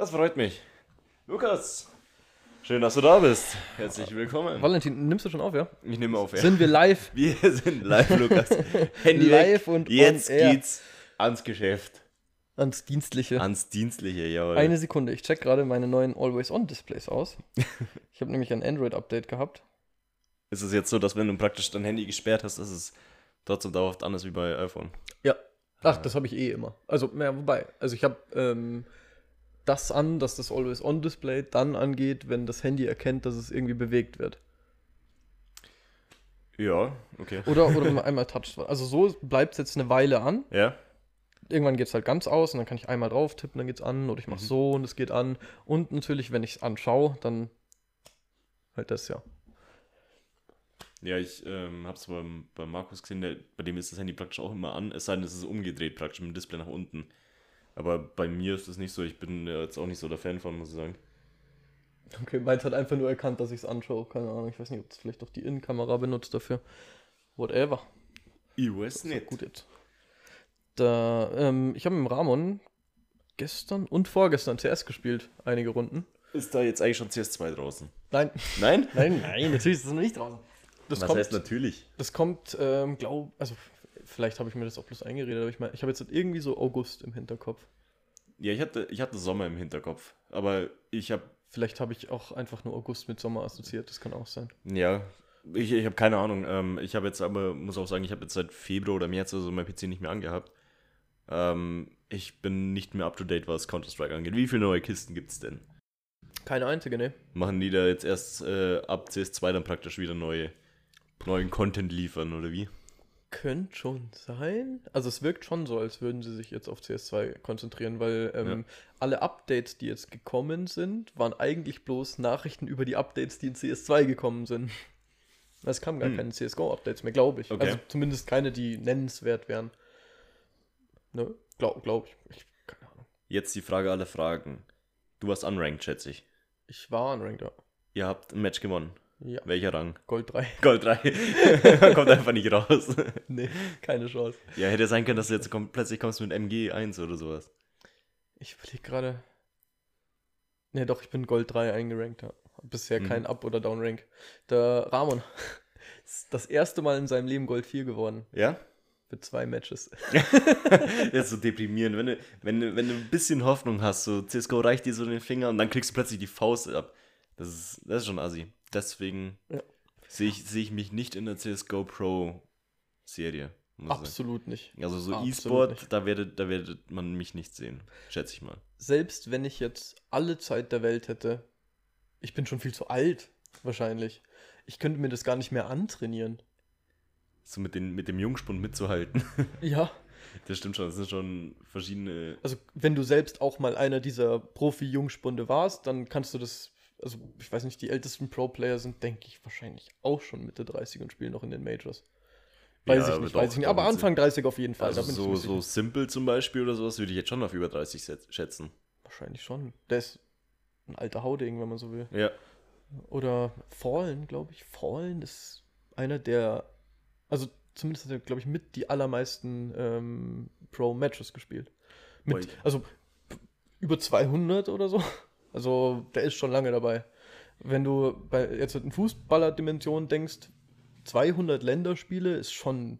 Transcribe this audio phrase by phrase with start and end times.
[0.00, 0.62] Das freut mich.
[1.26, 1.86] Lukas,
[2.62, 3.54] schön, dass du da bist.
[3.76, 4.62] Herzlich willkommen.
[4.62, 5.68] Valentin, nimmst du schon auf, ja?
[5.82, 6.38] Ich nehme auf, ja.
[6.38, 7.10] Sind wir live?
[7.14, 8.48] Wir sind live, Lukas.
[9.02, 9.74] Handy Live weg.
[9.74, 10.52] und on Jetzt air.
[10.52, 10.80] geht's
[11.18, 12.00] ans Geschäft.
[12.56, 13.42] Ans Dienstliche.
[13.42, 14.56] Ans Dienstliche, jawohl.
[14.56, 17.36] Eine Sekunde, ich check gerade meine neuen Always-On-Displays aus.
[18.14, 19.62] ich habe nämlich ein Android-Update gehabt.
[20.48, 22.94] Ist es jetzt so, dass wenn du praktisch dein Handy gesperrt hast, ist es
[23.44, 24.88] trotzdem dauerhaft anders wie bei iPhone?
[25.24, 25.36] Ja.
[25.82, 26.74] Ach, das habe ich eh immer.
[26.88, 27.66] Also, ja, wobei.
[27.80, 28.86] Also, ich habe ähm,
[29.70, 34.18] das an, dass das Always-On-Display dann angeht, wenn das Handy erkennt, dass es irgendwie bewegt
[34.18, 34.38] wird.
[36.58, 37.42] Ja, okay.
[37.46, 38.58] Oder, oder wenn man einmal toucht.
[38.58, 40.44] Also, so bleibt es jetzt eine Weile an.
[40.50, 40.76] Ja?
[41.48, 43.80] Irgendwann geht es halt ganz aus und dann kann ich einmal drauf tippen, dann geht's
[43.80, 44.10] an.
[44.10, 44.46] Oder ich mache Mhm.
[44.46, 45.38] so und es geht an.
[45.64, 47.48] Und natürlich, wenn ich es anschaue, dann
[48.76, 49.22] halt das ja.
[51.02, 54.40] Ja, ich ähm, hab's beim, beim Markus gesehen, der, bei dem ist das Handy praktisch
[54.40, 57.06] auch immer an, es sei denn, es ist umgedreht praktisch mit dem Display nach unten.
[57.74, 60.40] Aber bei mir ist das nicht so, ich bin jetzt auch nicht so der Fan
[60.40, 60.94] von, muss ich sagen.
[62.22, 64.04] Okay, meins hat einfach nur erkannt, dass ich es anschaue.
[64.06, 66.60] Keine Ahnung, ich weiß nicht, ob es vielleicht auch die Innenkamera benutzt dafür.
[67.36, 67.80] Whatever.
[68.56, 69.66] Ich weiß ja gut jetzt.
[70.74, 72.60] Da, ähm, ich habe mit dem Ramon
[73.36, 76.06] gestern und vorgestern CS gespielt, einige Runden.
[76.32, 77.88] Ist da jetzt eigentlich schon CS2 draußen?
[78.10, 78.30] Nein,
[78.60, 78.88] Nein?
[78.94, 80.38] nein, nein, natürlich ist es noch nicht draußen.
[80.88, 81.86] Das Was kommt, heißt natürlich?
[81.96, 83.54] das kommt, ähm, glaub, also
[84.10, 86.40] vielleicht habe ich mir das auch bloß eingeredet, aber ich meine, ich habe jetzt irgendwie
[86.40, 87.66] so August im Hinterkopf.
[88.38, 92.30] Ja, ich hatte, ich hatte Sommer im Hinterkopf, aber ich habe, Vielleicht habe ich auch
[92.32, 94.48] einfach nur August mit Sommer assoziiert, das kann auch sein.
[94.64, 95.02] ja,
[95.54, 96.44] ich, ich habe keine Ahnung.
[96.46, 99.32] Ähm, ich habe jetzt aber, muss auch sagen, ich habe jetzt seit Februar oder März
[99.32, 100.52] oder so mein PC nicht mehr angehabt.
[101.28, 104.36] Ähm, ich bin nicht mehr up to date, was Counter-Strike angeht.
[104.36, 105.60] Wie viele neue Kisten gibt's denn?
[106.44, 107.12] Keine einzige, ne?
[107.34, 110.50] Machen die da jetzt erst äh, ab CS2 dann praktisch wieder neue,
[111.26, 112.68] neuen Content liefern, oder wie?
[113.30, 114.80] Könnte schon sein.
[114.92, 118.48] Also es wirkt schon so, als würden sie sich jetzt auf CS2 konzentrieren, weil ähm,
[118.66, 118.74] Ja.
[118.98, 123.54] alle Updates, die jetzt gekommen sind, waren eigentlich bloß Nachrichten über die Updates, die in
[123.54, 124.70] CS2 gekommen sind.
[125.62, 126.16] Es kamen gar Hm.
[126.16, 127.50] keine CSGO-Updates mehr, glaube ich.
[127.52, 127.66] Okay.
[127.66, 129.70] Also zumindest keine, die nennenswert wären.
[131.12, 131.34] Ne?
[131.58, 132.16] Glaube glaub ich.
[132.30, 132.46] ich.
[132.66, 133.06] Keine Ahnung.
[133.28, 134.64] Jetzt die Frage aller Fragen.
[135.20, 136.24] Du warst unranked, schätze ich.
[136.66, 137.52] Ich war unranked, ja.
[137.94, 138.90] Ihr habt ein Match gewonnen.
[139.22, 139.98] Ja, Welcher Rang?
[140.06, 140.46] Gold 3.
[140.62, 141.92] Gold 3.
[141.94, 142.96] Kommt einfach nicht raus.
[143.28, 143.48] nee,
[143.82, 144.38] keine Chance.
[144.56, 147.50] Ja, hätte sein können, dass du jetzt komm, plötzlich kommst mit MG1 oder sowas.
[148.38, 149.22] Ich überlege gerade.
[150.72, 152.22] Ne, doch, ich bin Gold 3 eingerankt.
[152.22, 152.32] Ja.
[152.62, 153.08] Bisher Mhm.
[153.08, 154.04] kein Up- oder Downrank.
[154.48, 155.22] Der Ramon
[156.04, 158.24] ist das erste Mal in seinem Leben Gold 4 geworden.
[158.32, 158.58] Ja?
[159.08, 159.90] Für zwei Matches.
[160.12, 161.96] Das ist so deprimierend.
[161.96, 165.04] Wenn du, wenn, du, wenn du ein bisschen Hoffnung hast, so CSGO reicht dir so
[165.04, 166.94] den Finger und dann kriegst du plötzlich die Faust ab.
[167.36, 168.46] Das ist, das ist schon assi.
[168.72, 169.62] Deswegen Ja.
[170.08, 172.42] sehe ich, sehe ich mich nicht in der CSGO Pro
[173.04, 173.50] Serie.
[173.78, 173.90] ich sagen.
[174.00, 174.72] Absolut nicht.
[174.80, 177.82] Also so Absolut E-Sport, da werdet, da werdet man mich nicht sehen.
[178.08, 178.56] Schätze ich mal.
[178.78, 181.44] Selbst wenn ich jetzt alle Zeit der Welt hätte,
[182.20, 183.30] ich bin schon viel zu alt,
[183.62, 184.22] wahrscheinlich.
[184.66, 186.40] Ich könnte mir das gar nicht mehr antrainieren.
[187.44, 189.24] So mit, den, mit dem Jungspund mitzuhalten.
[189.60, 189.90] Ja,
[190.46, 190.86] Das stimmt schon.
[190.86, 192.38] Das sind schon verschiedene.
[192.42, 196.70] also wenn du selbst auch mal einer dieser Profi-Jungspunde warst, dann kannst du das,
[197.02, 201.00] also ich weiß nicht, die ältesten Pro-Player sind, denke ich, wahrscheinlich auch schon Mitte 30
[201.02, 202.04] und spielen noch in den Majors.
[202.86, 203.68] Weiß Ja, ich nicht, weiß ich nicht.
[203.68, 204.88] Aber Anfang 30 auf jeden Fall.
[204.88, 205.60] Also so, so.
[205.60, 208.70] Simple zum Beispiel oder sowas würde ich jetzt schon auf über 30 set- schätzen.
[209.02, 209.74] Wahrscheinlich schon.
[209.90, 210.18] Der ist
[210.88, 212.08] ein alter Hauding, wenn man so will.
[212.10, 212.30] Ja.
[213.08, 214.64] Oder Fallen, glaube ich.
[214.64, 216.64] Fallen ist einer der,
[217.28, 221.70] also zumindest hat er, glaube ich, mit die allermeisten ähm, Pro-Matches gespielt.
[222.24, 222.82] Mit, also
[223.78, 225.02] über 200 oder so.
[225.52, 227.04] Also der ist schon lange dabei.
[227.58, 230.48] Wenn du bei jetzt in Fußballer-Dimension denkst,
[231.04, 232.98] 200 Länderspiele ist schon,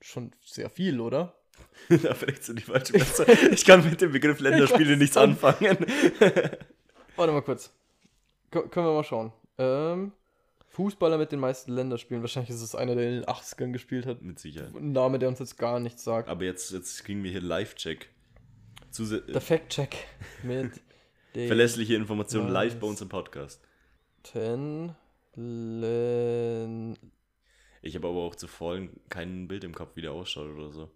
[0.00, 1.34] schon sehr viel, oder?
[1.88, 3.26] da vielleicht so die falsche Person.
[3.52, 5.78] Ich kann mit dem Begriff Länderspiele nichts anfangen.
[7.16, 7.70] Warte mal kurz.
[8.50, 9.32] K können wir mal schauen.
[9.58, 10.12] Ähm,
[10.70, 12.22] Fußballer mit den meisten Länderspielen.
[12.22, 14.22] Wahrscheinlich ist es einer, der in den 80ern gespielt hat.
[14.22, 14.74] mit Sicherheit.
[14.74, 16.28] Ein Name, der uns jetzt gar nichts sagt.
[16.28, 18.08] Aber jetzt, jetzt kriegen wir hier Live-Check.
[18.90, 19.96] Zuse Der Fact-Check
[20.42, 20.80] mit
[21.34, 23.62] den verlässliche Informationen live bei uns im Podcast.
[25.36, 26.96] Län
[27.82, 30.90] Ich habe aber auch zu Fallen kein Bild im Kopf, wie der ausschaut oder so.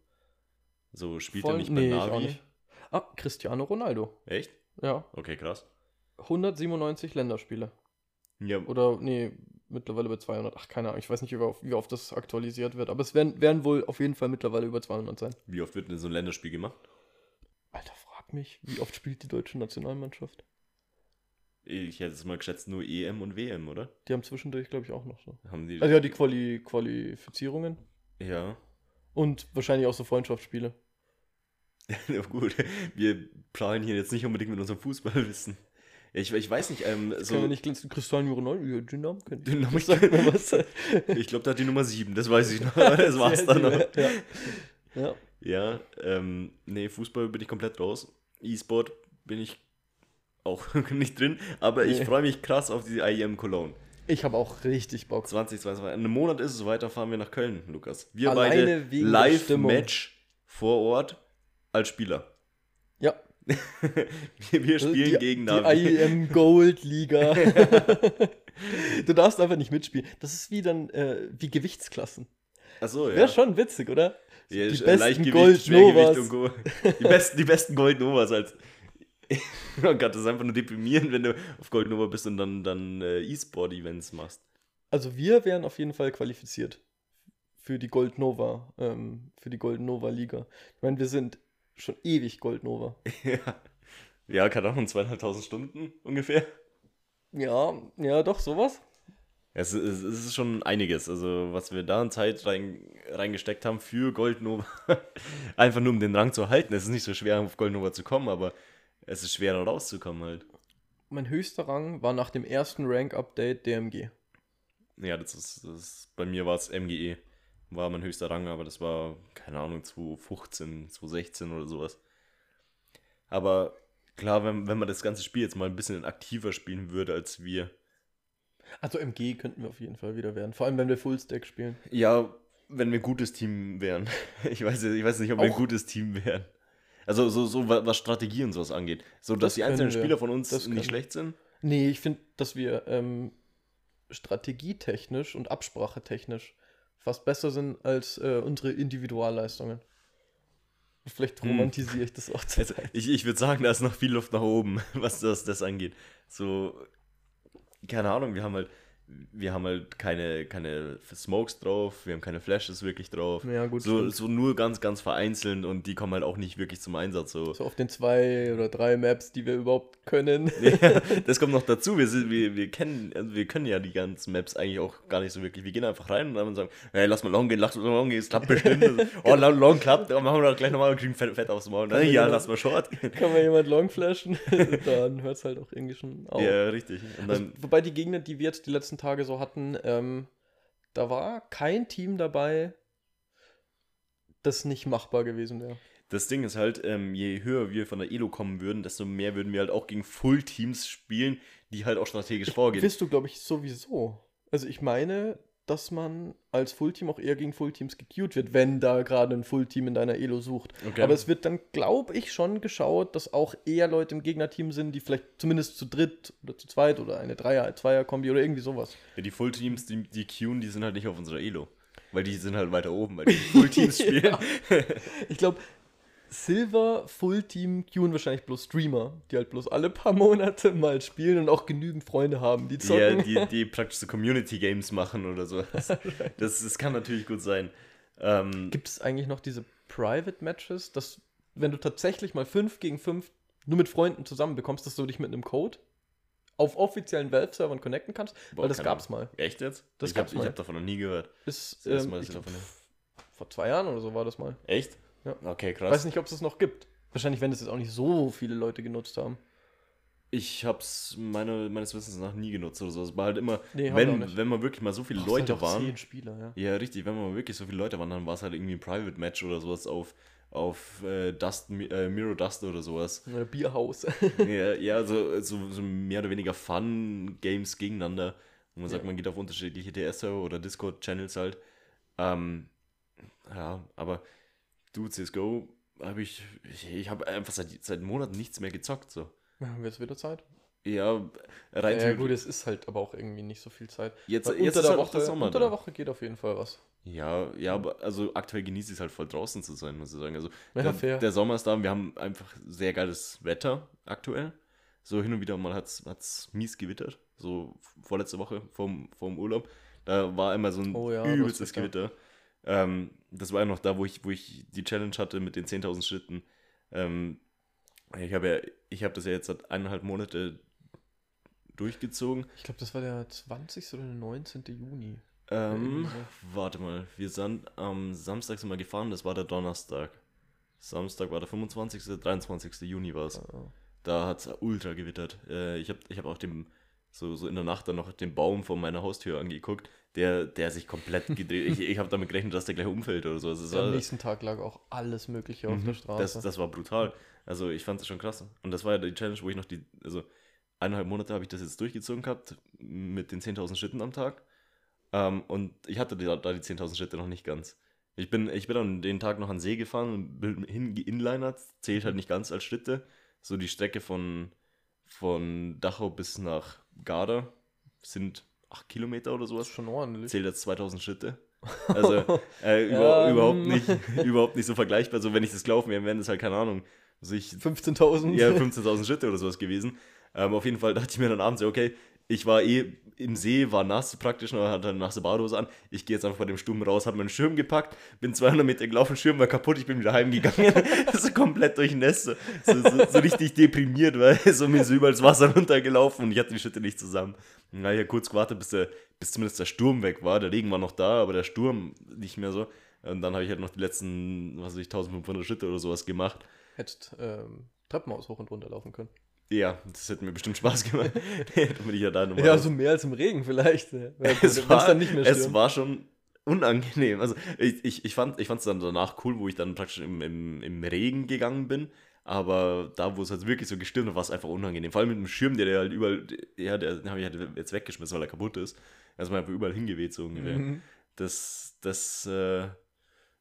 [0.92, 2.24] So spielt er Voll- nicht nee, bei Navi.
[2.24, 2.42] nicht.
[2.90, 4.16] Ah, Cristiano Ronaldo.
[4.26, 4.50] Echt?
[4.82, 5.66] Ja, Okay, krass.
[6.18, 7.72] 197 Länderspiele.
[8.40, 9.32] Ja, Oder, nee,
[9.68, 10.54] mittlerweile über 200.
[10.56, 10.98] Ach, keine Ahnung.
[11.00, 12.90] Ich weiß nicht, wie oft, wie oft das aktualisiert wird.
[12.90, 15.34] Aber es werden, werden wohl auf jeden Fall mittlerweile über 200 sein.
[15.46, 16.76] wie oft wird denn so ein Länderspiel gemacht?
[18.34, 20.44] Mich, wie oft spielt die deutsche Nationalmannschaft?
[21.64, 23.88] Ich hätte es mal geschätzt, nur EM und WM, oder?
[24.06, 25.38] Die haben zwischendurch, glaube ich, auch noch so.
[25.50, 25.80] Haben die.
[25.80, 27.78] Also ja, die Quali Qualifizierungen
[28.20, 28.56] ja.
[29.14, 30.74] und wahrscheinlich auch so Freundschaftsspiele.
[32.08, 32.56] Ja, gut,
[32.94, 35.58] wir planen hier jetzt nicht unbedingt mit unserem Fußballwissen.
[36.14, 37.46] Ich, ich weiß nicht, ähm, Können wir so.
[37.46, 37.90] nicht glänzen?
[37.90, 40.56] Cristiano Ronaldo, den Namen kennt Den Namen Das sagt mir was.
[41.08, 42.74] Ich glaube, da hat die Nummer 7, das weiß ich noch.
[42.76, 43.78] Das war's dann noch.
[43.96, 44.10] Ja.
[44.94, 45.14] ja.
[45.40, 48.10] Ja, ähm, nee, Fußball bin ich komplett raus.
[48.40, 48.92] E-Sport
[49.24, 49.58] bin ich
[50.44, 52.04] auch nicht drin, aber ich Nee.
[52.04, 53.74] freue mich krass auf die IEM Cologne.
[54.06, 55.26] Ich habe auch richtig Bock.
[55.26, 55.82] 2022.
[55.94, 58.10] In einem Monat ist es weiter, fahren wir nach Köln, Lukas.
[58.12, 59.02] Wir Alleine beide.
[59.02, 61.16] Live-Match vor Ort
[61.72, 62.30] als Spieler.
[63.00, 63.14] Ja.
[64.50, 65.74] Wir, wir spielen die, gegen die Navi.
[65.96, 67.34] IEM Gold Liga.
[69.04, 70.06] du darfst einfach nicht mitspielen.
[70.20, 72.26] Das ist wie dann äh, wie Gewichtsklassen.
[72.80, 73.16] Achso, ja.
[73.16, 74.16] Wäre schon witzig, oder?
[74.50, 75.68] Ja die besten Leichtgewicht,
[76.30, 76.52] Gold.
[77.00, 78.54] Die besten, die besten Gold Novas als.
[79.78, 82.62] oh Gott, das ist einfach nur deprimierend, wenn du auf Gold Nova bist und dann,
[82.62, 84.42] dann äh, E-Sport-Events machst.
[84.90, 86.80] Also wir wären auf jeden Fall qualifiziert
[87.56, 90.46] für die Gold Nova, ähm, für die Gold Nova Liga.
[90.76, 91.38] Ich meine, wir sind
[91.74, 92.94] schon ewig Gold Nova.
[93.24, 93.38] ja.
[94.28, 96.46] Ja, keine Ahnung, zweieinhalbtausend Stunden ungefähr.
[97.32, 98.80] Ja, ja, doch, sowas.
[99.56, 103.78] Es ist, es ist schon einiges, also was wir da an Zeit rein, reingesteckt haben
[103.78, 104.66] für Goldnova.
[105.56, 106.74] Einfach nur um den Rang zu halten.
[106.74, 108.52] Es ist nicht so schwer, auf Goldnova zu kommen, aber
[109.06, 110.44] es ist schwerer rauszukommen halt.
[111.08, 114.10] Mein höchster Rang war nach dem ersten Rank-Update DMG.
[114.96, 117.16] Ja, das ist, das ist bei mir war es MGE.
[117.70, 122.00] War mein höchster Rang, aber das war, keine Ahnung, 2015, 2016 oder sowas.
[123.28, 123.76] Aber
[124.16, 127.44] klar, wenn, wenn man das ganze Spiel jetzt mal ein bisschen aktiver spielen würde als
[127.44, 127.70] wir.
[128.80, 130.52] Also MG könnten wir auf jeden Fall wieder werden.
[130.52, 131.76] Vor allem, wenn wir Fullstack spielen.
[131.90, 132.34] Ja,
[132.68, 134.08] wenn wir ein gutes Team wären.
[134.50, 136.44] Ich weiß, ich weiß nicht, ob wir ein Auch- gutes Team wären.
[137.06, 139.04] Also so, so wa- was Strategie und sowas angeht.
[139.20, 139.98] So, dass Das die einzelnen wir.
[140.00, 141.34] Spieler von uns Das nicht können- schlecht sind.
[141.62, 143.32] Nee, ich finde, dass wir ähm,
[144.10, 146.54] strategietechnisch und absprachetechnisch
[146.98, 149.80] fast besser sind als äh, unsere Individualleistungen.
[151.06, 151.50] Vielleicht Hm.
[151.50, 154.32] romantisiere ich das auch zu Also, ich ich würde sagen, da ist noch viel Luft
[154.32, 155.92] nach oben, was das, das angeht.
[156.28, 156.74] So,
[157.88, 158.68] keine Ahnung, wir haben halt,
[159.32, 163.44] wir haben halt keine, keine Smokes drauf, wir haben keine Flashes wirklich drauf.
[163.44, 163.82] Ja, gut.
[163.82, 167.32] So, so nur ganz, ganz vereinzelt und die kommen halt auch nicht wirklich zum Einsatz.
[167.32, 167.52] So.
[167.52, 170.50] So auf den zwei oder drei Maps, die wir überhaupt können.
[170.64, 171.98] Ja, das kommt noch dazu.
[171.98, 175.20] Wir, sind, wir, wir, kennen, also wir können ja die ganzen Maps eigentlich auch gar
[175.20, 175.64] nicht so wirklich.
[175.64, 178.08] Wir gehen einfach rein und dann sagen, hey, lass mal long gehen, lass mal long
[178.08, 178.84] gehen, es klappt bestimmt.
[179.24, 181.68] oh, long, long klappt, dann machen wir doch gleich nochmal und kriegen fett, fett aufs
[181.68, 181.88] Maul.
[181.88, 182.88] Dann, ja, jemand- lass mal short.
[183.00, 184.38] Kann man jemand long flashen,
[184.84, 186.40] dann hört es halt auch irgendwie schon auf.
[186.40, 187.00] Ja, richtig.
[187.28, 190.26] Also, dann, wobei die Gegner, die wir jetzt die letzten Tage so hatten, ähm,
[190.92, 192.72] da war kein Team dabei,
[194.42, 195.76] das nicht machbar gewesen wäre.
[196.10, 199.34] das Ding ist halt, ähm, je höher wir von der Elo kommen würden, desto mehr
[199.34, 202.82] würden wir halt auch gegen Full-Teams spielen, die halt auch strategisch vorgehen.
[202.82, 204.20] Wirst du, glaube ich, sowieso.
[204.50, 209.02] Also ich meine, dass man als Fullteam auch eher gegen Fullteams gequeued wird, wenn da
[209.02, 210.72] gerade ein Fullteam in deiner Elo sucht.
[210.86, 211.02] Okay.
[211.02, 214.92] Aber es wird dann, glaube ich, schon geschaut, dass auch eher Leute im Gegnerteam sind,
[214.92, 218.96] die vielleicht zumindest zu dritt oder zu zweit oder eine Dreier-, Zweier-Kombi oder irgendwie sowas.
[219.16, 221.68] Ja, die Full-Teams, die, die queuen, die sind halt nicht auf unserer Elo.
[222.12, 224.36] Weil die sind halt weiter oben, weil die Full-Teams spielen.
[225.28, 225.58] Ich glaube,
[226.34, 231.48] Silver Fullteam queuen wahrscheinlich bloß Streamer, die halt bloß alle paar Monate mal spielen und
[231.48, 233.24] auch genügend Freunde haben, die Die, ja, zocken.
[233.24, 235.62] die, die praktisch so Community-Games machen oder so.
[235.72, 237.70] Das, das, das kann natürlich gut sein.
[238.18, 241.20] Ähm, Gibt es eigentlich noch diese Private Matches, dass
[241.54, 243.30] wenn du tatsächlich mal 5 gegen 5
[243.66, 245.78] nur mit Freunden zusammen bekommst, dass du dich mit einem Code
[246.56, 248.34] auf offiziellen Valve-Servern connecten kannst?
[248.52, 249.28] Boah, Weil das keine gab's mal.
[249.36, 249.84] echt jetzt?
[249.98, 250.46] Das ich gab's mal.
[250.46, 251.30] hab davon noch nie gehört.
[251.46, 252.52] Ist, Das ähm, ich davon
[253.32, 254.56] vor zwei Jahren oder so war das mal.
[254.66, 254.96] Echt?
[255.24, 255.36] Ja.
[255.44, 255.90] Okay, Ich krass.
[255.92, 256.86] weiß nicht, ob es das noch gibt.
[257.12, 259.38] Wahrscheinlich, wenn es jetzt auch nicht so viele Leute genutzt haben.
[260.30, 263.02] Ich hab's meine, meines Wissens nach nie genutzt oder so.
[263.02, 265.52] Es war halt immer, Nee, auch wenn, wenn mal wirklich mal so viele Brauchst Leute
[265.52, 265.82] halt waren.
[265.86, 266.52] Zehn Spieler, ja.
[266.56, 268.80] Ja, richtig, wenn mal wirklich so viele Leute waren, dann war es halt irgendwie ein
[268.80, 270.12] Private Match oder sowas auf,
[270.50, 273.24] auf äh, Dust, äh, Miro Dust oder sowas.
[273.32, 274.04] Oder Bierhaus.
[274.38, 278.34] ja, ja so, so, so mehr oder weniger Fun-Games gegeneinander.
[278.74, 279.06] Wo man sagt, Ja.
[279.06, 281.58] man geht auf unterschiedliche TS-Server oder Discord-Channels halt.
[282.18, 282.66] Ähm,
[283.54, 284.20] ja, aber
[284.94, 285.68] du, CSGO,
[286.00, 289.10] habe ich, ich, ich habe einfach seit, seit Monaten nichts mehr gezockt.
[289.10, 289.30] So.
[289.60, 290.42] Ja, haben wir jetzt wieder Zeit?
[290.86, 291.22] Ja,
[291.72, 294.12] rein Ja, gut, es ist halt aber auch irgendwie nicht so viel Zeit.
[294.26, 296.08] Jetzt, Weil jetzt unter, ist der halt auch Woche, der Sommer unter der Woche geht
[296.08, 296.78] auf jeden Fall was.
[297.04, 300.20] Ja, ja, aber also aktuell genieße ich es halt voll draußen zu sein, muss ich
[300.20, 300.34] sagen.
[300.34, 304.52] Also Ja, der, der Sommer ist da und wir haben einfach sehr geiles Wetter aktuell.
[305.02, 307.18] So hin und wieder mal hat es mies gewittert.
[307.36, 309.68] So vorletzte Woche vorm, vorm Urlaub.
[310.04, 311.72] Da war immer so ein Oh ja, übelstes.
[311.72, 312.10] Gewitter.
[312.66, 315.66] Ähm, das war ja noch da, wo ich, wo ich die Challenge hatte mit den
[315.66, 316.42] 10.000 Schritten.
[316.92, 317.38] Ähm,
[318.18, 320.60] ich habe ja, ich habe das ja jetzt seit eineinhalb Monate
[321.76, 322.46] durchgezogen.
[322.56, 323.94] Ich glaube, das war der 20.
[323.94, 324.62] oder der 19.
[324.68, 325.18] Juni.
[325.50, 326.08] Ähm,
[326.54, 330.10] warte mal, wir sind am Samstag sind wir gefahren, das war der Donnerstag.
[330.78, 332.20] Samstag war der 25.
[332.20, 332.80] 23.
[332.82, 333.36] Juni war es.
[333.36, 333.72] Ja.
[334.02, 335.38] Da hat es ultra gewittert.
[335.48, 336.66] Äh, ich habe ich hab auch dem,
[337.10, 340.70] so, so in der Nacht dann noch den Baum vor meiner Haustür angeguckt, der, der
[340.70, 341.72] sich komplett gedreht.
[341.72, 343.48] ich ich habe damit gerechnet, dass der gleich umfällt oder so.
[343.48, 345.94] Also Am nächsten Tag lag auch alles Mögliche auf der Mhm.
[345.94, 346.34] Straße.
[346.34, 347.12] Das, das war brutal.
[347.46, 348.44] Also ich fand es schon krass.
[348.62, 350.24] Und das war ja die Challenge, wo ich noch die, also
[350.80, 354.42] eineinhalb Monate habe ich das jetzt durchgezogen gehabt mit den 10.000 Schritten am Tag.
[355.12, 357.76] Ähm, und ich hatte da, da die 10.000 Schritte noch nicht ganz.
[358.16, 361.60] Ich bin, ich bin an den Tag noch an den See gefahren und bin hingeinlinert,
[361.80, 363.06] zählt halt nicht ganz als Schritte.
[363.42, 364.52] So die Strecke von,
[365.06, 367.52] von Dachau bis nach Garda
[368.02, 368.44] sind
[368.74, 370.30] 8 Kilometer oder sowas ist schon ordentlich.
[370.30, 371.38] zählt jetzt 2000 Schritte.
[371.88, 372.14] Also
[372.64, 373.68] äh, über, Ja, überhaupt, ähm.
[373.68, 373.86] nicht,
[374.24, 375.20] überhaupt nicht so vergleichbar.
[375.20, 376.82] So, wenn ich das gelaufen wäre, wären das halt, keine Ahnung,
[377.22, 378.32] also ich, 15.000.
[378.34, 379.98] ja, 15.000 Schritte oder sowas gewesen.
[380.34, 381.94] Ähm, auf jeden Fall dachte ich mir dann abends, okay,
[382.28, 385.66] ich war eh im See, war nass praktisch, und hatte eine nasse Badehose an.
[385.90, 388.86] Ich gehe jetzt einfach bei dem Sturm raus, habe meinen Schirm gepackt, bin 200 Meter
[388.88, 390.72] gelaufen, Schirm war kaputt, ich bin wieder heimgegangen.
[391.12, 395.22] so komplett durchnässt, so, so, so, so richtig deprimiert, weil so mir ist überall das
[395.22, 397.36] Wasser runtergelaufen und ich hatte die Schritte nicht zusammen.
[397.70, 398.88] Na, ich hab kurz gewartet, bis, der,
[399.20, 400.40] bis zumindest der Sturm weg war.
[400.40, 402.66] Der Regen war noch da, aber der Sturm nicht mehr so.
[403.02, 406.06] Und dann habe ich halt noch die letzten, was weiß ich, 1500 Schritte oder sowas
[406.06, 406.44] gemacht.
[406.76, 409.08] Hättest ähm, Treppenhaus hoch und runter laufen können.
[409.50, 411.12] Ja, das hätte mir bestimmt Spaß gemacht.
[411.54, 412.44] Damit ich ja da nochmal.
[412.44, 413.92] Ja, so mehr als im Regen vielleicht.
[413.92, 414.10] Ja,
[414.42, 416.08] es, war, dann es war schon
[416.44, 417.20] unangenehm.
[417.20, 420.62] Also ich, ich, ich fand es dann danach cool, wo ich dann praktisch im, im,
[420.62, 421.88] im Regen gegangen bin.
[422.24, 424.90] Aber da, wo es halt wirklich so gestürmt hat, war es einfach unangenehm.
[424.90, 427.56] Vor allem mit dem Schirm, der, der halt überall, ja, der, den habe ich halt
[427.56, 428.78] jetzt weggeschmissen, weil er kaputt ist.
[429.18, 430.58] Er ist mir einfach überall hingeweht, so ungefähr.
[430.58, 430.82] Mhm.
[431.16, 432.68] Das, das, äh,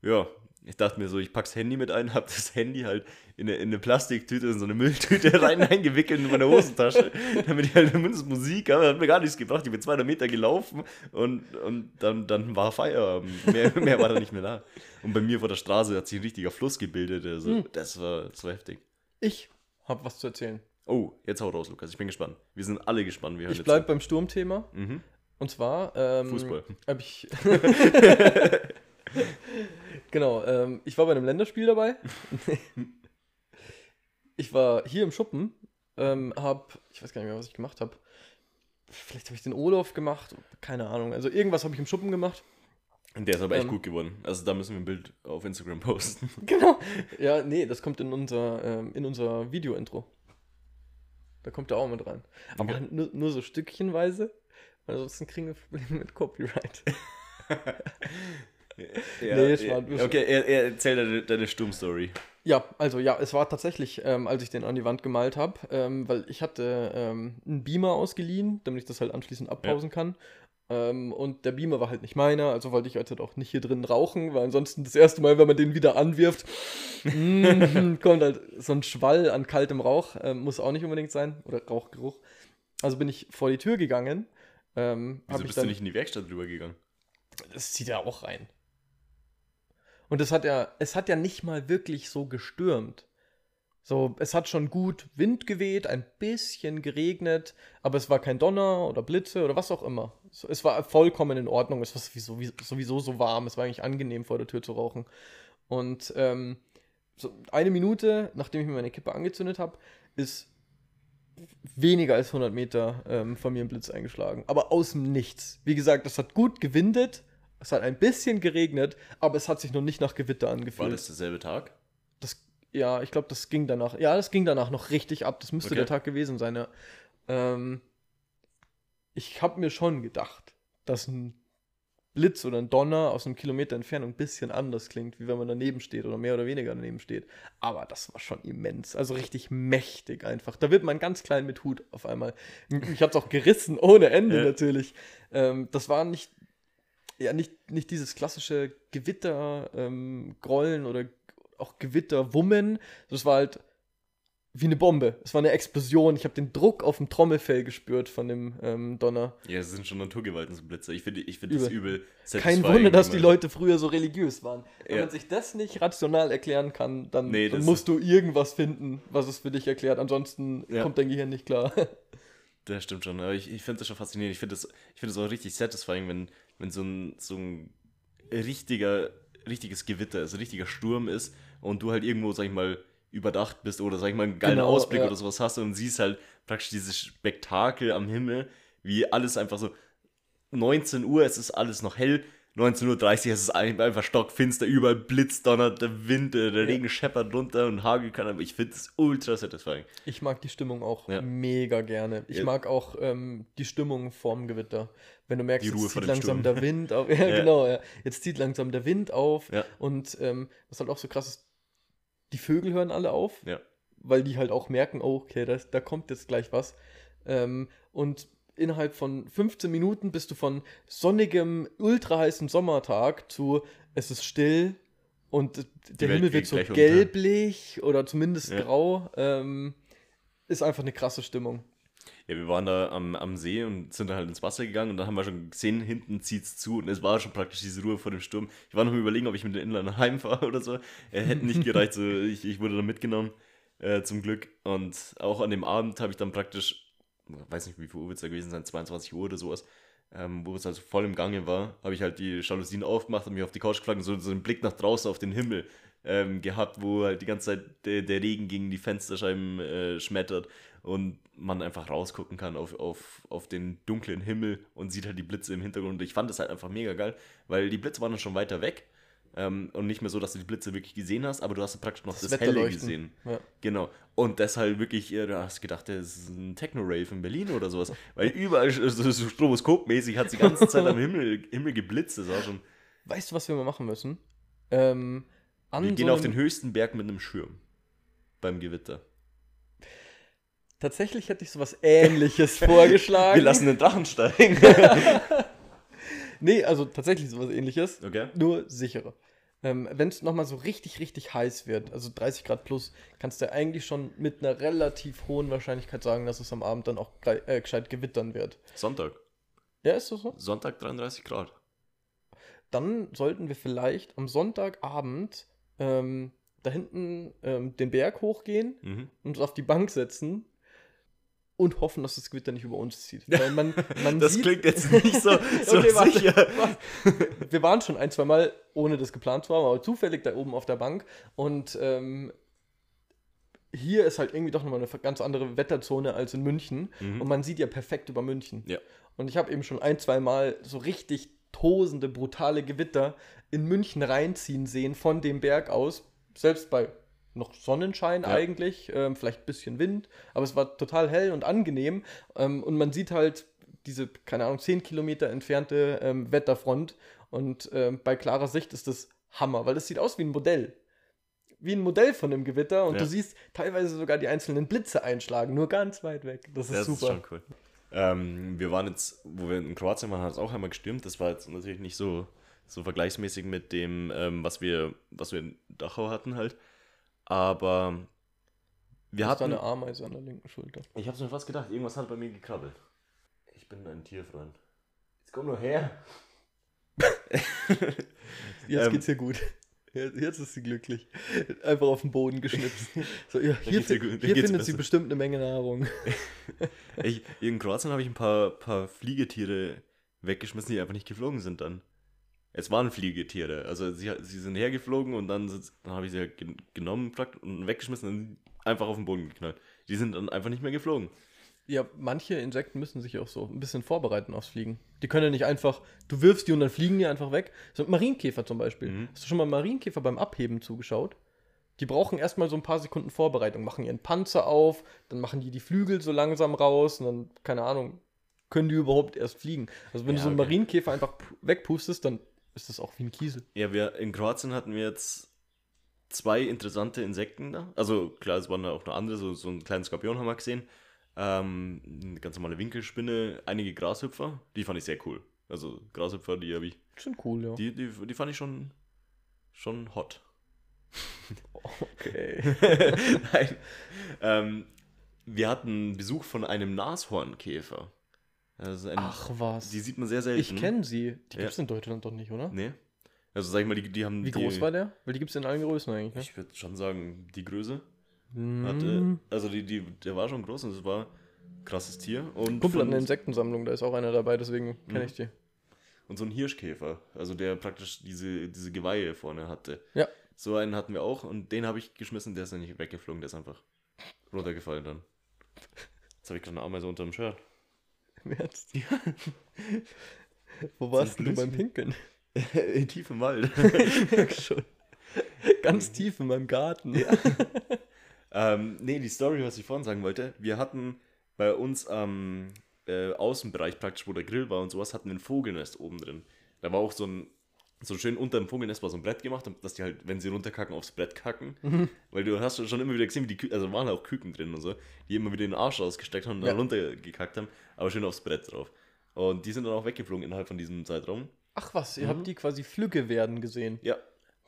[0.01, 0.27] ja,
[0.65, 3.05] ich dachte mir so, ich pack's Handy mit ein, hab das Handy halt
[3.35, 7.11] in eine, in eine Plastiktüte, in so eine Mülltüte rein eingewickelt in meine Hosentasche,
[7.47, 8.87] damit ich halt mindestens Musik habe.
[8.87, 9.65] Hat mir gar nichts gebracht.
[9.65, 13.47] Ich bin 200 Meter gelaufen und, und dann, dann war Feierabend.
[13.51, 14.63] Mehr, mehr war da nicht mehr da.
[15.01, 17.25] Und bei mir vor der Straße hat sich ein richtiger Fluss gebildet.
[17.25, 17.65] Also, Hm.
[17.73, 18.79] das, war, das war heftig.
[19.19, 19.49] Ich
[19.85, 20.59] habe was zu erzählen.
[20.85, 21.89] Oh, jetzt hau raus, Lukas.
[21.89, 22.35] Ich bin gespannt.
[22.55, 23.37] Wir sind alle gespannt.
[23.37, 24.67] Wir hören Ich jetzt bleibe beim Sturmthema.
[24.73, 25.01] Mhm.
[25.39, 25.93] Und zwar.
[25.95, 26.63] Ähm, Fußball.
[26.87, 27.27] Hab ich.
[30.11, 31.95] Genau, ähm, ich war bei einem Länderspiel dabei.
[34.35, 35.53] ich war hier im Schuppen,
[35.97, 37.97] ähm, hab, ich weiß gar nicht mehr, was ich gemacht habe.
[38.89, 41.13] Vielleicht habe ich den Olaf gemacht, keine Ahnung.
[41.13, 42.43] Also irgendwas habe ich im Schuppen gemacht.
[43.15, 43.69] Und der ist aber echt Ähm.
[43.71, 44.17] gut geworden.
[44.23, 46.29] Also da müssen wir ein Bild auf Instagram posten.
[46.45, 46.79] Genau.
[47.19, 50.03] Ja, nee, das kommt in unser, ähm, in unser Video-Intro.
[51.43, 52.23] Da kommt er auch mit rein.
[52.57, 52.87] Aber Okay.
[52.89, 54.33] nur, nur so stückchenweise.
[54.87, 56.83] Ansonsten kriegen wir Probleme mit Copyright.
[59.21, 62.09] Ja, Nee, es ja, war- okay, er, er erzähl deine, deine Sturmstory.
[62.45, 65.59] Ja, also ja, es war tatsächlich, ähm, als ich den an die Wand gemalt habe,
[65.71, 70.15] ähm, weil ich hatte ähm, einen Beamer ausgeliehen, damit ich das halt anschließend abpausen kann.
[70.69, 73.61] Ähm, und der Beamer war halt nicht meiner, also wollte ich halt auch nicht hier
[73.61, 76.45] drin rauchen, weil ansonsten das erste Mal, wenn man den wieder anwirft,
[77.05, 81.41] mm, kommt halt so ein Schwall an kaltem Rauch, ähm, muss auch nicht unbedingt sein,
[81.45, 82.17] oder Rauchgeruch.
[82.81, 84.25] Also bin ich vor die Tür gegangen.
[84.75, 86.75] Ähm, Wieso bist dann, du nicht in die Werkstatt drüber gegangen?
[87.53, 88.47] das zieht ja auch rein.
[90.09, 93.05] Und es hat ja, es hat ja nicht mal wirklich so gestürmt.
[93.85, 98.87] So, es hat schon gut Wind geweht, ein bisschen geregnet, aber es war kein Donner
[98.87, 100.13] oder Blitze oder was auch immer.
[100.47, 101.81] Es war vollkommen in Ordnung.
[101.81, 103.45] Es war sowieso, sowieso so warm.
[103.45, 105.05] Es war eigentlich angenehm, vor der Tür zu rauchen.
[105.67, 106.57] Und ähm,
[107.17, 109.77] so eine Minute, nachdem ich mir meine Kippe angezündet habe,
[110.15, 110.47] ist
[111.75, 114.43] weniger als 100 Meter ähm, von mir ein Blitz eingeschlagen.
[114.47, 115.59] Aber aus dem Nichts.
[115.65, 117.23] Wie gesagt, es hat gut gewindet.
[117.63, 120.91] Es hat ein bisschen geregnet, aber es hat sich noch nicht nach Gewitter War angefühlt.
[120.93, 121.71] das derselbe Tag?
[122.19, 122.43] Das,
[122.73, 123.97] ja, ich glaube, das ging danach.
[123.97, 125.39] Ja, das ging danach noch richtig ab.
[125.39, 125.75] Das müsste Okay.
[125.75, 126.67] der Tag gewesen sein, ja.
[127.29, 127.81] Ähm,
[129.13, 130.53] ich habe mir schon gedacht,
[130.85, 131.33] dass ein
[132.15, 135.47] Blitz oder ein Donner aus einem Kilometer Entfernung ein bisschen anders klingt, wie wenn man
[135.47, 137.27] daneben steht oder mehr oder weniger daneben steht.
[137.59, 138.95] Aber das war schon immens.
[138.95, 140.55] Also richtig mächtig einfach.
[140.55, 142.33] Da wird man ganz klein mit Hut auf einmal.
[142.93, 144.43] Ich habe es auch gerissen, ohne Ende Ja.
[144.43, 144.93] natürlich.
[145.31, 146.31] Ähm, das war nicht,
[147.19, 151.05] ja, nicht, nicht dieses klassische Gewitter, ähm, Grollen oder
[151.57, 152.79] auch Gewitterwummen.
[153.09, 153.59] Das war halt
[154.55, 155.15] wie eine Bombe.
[155.23, 156.15] Es war eine Explosion.
[156.15, 159.33] Ich habe den Druck auf dem Trommelfell gespürt von dem ähm, Donner.
[159.47, 160.93] Ja, es sind schon Naturgewalten, so Blitze.
[160.93, 162.03] Ich finde ich find das übel.
[162.33, 164.63] Kein Wunder, dass die Leute früher so religiös waren.
[164.85, 165.01] Wenn Ja.
[165.03, 169.27] man sich das nicht rational erklären kann, dann, Nee, dann musst du irgendwas finden, was
[169.27, 169.97] es für dich erklärt.
[169.97, 170.83] Ansonsten Ja.
[170.83, 171.73] kommt dein Gehirn nicht klar.
[172.65, 174.31] Das stimmt schon, aber ich, ich finde das schon faszinierend.
[174.31, 174.63] Ich finde das,
[174.95, 176.29] ich find das auch richtig satisfying, wenn,
[176.59, 177.73] wenn so ein, so ein
[178.31, 179.09] richtiger,
[179.47, 183.63] richtiges Gewitter ist, ein richtiger Sturm ist und du halt irgendwo, sag ich mal, überdacht
[183.63, 185.07] bist oder, sag ich mal, einen geilen Genau, Ausblick ja.
[185.07, 186.17] oder sowas hast und siehst halt
[186.47, 188.49] praktisch dieses Spektakel am Himmel,
[188.81, 189.69] wie alles einfach so
[190.51, 192.23] 19 Uhr, es ist alles noch hell,
[192.55, 192.87] 19.30
[193.27, 197.65] Uhr, es ist einfach stockfinster, überall blitzt, donnert, der Wind, äh, der Regen scheppert runter
[197.65, 199.85] und Hagel kann, aber ich finde es ultra satisfying.
[200.05, 201.21] Ich mag die Stimmung auch Ja.
[201.23, 202.25] mega gerne.
[202.27, 202.43] Ich Ja.
[202.43, 204.89] mag auch ähm, die Stimmung vorm Gewitter.
[205.27, 206.43] Wenn du merkst, jetzt zieht langsam Sturm.
[206.43, 207.07] der Wind auf.
[207.09, 207.35] Ja, Ja.
[207.37, 207.67] genau.
[207.67, 207.79] Ja.
[208.03, 209.51] Jetzt zieht langsam der Wind auf.
[209.51, 209.65] Ja.
[209.79, 211.47] Und ähm, was halt auch so krass ist,
[212.33, 213.59] die Vögel hören alle auf, Ja.
[213.97, 216.75] weil die halt auch merken, oh, okay, das, da kommt jetzt gleich was.
[217.25, 223.61] Ähm, und innerhalb von 15 Minuten bist du von sonnigem, ultra heißen Sommertag zu
[223.95, 224.75] es ist still
[225.29, 225.65] und
[225.99, 226.81] der Himmel wird so gleich unter.
[226.81, 228.61] gelblich oder zumindest Ja.
[228.61, 229.09] grau.
[229.17, 229.73] Ähm,
[230.47, 231.63] ist einfach eine krasse Stimmung.
[232.27, 234.97] Ja, wir waren da am, am See und sind dann halt ins Wasser gegangen und
[234.97, 237.97] dann haben wir schon gesehen, hinten zieht's zu und es war schon praktisch diese Ruhe
[237.97, 238.49] vor dem Sturm.
[238.69, 240.79] Ich war noch überlegen, ob ich mit den Inliner heimfahre oder so.
[241.11, 243.31] Er hätte nicht gereicht, so, ich, ich wurde dann mitgenommen,
[243.79, 244.47] äh, zum Glück.
[244.63, 246.82] Und auch an dem Abend habe ich dann praktisch,
[247.27, 249.65] weiß nicht, wie viel Uhr wird es da gewesen sein, 22 Uhr oder sowas,
[250.13, 253.33] ähm, wo es also voll im Gange war, habe ich halt die Jalousien aufgemacht und
[253.33, 255.65] mich auf die Couch geflagen und so, so einen Blick nach draußen auf den Himmel
[256.05, 260.47] ähm, gehabt, wo halt die ganze Zeit der, der Regen gegen die Fensterscheiben äh, schmettert
[260.81, 265.23] und man einfach rausgucken kann auf, auf, auf den dunklen Himmel und sieht halt die
[265.23, 266.01] Blitze im Hintergrund.
[266.01, 267.15] Ich fand das halt einfach mega geil,
[267.47, 268.85] weil die Blitze waren dann schon weiter weg
[269.35, 271.75] ähm, und nicht mehr so, dass du die Blitze wirklich gesehen hast, aber du hast
[271.81, 272.79] praktisch noch das, Helle Wetterleuchten.
[272.79, 273.11] gesehen.
[273.25, 273.39] Ja.
[273.61, 273.89] Genau.
[274.15, 277.91] Und deshalb wirklich, du hast gedacht, das ist ein Techno-Rave in Berlin oder sowas.
[278.15, 282.17] Weil überall so, so stroboskopmäßig hat es die ganze Zeit am Himmel, Himmel geblitzt.
[282.19, 282.59] Das war schon.
[283.05, 284.17] Weißt du, was wir mal machen müssen?
[284.71, 285.25] Ähm,
[285.71, 287.55] Wir so gehen auf einem- den höchsten Berg mit einem Schirm.
[288.39, 289.01] Beim Gewitter.
[290.79, 293.35] Tatsächlich hätte ich sowas ähnliches vorgeschlagen.
[293.37, 294.57] Wir lassen den Drachen steigen.
[296.43, 298.03] Nee, also tatsächlich sowas ähnliches.
[298.03, 298.27] Okay.
[298.35, 299.13] Nur sicherer.
[299.63, 303.49] Ähm, Wenn es nochmal so richtig, richtig heiß wird, also 30 Grad plus, kannst du
[303.49, 307.61] eigentlich schon mit einer relativ hohen Wahrscheinlichkeit sagen, dass es am Abend dann auch äh,
[307.61, 308.59] gescheit gewittern wird.
[308.75, 309.13] Sonntag.
[309.83, 310.33] Ja, ist das so?
[310.37, 311.53] Sonntag 33 Grad.
[312.71, 315.47] Dann sollten wir vielleicht am Sonntagabend
[315.79, 319.09] ähm, da hinten ähm, den Berg hochgehen Mhm.
[319.23, 320.45] uns auf die Bank setzen
[321.55, 323.23] und hoffen, dass das Gewitter nicht über uns zieht.
[323.27, 325.31] Weil man, man Das sieht, klingt jetzt nicht so,
[325.65, 326.47] so Okay, warte, sicher.
[326.57, 326.77] warte.
[327.49, 330.53] Wir waren schon ein, zwei Mal, ohne das geplant zu haben, aber zufällig da oben
[330.53, 331.05] auf der Bank.
[331.35, 332.33] Und ähm,
[333.75, 336.89] hier ist halt irgendwie doch nochmal eine ganz andere Wetterzone als in München.
[336.99, 337.21] Mhm.
[337.21, 338.63] Und man sieht ja perfekt über München.
[338.67, 338.79] Ja.
[339.17, 343.15] Und ich habe eben schon ein, zwei Mal so richtig tosende, brutale Gewitter
[343.51, 346.03] in München reinziehen sehen von dem Berg aus.
[346.35, 346.89] Selbst bei
[347.35, 348.29] noch Sonnenschein Ja.
[348.29, 352.03] eigentlich, ähm, vielleicht ein bisschen Wind, aber es war total hell und angenehm.
[352.35, 353.45] Ähm, und man sieht halt
[353.85, 356.95] diese, keine Ahnung, 10 Kilometer entfernte ähm, Wetterfront.
[357.29, 360.73] Und ähm, bei klarer Sicht ist das Hammer, weil das sieht aus wie ein Modell.
[361.59, 362.99] Wie ein Modell von einem Gewitter und Ja.
[362.99, 366.49] du siehst teilweise sogar die einzelnen Blitze einschlagen, nur ganz weit weg.
[366.53, 367.01] Das ist Das super.
[367.01, 367.41] ist schon cool.
[367.91, 371.05] Ähm, wir waren jetzt, wo wir in Kroatien waren, hat es auch einmal gestürmt.
[371.05, 372.27] Das war jetzt natürlich nicht so,
[372.67, 376.55] so vergleichsmäßig mit dem, ähm, was, wir, was wir in Dachau hatten halt.
[377.33, 377.97] Aber
[379.11, 379.45] wir hatten.
[379.45, 380.81] eine Ameise an der linken Schulter.
[380.93, 382.75] Ich hab's mir fast gedacht, irgendwas hat bei mir gekrabbelt.
[383.55, 384.55] Ich bin ein Tierfreund.
[385.21, 385.89] Jetzt komm nur her.
[388.67, 389.41] Jetzt Ähm, geht's ihr gut.
[389.93, 391.07] Jetzt, jetzt ist sie glücklich.
[391.63, 392.89] Einfach auf den Boden geschnipst.
[393.29, 394.77] So, ja, hier hier geht's findet sie besser.
[394.77, 395.87] bestimmt eine Menge Nahrung.
[397.03, 399.81] Ich, in Kroatien habe ich ein paar, paar Fliegetiere
[400.21, 401.81] weggeschmissen, die einfach nicht geflogen sind dann.
[402.53, 403.65] Es waren Fliegetiere.
[403.65, 405.47] Also sie, sie sind hergeflogen und dann,
[405.83, 407.11] dann habe ich sie halt gen- genommen
[407.41, 409.57] und weggeschmissen und einfach auf den Boden geknallt.
[409.89, 411.09] Die sind dann einfach nicht mehr geflogen.
[411.65, 414.79] Ja, manche Insekten müssen sich auch so ein bisschen vorbereiten aufs Fliegen.
[415.01, 417.51] Die können ja nicht einfach, du wirfst die und dann fliegen die einfach weg.
[417.73, 418.89] So Marienkäfer zum Beispiel.
[418.89, 419.09] Mhm.
[419.13, 421.15] Hast du schon mal Marienkäfer beim Abheben zugeschaut?
[421.79, 425.49] Die brauchen erstmal so ein paar Sekunden Vorbereitung, machen ihren Panzer auf, dann machen die
[425.49, 427.99] die Flügel so langsam raus und dann, keine Ahnung,
[428.51, 429.65] können die überhaupt erst fliegen.
[429.91, 430.45] Also wenn Ja, du so einen okay.
[430.45, 432.19] Marienkäfer einfach pu- wegpustest, dann
[432.55, 433.43] ist das auch wie ein Kiesel.
[433.55, 435.31] Ja, wir in Kroatien hatten wir jetzt
[436.09, 437.73] zwei interessante Insekten da.
[437.75, 440.35] Also klar, es waren da auch noch andere, so, so einen kleinen Skorpion haben wir
[440.35, 440.63] gesehen.
[441.15, 445.21] Ähm, eine ganz normale Winkelspinne, einige Grashüpfer, die fand ich sehr cool.
[445.49, 447.55] Also Grashüpfer, die habe ich, Schon cool, ja.
[447.55, 448.71] die, die, die fand ich schon,
[449.51, 450.21] schon hot.
[451.93, 452.55] Okay.
[453.33, 453.55] Nein.
[454.21, 454.65] Ähm,
[455.25, 457.91] wir hatten Besuch von einem Nashornkäfer.
[458.57, 459.69] Also ein, Ach was.
[459.71, 460.39] Die sieht man sehr selten.
[460.41, 461.17] ich kenne sie.
[461.31, 461.43] Die Ja.
[461.43, 462.49] gibt es in Deutschland doch nicht, oder?
[462.49, 462.71] Nee.
[463.33, 464.93] Also sag ich mal, die, die haben Wie die, groß war der?
[465.05, 466.21] Weil die gibt es in allen Größen eigentlich, ne?
[466.21, 467.81] Ich würde schon sagen, die Größe.
[468.33, 468.65] Mhm.
[468.67, 472.31] Hatte, also die, die, der war schon groß und es war ein krasses Tier.
[472.35, 475.05] Und, Kumpel hat eine Insektensammlung, da ist auch einer dabei, deswegen kenne Mhm.
[475.05, 475.29] ich die.
[476.07, 479.81] und so ein Hirschkäfer, also der praktisch diese, diese Geweihe vorne hatte.
[479.95, 480.07] Ja.
[480.35, 483.21] So einen hatten wir auch und den habe ich geschmissen, der ist dann nicht weggeflogen,
[483.21, 483.61] der ist einfach
[484.31, 485.01] runtergefallen dann.
[486.17, 487.37] Jetzt habe ich gerade eine Ameise unter dem Shirt.
[488.25, 488.73] Im Ernst?
[490.79, 491.51] Wo warst du beim.
[491.51, 491.95] Pinkeln?
[492.73, 493.51] In tiefem Wald.
[494.41, 494.63] Schon.
[495.61, 496.95] Ganz tief in meinem Garten.
[496.95, 497.11] Ja.
[498.31, 500.99] ähm, nee, die Story, was ich vorhin sagen wollte, wir hatten
[501.37, 502.47] bei uns am
[502.87, 506.23] äh, Außenbereich praktisch, wo der Grill war und sowas, hatten wir ein Vogelnest oben drin.
[506.61, 507.27] Da war auch so ein,
[507.83, 510.29] so schön unter dem Vogelnest war so ein Brett gemacht, dass die halt, wenn sie
[510.29, 511.55] runterkacken, aufs Brett kacken.
[511.61, 511.89] Mhm.
[512.11, 514.53] Weil du hast schon immer wieder gesehen, wie die Küken, also waren auch Küken drin
[514.53, 514.75] und so,
[515.09, 516.55] die immer wieder den Arsch ausgesteckt haben und dann Ja.
[516.57, 518.71] runtergekackt haben, aber schön aufs Brett drauf.
[519.13, 521.27] Und die sind dann auch weggeflogen innerhalb von diesem Zeitraum.
[521.55, 522.09] Ach was, ihr Mhm.
[522.09, 523.79] habt die quasi Flügge werden gesehen.
[523.83, 523.97] Ja,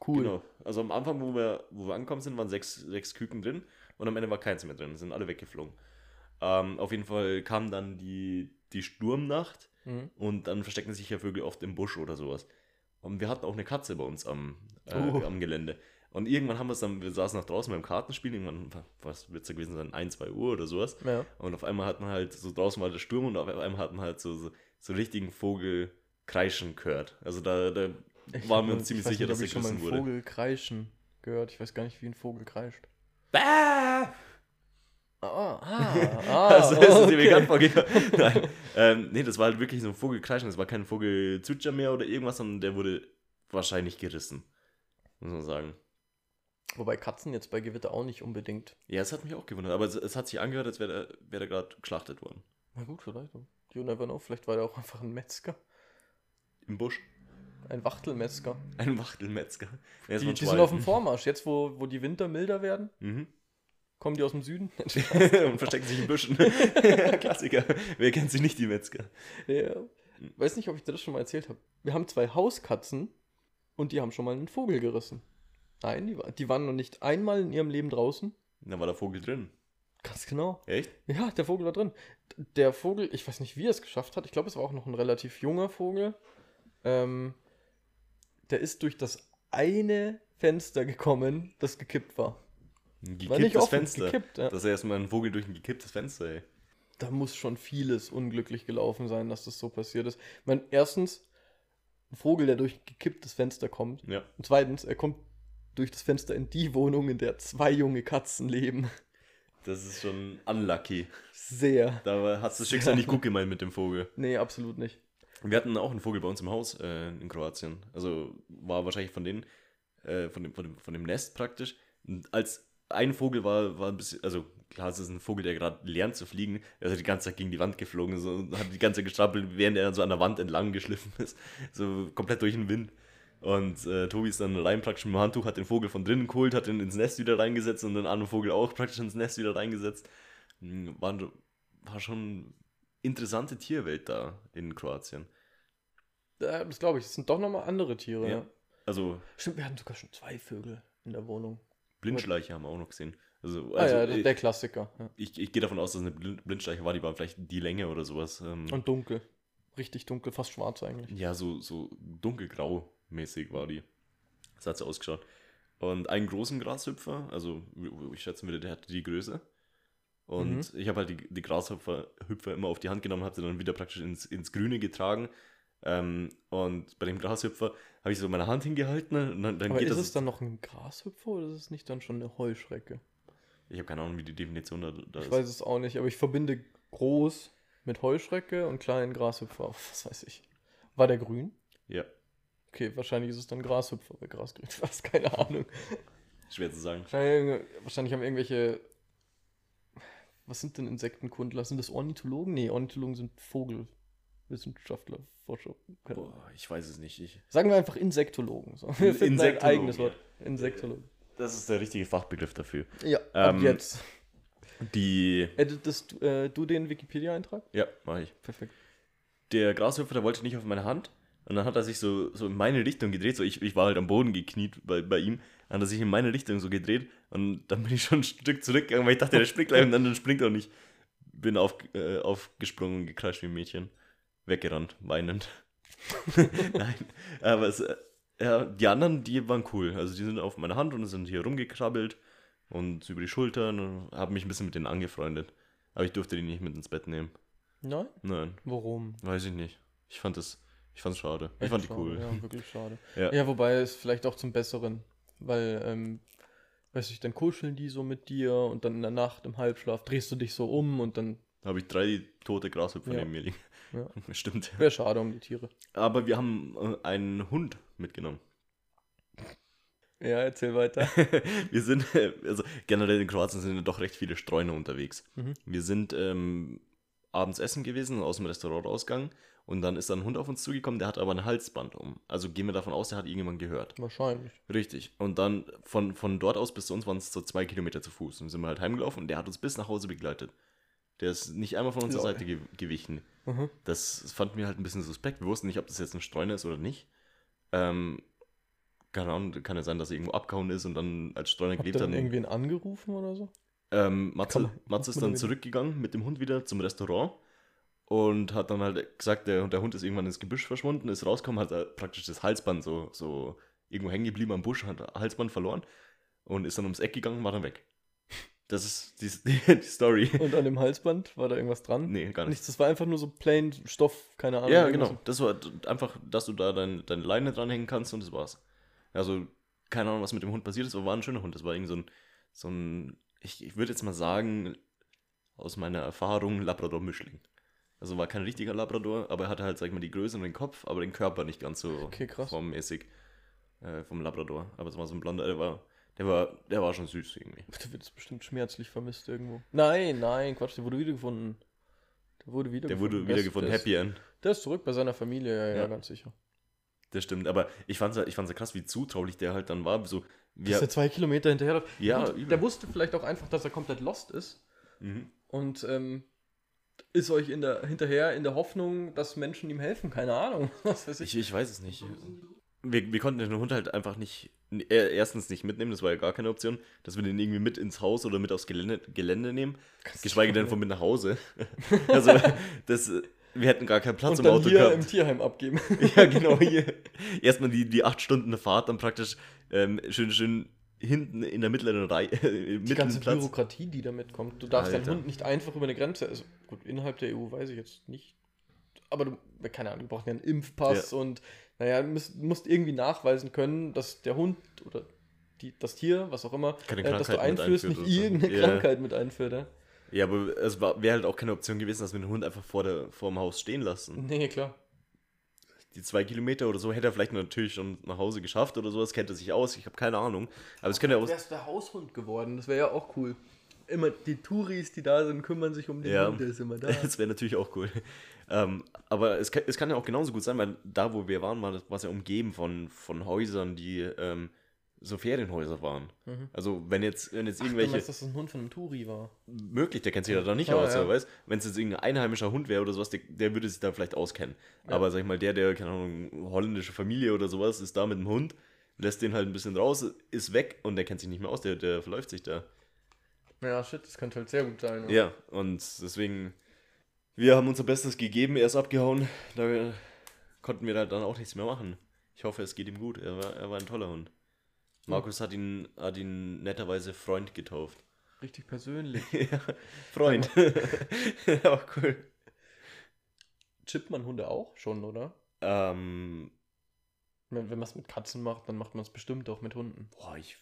[0.06, 0.24] Cool.
[0.24, 0.44] Genau.
[0.66, 3.64] Also am Anfang, wo wir, wo wir angekommen sind, waren sechs, sechs Küken drin
[3.98, 4.98] und am Ende war keins mehr drin.
[4.98, 5.72] Sind alle weggeflogen.
[6.42, 10.10] Ähm, auf jeden Fall kam dann die, die Sturmnacht Mhm.
[10.18, 12.46] und dann verstecken sich ja Vögel oft im Busch oder sowas.
[13.06, 15.22] Und wir hatten auch eine Katze bei uns am, äh, Oh.
[15.26, 15.78] am Gelände.
[16.12, 18.70] Und irgendwann haben wir es dann, wir saßen noch draußen beim Kartenspiel, irgendwann,
[19.02, 20.98] was wird es gewesen sein, 1, 2 Uhr oder sowas.
[21.06, 21.26] Ja.
[21.40, 23.92] Und auf einmal hat man halt, so draußen war der Sturm und auf einmal hat
[23.94, 25.92] man halt so, so, so richtigen Vogel
[26.26, 27.18] kreischen gehört.
[27.24, 27.90] Also da, da
[28.34, 29.98] Ich waren wir uns ziemlich sicher, nicht, dass er ich schon mal gerissen einen wurde.
[30.12, 30.92] Vogel kreischen
[31.22, 31.52] gehört.
[31.52, 32.88] Ich weiß gar nicht, wie ein Vogel kreischt.
[33.32, 33.40] Bäh!
[35.22, 37.16] Ah, ah, ah Also, das ist dir okay.
[37.24, 38.12] bekannt vorgekommen.
[38.18, 38.48] Nein.
[38.76, 40.48] Ähm, nee, das war halt wirklich so ein Vogelkreischen.
[40.50, 43.08] Das war kein Vogelzwitscher mehr oder irgendwas, sondern der wurde
[43.50, 44.44] wahrscheinlich gerissen.
[45.20, 45.74] Muss man sagen.
[46.76, 48.76] Wobei Katzen jetzt bei Gewitter auch nicht unbedingt.
[48.88, 49.74] Ja, es hat mich auch gewundert.
[49.74, 52.44] Aber es, es hat sich angehört, als wäre der, wär der gerade geschlachtet worden.
[52.76, 53.30] Na gut, vielleicht.
[53.74, 54.20] You never know.
[54.20, 55.56] Vielleicht war der auch einfach ein Metzger.
[56.68, 57.00] Im Busch.
[57.70, 58.58] Ein Wachtelmetzger.
[58.78, 59.68] Ein Wachtelmetzger.
[60.08, 60.82] Ja, Die, die sind auf dem.
[60.82, 61.26] Vormarsch.
[61.26, 63.28] Jetzt, wo, wo die Winter milder werden, Mhm.
[64.06, 64.72] Kommen die aus dem Süden.
[64.78, 66.38] Und verstecken sich in Büschen.
[67.20, 67.66] Klassiker.
[67.98, 69.06] Wer kennt sie nicht, die Metzger?
[69.48, 69.76] ja.
[70.38, 71.58] Weiß nicht, ob ich dir das schon mal erzählt habe.
[71.82, 73.10] Wir haben zwei Hauskatzen
[73.76, 75.24] und die haben schon mal einen Vogel gerissen.
[75.82, 78.32] Nein, die, die waren noch nicht einmal in ihrem Leben draußen.
[78.62, 79.50] Da war der Vogel drin.
[80.04, 80.62] Ganz genau.
[80.68, 80.92] Echt?
[81.08, 81.92] Ja, der Vogel war drin.
[82.56, 84.28] Der Vogel, ich weiß nicht, wie er es geschafft hat.
[84.28, 86.14] Ich glaube, es war auch noch ein relativ junger Vogel.
[86.84, 87.34] Ähm,
[88.52, 92.45] der ist durch das eine Fenster gekommen, das gekippt war.
[93.08, 94.06] Ein gekipptes Fenster.
[94.06, 94.50] gekippt, ja.
[94.50, 96.42] Das ist erstmal ein Vogel durch ein gekipptes Fenster, ey.
[96.98, 100.18] Da muss schon vieles unglücklich gelaufen sein, dass das so passiert ist.
[100.42, 101.26] Ich meine, erstens,
[102.12, 104.04] ein Vogel, der durch ein gekipptes Fenster kommt.
[104.08, 104.24] Ja.
[104.38, 105.18] Und zweitens, er kommt
[105.76, 108.90] durch das Fenster in die Wohnung, in der zwei junge Katzen leben.
[109.64, 111.08] Das ist schon unlucky.
[111.34, 112.02] Sehr.
[112.04, 114.10] Da hat das Schicksal nicht gut gemeint mit dem Vogel.
[114.16, 115.00] Nee, absolut nicht.
[115.44, 117.78] Wir hatten auch einen Vogel bei uns im Haus äh, in Kroatien.
[117.94, 119.46] Also war wahrscheinlich von denen,
[120.04, 121.76] äh, von, dem, von, dem, von dem Nest praktisch.
[122.08, 125.56] Und als ein Vogel war, war ein bisschen, also klar, es ist ein Vogel, der
[125.56, 126.62] gerade lernt zu fliegen.
[126.82, 129.06] Der ist die ganze Zeit gegen die Wand geflogen, so, und hat die ganze Zeit
[129.06, 131.38] gestrampelt, während er so an der Wand entlang geschliffen ist.
[131.74, 132.92] So komplett durch den Wind.
[133.42, 136.28] Und äh, Tobi ist dann allein praktisch mit dem Handtuch, hat den Vogel von drinnen
[136.28, 139.38] geholt, hat ihn ins Nest wieder reingesetzt und den anderen Vogel auch praktisch ins Nest
[139.38, 140.10] wieder reingesetzt.
[140.62, 141.20] Hm, War,
[141.84, 142.54] war schon
[143.02, 145.28] interessante Tierwelt da in Kroatien.
[146.40, 148.30] Äh, Das glaube ich, das sind doch nochmal andere Tiere.
[148.30, 148.46] Ja.
[148.86, 151.60] Also Stimmt, wir hatten sogar schon zwei Vögel in der Wohnung.
[152.06, 153.16] Blindschleiche haben wir auch noch gesehen.
[153.42, 154.92] Also, Ah also ja, der, ich, der Klassiker.
[154.98, 155.10] Ja.
[155.18, 157.60] ich, ich gehe davon aus, dass es eine Blind- Blindschleiche war, die war vielleicht die
[157.60, 158.42] Länge oder sowas.
[158.42, 159.22] Ähm, Und dunkel.
[159.78, 161.12] Richtig dunkel, fast schwarz eigentlich.
[161.20, 163.84] ja, so, so dunkelgrau mäßig war die.
[164.56, 165.26] Das hat so ausgeschaut.
[165.80, 167.62] Und einen großen Grashüpfer, also
[168.14, 169.42] ich schätzen würde, der hatte die Größe.
[170.28, 173.42] Und ich habe halt die, die Grashüpfer Hüpfer immer auf die Hand genommen, habe sie
[173.44, 175.30] dann wieder praktisch ins, ins Grüne getragen.
[175.86, 179.80] Ähm, und bei dem Grashüpfer habe ich so meine Hand hingehalten und dann, dann Aber
[179.80, 180.08] geht ist das.
[180.08, 183.00] es dann noch ein Grashüpfer oder ist es nicht dann schon eine Heuschrecke?
[183.70, 185.32] ich habe keine Ahnung, wie die Definition da, da Ich ist.
[185.32, 187.52] weiß es auch nicht, aber ich verbinde groß
[187.84, 189.70] mit Heuschrecke und kleinen Grashüpfer.
[189.92, 190.44] Was weiß ich.
[190.96, 191.52] War der grün?
[191.88, 192.04] Ja,
[192.70, 194.90] Okay, wahrscheinlich ist es dann Grashüpfer, weil Gras grün war.
[195.04, 195.66] Keine Ahnung.
[196.50, 197.02] schwer zu sagen.
[197.04, 198.82] Wahrscheinlich, wahrscheinlich haben irgendwelche.
[200.46, 201.64] Was sind denn Insektenkundler?
[201.66, 202.54] Sind das Ornithologen?
[202.54, 203.32] Nee, Ornithologen sind
[204.50, 205.76] Vogelwissenschaftler, Forscher.
[206.06, 207.20] Boah, ich weiß es nicht.
[207.20, 208.76] Ich, Sagen wir einfach Insektologen.
[208.78, 208.88] So.
[208.88, 209.98] Wir finden ein Insektologen, eigenes.
[209.98, 210.14] Wort.
[210.44, 211.04] Insektologen.
[211.38, 212.86] das ist der richtige Fachbegriff dafür.
[213.04, 214.04] Ja, ab Ähm, jetzt.
[214.94, 215.48] Die.
[215.58, 217.64] Editest du, äh, du den Wikipedia-Eintrag?
[217.72, 218.42] Ja, mache ich.
[218.42, 218.74] Perfekt.
[219.52, 221.12] Der Grashüpfer, der wollte nicht auf meine Hand.
[221.46, 223.38] Und dann hat er sich so, so in meine Richtung gedreht.
[223.38, 225.40] So ich, ich war halt am Boden gekniet bei, bei ihm.
[225.70, 227.08] Dann hat er sich in meine Richtung so gedreht.
[227.30, 229.92] Und dann bin ich schon ein Stück zurückgegangen, weil ich dachte, der springt gleich und
[229.92, 230.72] dann, dann springt er nicht.
[231.32, 233.90] Bin auf, äh, aufgesprungen und gekreischt wie ein Mädchen.
[234.46, 235.50] Weggerannt, weinend.
[236.74, 236.96] Nein,
[237.42, 237.96] aber es, äh,
[238.40, 239.94] ja, die anderen, die waren cool.
[239.96, 242.18] Also die sind auf meine Hand und sind hier rumgekrabbelt
[242.70, 245.54] und über die Schultern und haben mich ein bisschen mit denen angefreundet.
[245.94, 247.32] Aber ich durfte die nicht mit ins Bett nehmen.
[247.82, 248.08] Nein?
[248.22, 249.16] Nein, Warum?
[249.22, 249.80] weiß ich nicht.
[250.10, 250.62] Ich fand das,
[250.94, 251.50] ich fand's schade.
[251.58, 252.20] Ich Echt fand die schade, cool.
[252.20, 252.98] Ja, wirklich schade.
[253.16, 253.34] Ja.
[253.34, 255.02] Ja, wobei es vielleicht auch zum Besseren.
[255.40, 256.20] Weil, ähm,
[256.94, 260.04] weiß ich, dann kuscheln die so mit dir und dann in der Nacht im Halbschlaf
[260.06, 263.20] drehst du dich so um und dann Da habe ich drei tote Grashüpfer Ja.
[263.20, 263.58] neben mir liegen.
[263.96, 264.10] Ja.
[264.34, 264.78] Stimmt.
[264.78, 265.70] Wäre schade um die Tiere.
[265.94, 268.40] Aber wir haben äh, einen Hund mitgenommen.
[270.20, 271.08] Ja, erzähl weiter.
[271.72, 275.24] wir sind, äh, also generell in Kroatien sind ja doch recht viele Streuner unterwegs.
[275.36, 275.54] Mhm.
[275.66, 276.80] Wir sind ähm,
[277.32, 279.30] abends essen gewesen, aus dem Restaurant rausgegangen
[279.66, 282.20] und dann ist da ein Hund auf uns zugekommen, der hat aber ein Halsband um.
[282.28, 283.96] Also gehen wir davon aus, der hat irgendjemand gehört.
[283.98, 284.52] Wahrscheinlich.
[284.72, 285.12] Richtig.
[285.18, 288.12] Und dann von, von dort aus bis zu uns waren es so zwei Kilometer zu
[288.12, 288.42] Fuß.
[288.42, 290.52] Und sind wir halt heimgelaufen und der hat uns bis nach Hause begleitet.
[291.22, 292.32] Der ist nicht einmal von unserer Lol.
[292.34, 293.22] Seite ge gewichen.
[293.46, 293.70] Mhm.
[293.84, 295.40] Das, fanden wir halt ein bisschen suspekt.
[295.42, 297.08] Wir wussten nicht, ob das jetzt ein Streuner ist oder nicht.
[297.72, 298.22] Ähm,
[299.12, 302.00] keine Ahnung, kann ja sein, dass er irgendwo abgehauen ist und dann als Streuner gelebt
[302.00, 302.18] dann hat.
[302.18, 303.50] irgendwen angerufen oder so?
[303.92, 307.32] Ähm, Matze, man- Matze ist dann zurückgegangen mit dem Hund wieder zum Restaurant
[308.06, 311.62] und hat dann halt gesagt, der, der Hund ist irgendwann ins Gebüsch verschwunden, ist rausgekommen,
[311.62, 313.58] hat er praktisch das Halsband so, so
[313.90, 315.84] irgendwo hängen geblieben am Busch, hat Halsband verloren
[316.44, 317.86] und ist dann ums Eck gegangen, war dann weg.
[318.68, 319.30] Das ist die,
[319.76, 320.30] die, Story.
[320.40, 322.12] Und an dem Halsband war da irgendwas dran?
[322.12, 322.52] Nee, gar nicht.
[322.52, 324.72] Nichts, das war einfach nur so plain Stoff, keine Ahnung.
[324.72, 325.18] Ja, genau.
[325.24, 328.60] Das war einfach, dass du da dein, deine Leine dranhängen kannst und das war's.
[329.14, 329.46] Also,
[329.90, 331.54] keine Ahnung, was mit dem Hund passiert ist, aber war ein schöner Hund.
[331.54, 332.06] Das war irgend so ein,
[332.54, 334.76] so ein ich, ich würde jetzt mal sagen,
[335.58, 337.40] aus meiner Erfahrung, Labrador-Mischling.
[338.00, 340.44] Also war kein richtiger Labrador, aber er hatte halt, sag ich mal, die Größe und
[340.44, 342.50] den Kopf, aber den Körper nicht ganz so Okay, krass.
[342.50, 343.06] formmäßig
[343.82, 344.72] äh, vom Labrador.
[344.78, 345.86] Aber es war so ein blonder, der war,
[346.18, 347.64] der war, der war schon süß irgendwie.
[347.84, 349.62] Der wird bestimmt schmerzlich vermisst irgendwo.
[349.72, 351.58] Nein, nein, Quatsch, der wurde wiedergefunden.
[352.46, 353.00] Der wurde Der wiedergefunden.
[353.12, 354.22] wurde ist- wiedergefunden, der ist, Happy End.
[354.44, 355.88] Der ist zurück bei seiner Familie, ja, ja, Ja.
[355.88, 356.32] ganz sicher.
[357.12, 359.86] Das stimmt, aber ich fand's, ja- ich fand's ja krass, wie zutraulich der halt dann
[359.86, 360.06] war.
[360.06, 361.84] So, Dass wir, er zwei Kilometer hinterher.
[362.00, 362.46] Ja, übel.
[362.46, 364.64] der wusste vielleicht auch einfach, dass er komplett lost ist.
[365.00, 365.30] mhm.
[365.48, 366.24] Und ähm,
[367.14, 370.10] ist euch in der, hinterher in der Hoffnung, dass Menschen ihm helfen.
[370.10, 370.70] Keine Ahnung.
[370.84, 371.34] Was weiß ich.
[371.36, 372.04] Ich, ich weiß es nicht.
[372.92, 376.18] Wir, wir konnten den Hund halt einfach nicht, äh, erstens nicht mitnehmen, das war ja
[376.18, 379.54] gar keine Option, dass wir den irgendwie mit ins Haus oder mit aufs Gelände, Gelände
[379.54, 379.76] nehmen,
[380.22, 381.38] geschweige denn von mit nach Hause.
[382.08, 382.32] also,
[382.86, 383.12] das,
[383.56, 384.94] wir hätten gar keinen Platz Und im dann Auto hier gehabt.
[384.96, 385.80] im Tierheim abgeben.
[386.16, 386.86] ja, genau, hier.
[387.42, 389.38] Erstmal die, die acht Stunden Fahrt, dann praktisch
[389.72, 390.70] ähm, schön, schön
[391.00, 393.38] hinten in der mittleren Reihe, äh, Die ganze Platz.
[393.40, 394.62] Bürokratie, die damit kommt.
[394.62, 395.06] Du darfst Alter.
[395.06, 396.28] deinen Hund nicht einfach über eine Grenze.
[396.28, 398.36] Also gut, innerhalb der EU weiß ich jetzt nicht.
[399.16, 399.38] Aber du,
[399.72, 401.42] keine Ahnung, du brauchst ja einen Impfpass und
[401.80, 405.04] naja, du musst, musst irgendwie nachweisen können, dass der Hund oder
[405.62, 408.68] die, das Tier, was auch immer, äh, das du einführst, nicht irgendeine Ja.
[408.68, 409.54] Krankheit mit einführt.
[409.54, 409.68] Ja?
[410.12, 412.84] Ja, aber es wäre halt auch keine Option gewesen, dass wir den Hund einfach vor,
[412.84, 414.26] der, vor dem Haus stehen lassen.
[414.28, 414.76] Nee, klar.
[415.96, 419.14] die zwei Kilometer oder so hätte er vielleicht natürlich schon nach Hause geschafft oder sowas,
[419.14, 420.50] kennt er sich aus, ich habe keine Ahnung.
[420.82, 421.28] Aber es könnte ja auch.
[421.28, 423.36] Wärst der Haushund geworden, das wäre ja auch cool.
[423.88, 426.28] Immer die Touris, die da sind, kümmern sich um den Ja.
[426.28, 426.88] Hund, der ist immer da.
[427.02, 427.90] Das wäre natürlich auch cool.
[428.50, 431.42] Ähm, aber es kann, es kann ja auch genauso gut sein, weil da, wo wir
[431.42, 434.50] waren, war es ja umgeben von, von Häusern, die ähm,
[435.02, 436.10] so Ferienhäuser waren.
[436.26, 436.50] Mhm.
[436.54, 437.92] Also, wenn jetzt, wenn jetzt Ach, du irgendwelche.
[437.92, 439.30] meinst, dass das ein Hund von einem Touri war?
[439.46, 441.02] möglich, der kennt sich ja da nicht Ah, aus, ja.
[441.02, 441.08] ja.
[441.08, 443.92] weißt Wenn es jetzt irgendein einheimischer Hund wäre oder sowas, der, der würde sich da
[443.92, 444.56] vielleicht auskennen.
[444.88, 444.96] Ja.
[444.96, 448.18] Aber sag ich mal, der, der, keine Ahnung, holländische Familie oder sowas, ist da mit
[448.18, 448.56] dem Hund,
[448.98, 451.62] lässt den halt ein bisschen raus, ist weg und der kennt sich nicht mehr aus,
[451.62, 452.64] der, der verläuft sich da.
[453.62, 455.10] Ja, shit, das könnte halt sehr gut sein.
[455.10, 456.54] Ja, und deswegen,
[457.36, 459.94] wir haben unser Bestes gegeben, er ist abgehauen, da
[460.62, 461.98] konnten wir dann auch nichts mehr machen.
[462.36, 464.32] Ich hoffe, es geht ihm gut, er war, er war ein toller Hund.
[465.08, 468.04] Markus hat ihn, hat ihn netterweise Freund getauft.
[468.42, 469.24] Richtig persönlich.
[469.32, 469.62] ja,
[470.12, 470.50] Freund.
[471.64, 472.32] auch cool.
[473.86, 475.34] Chippt man Hunde auch schon, oder?
[475.62, 476.52] Ähm,
[477.50, 480.10] Wenn, wenn man es mit Katzen macht, dann macht man es bestimmt auch mit Hunden.
[480.18, 480.58] boah, ich.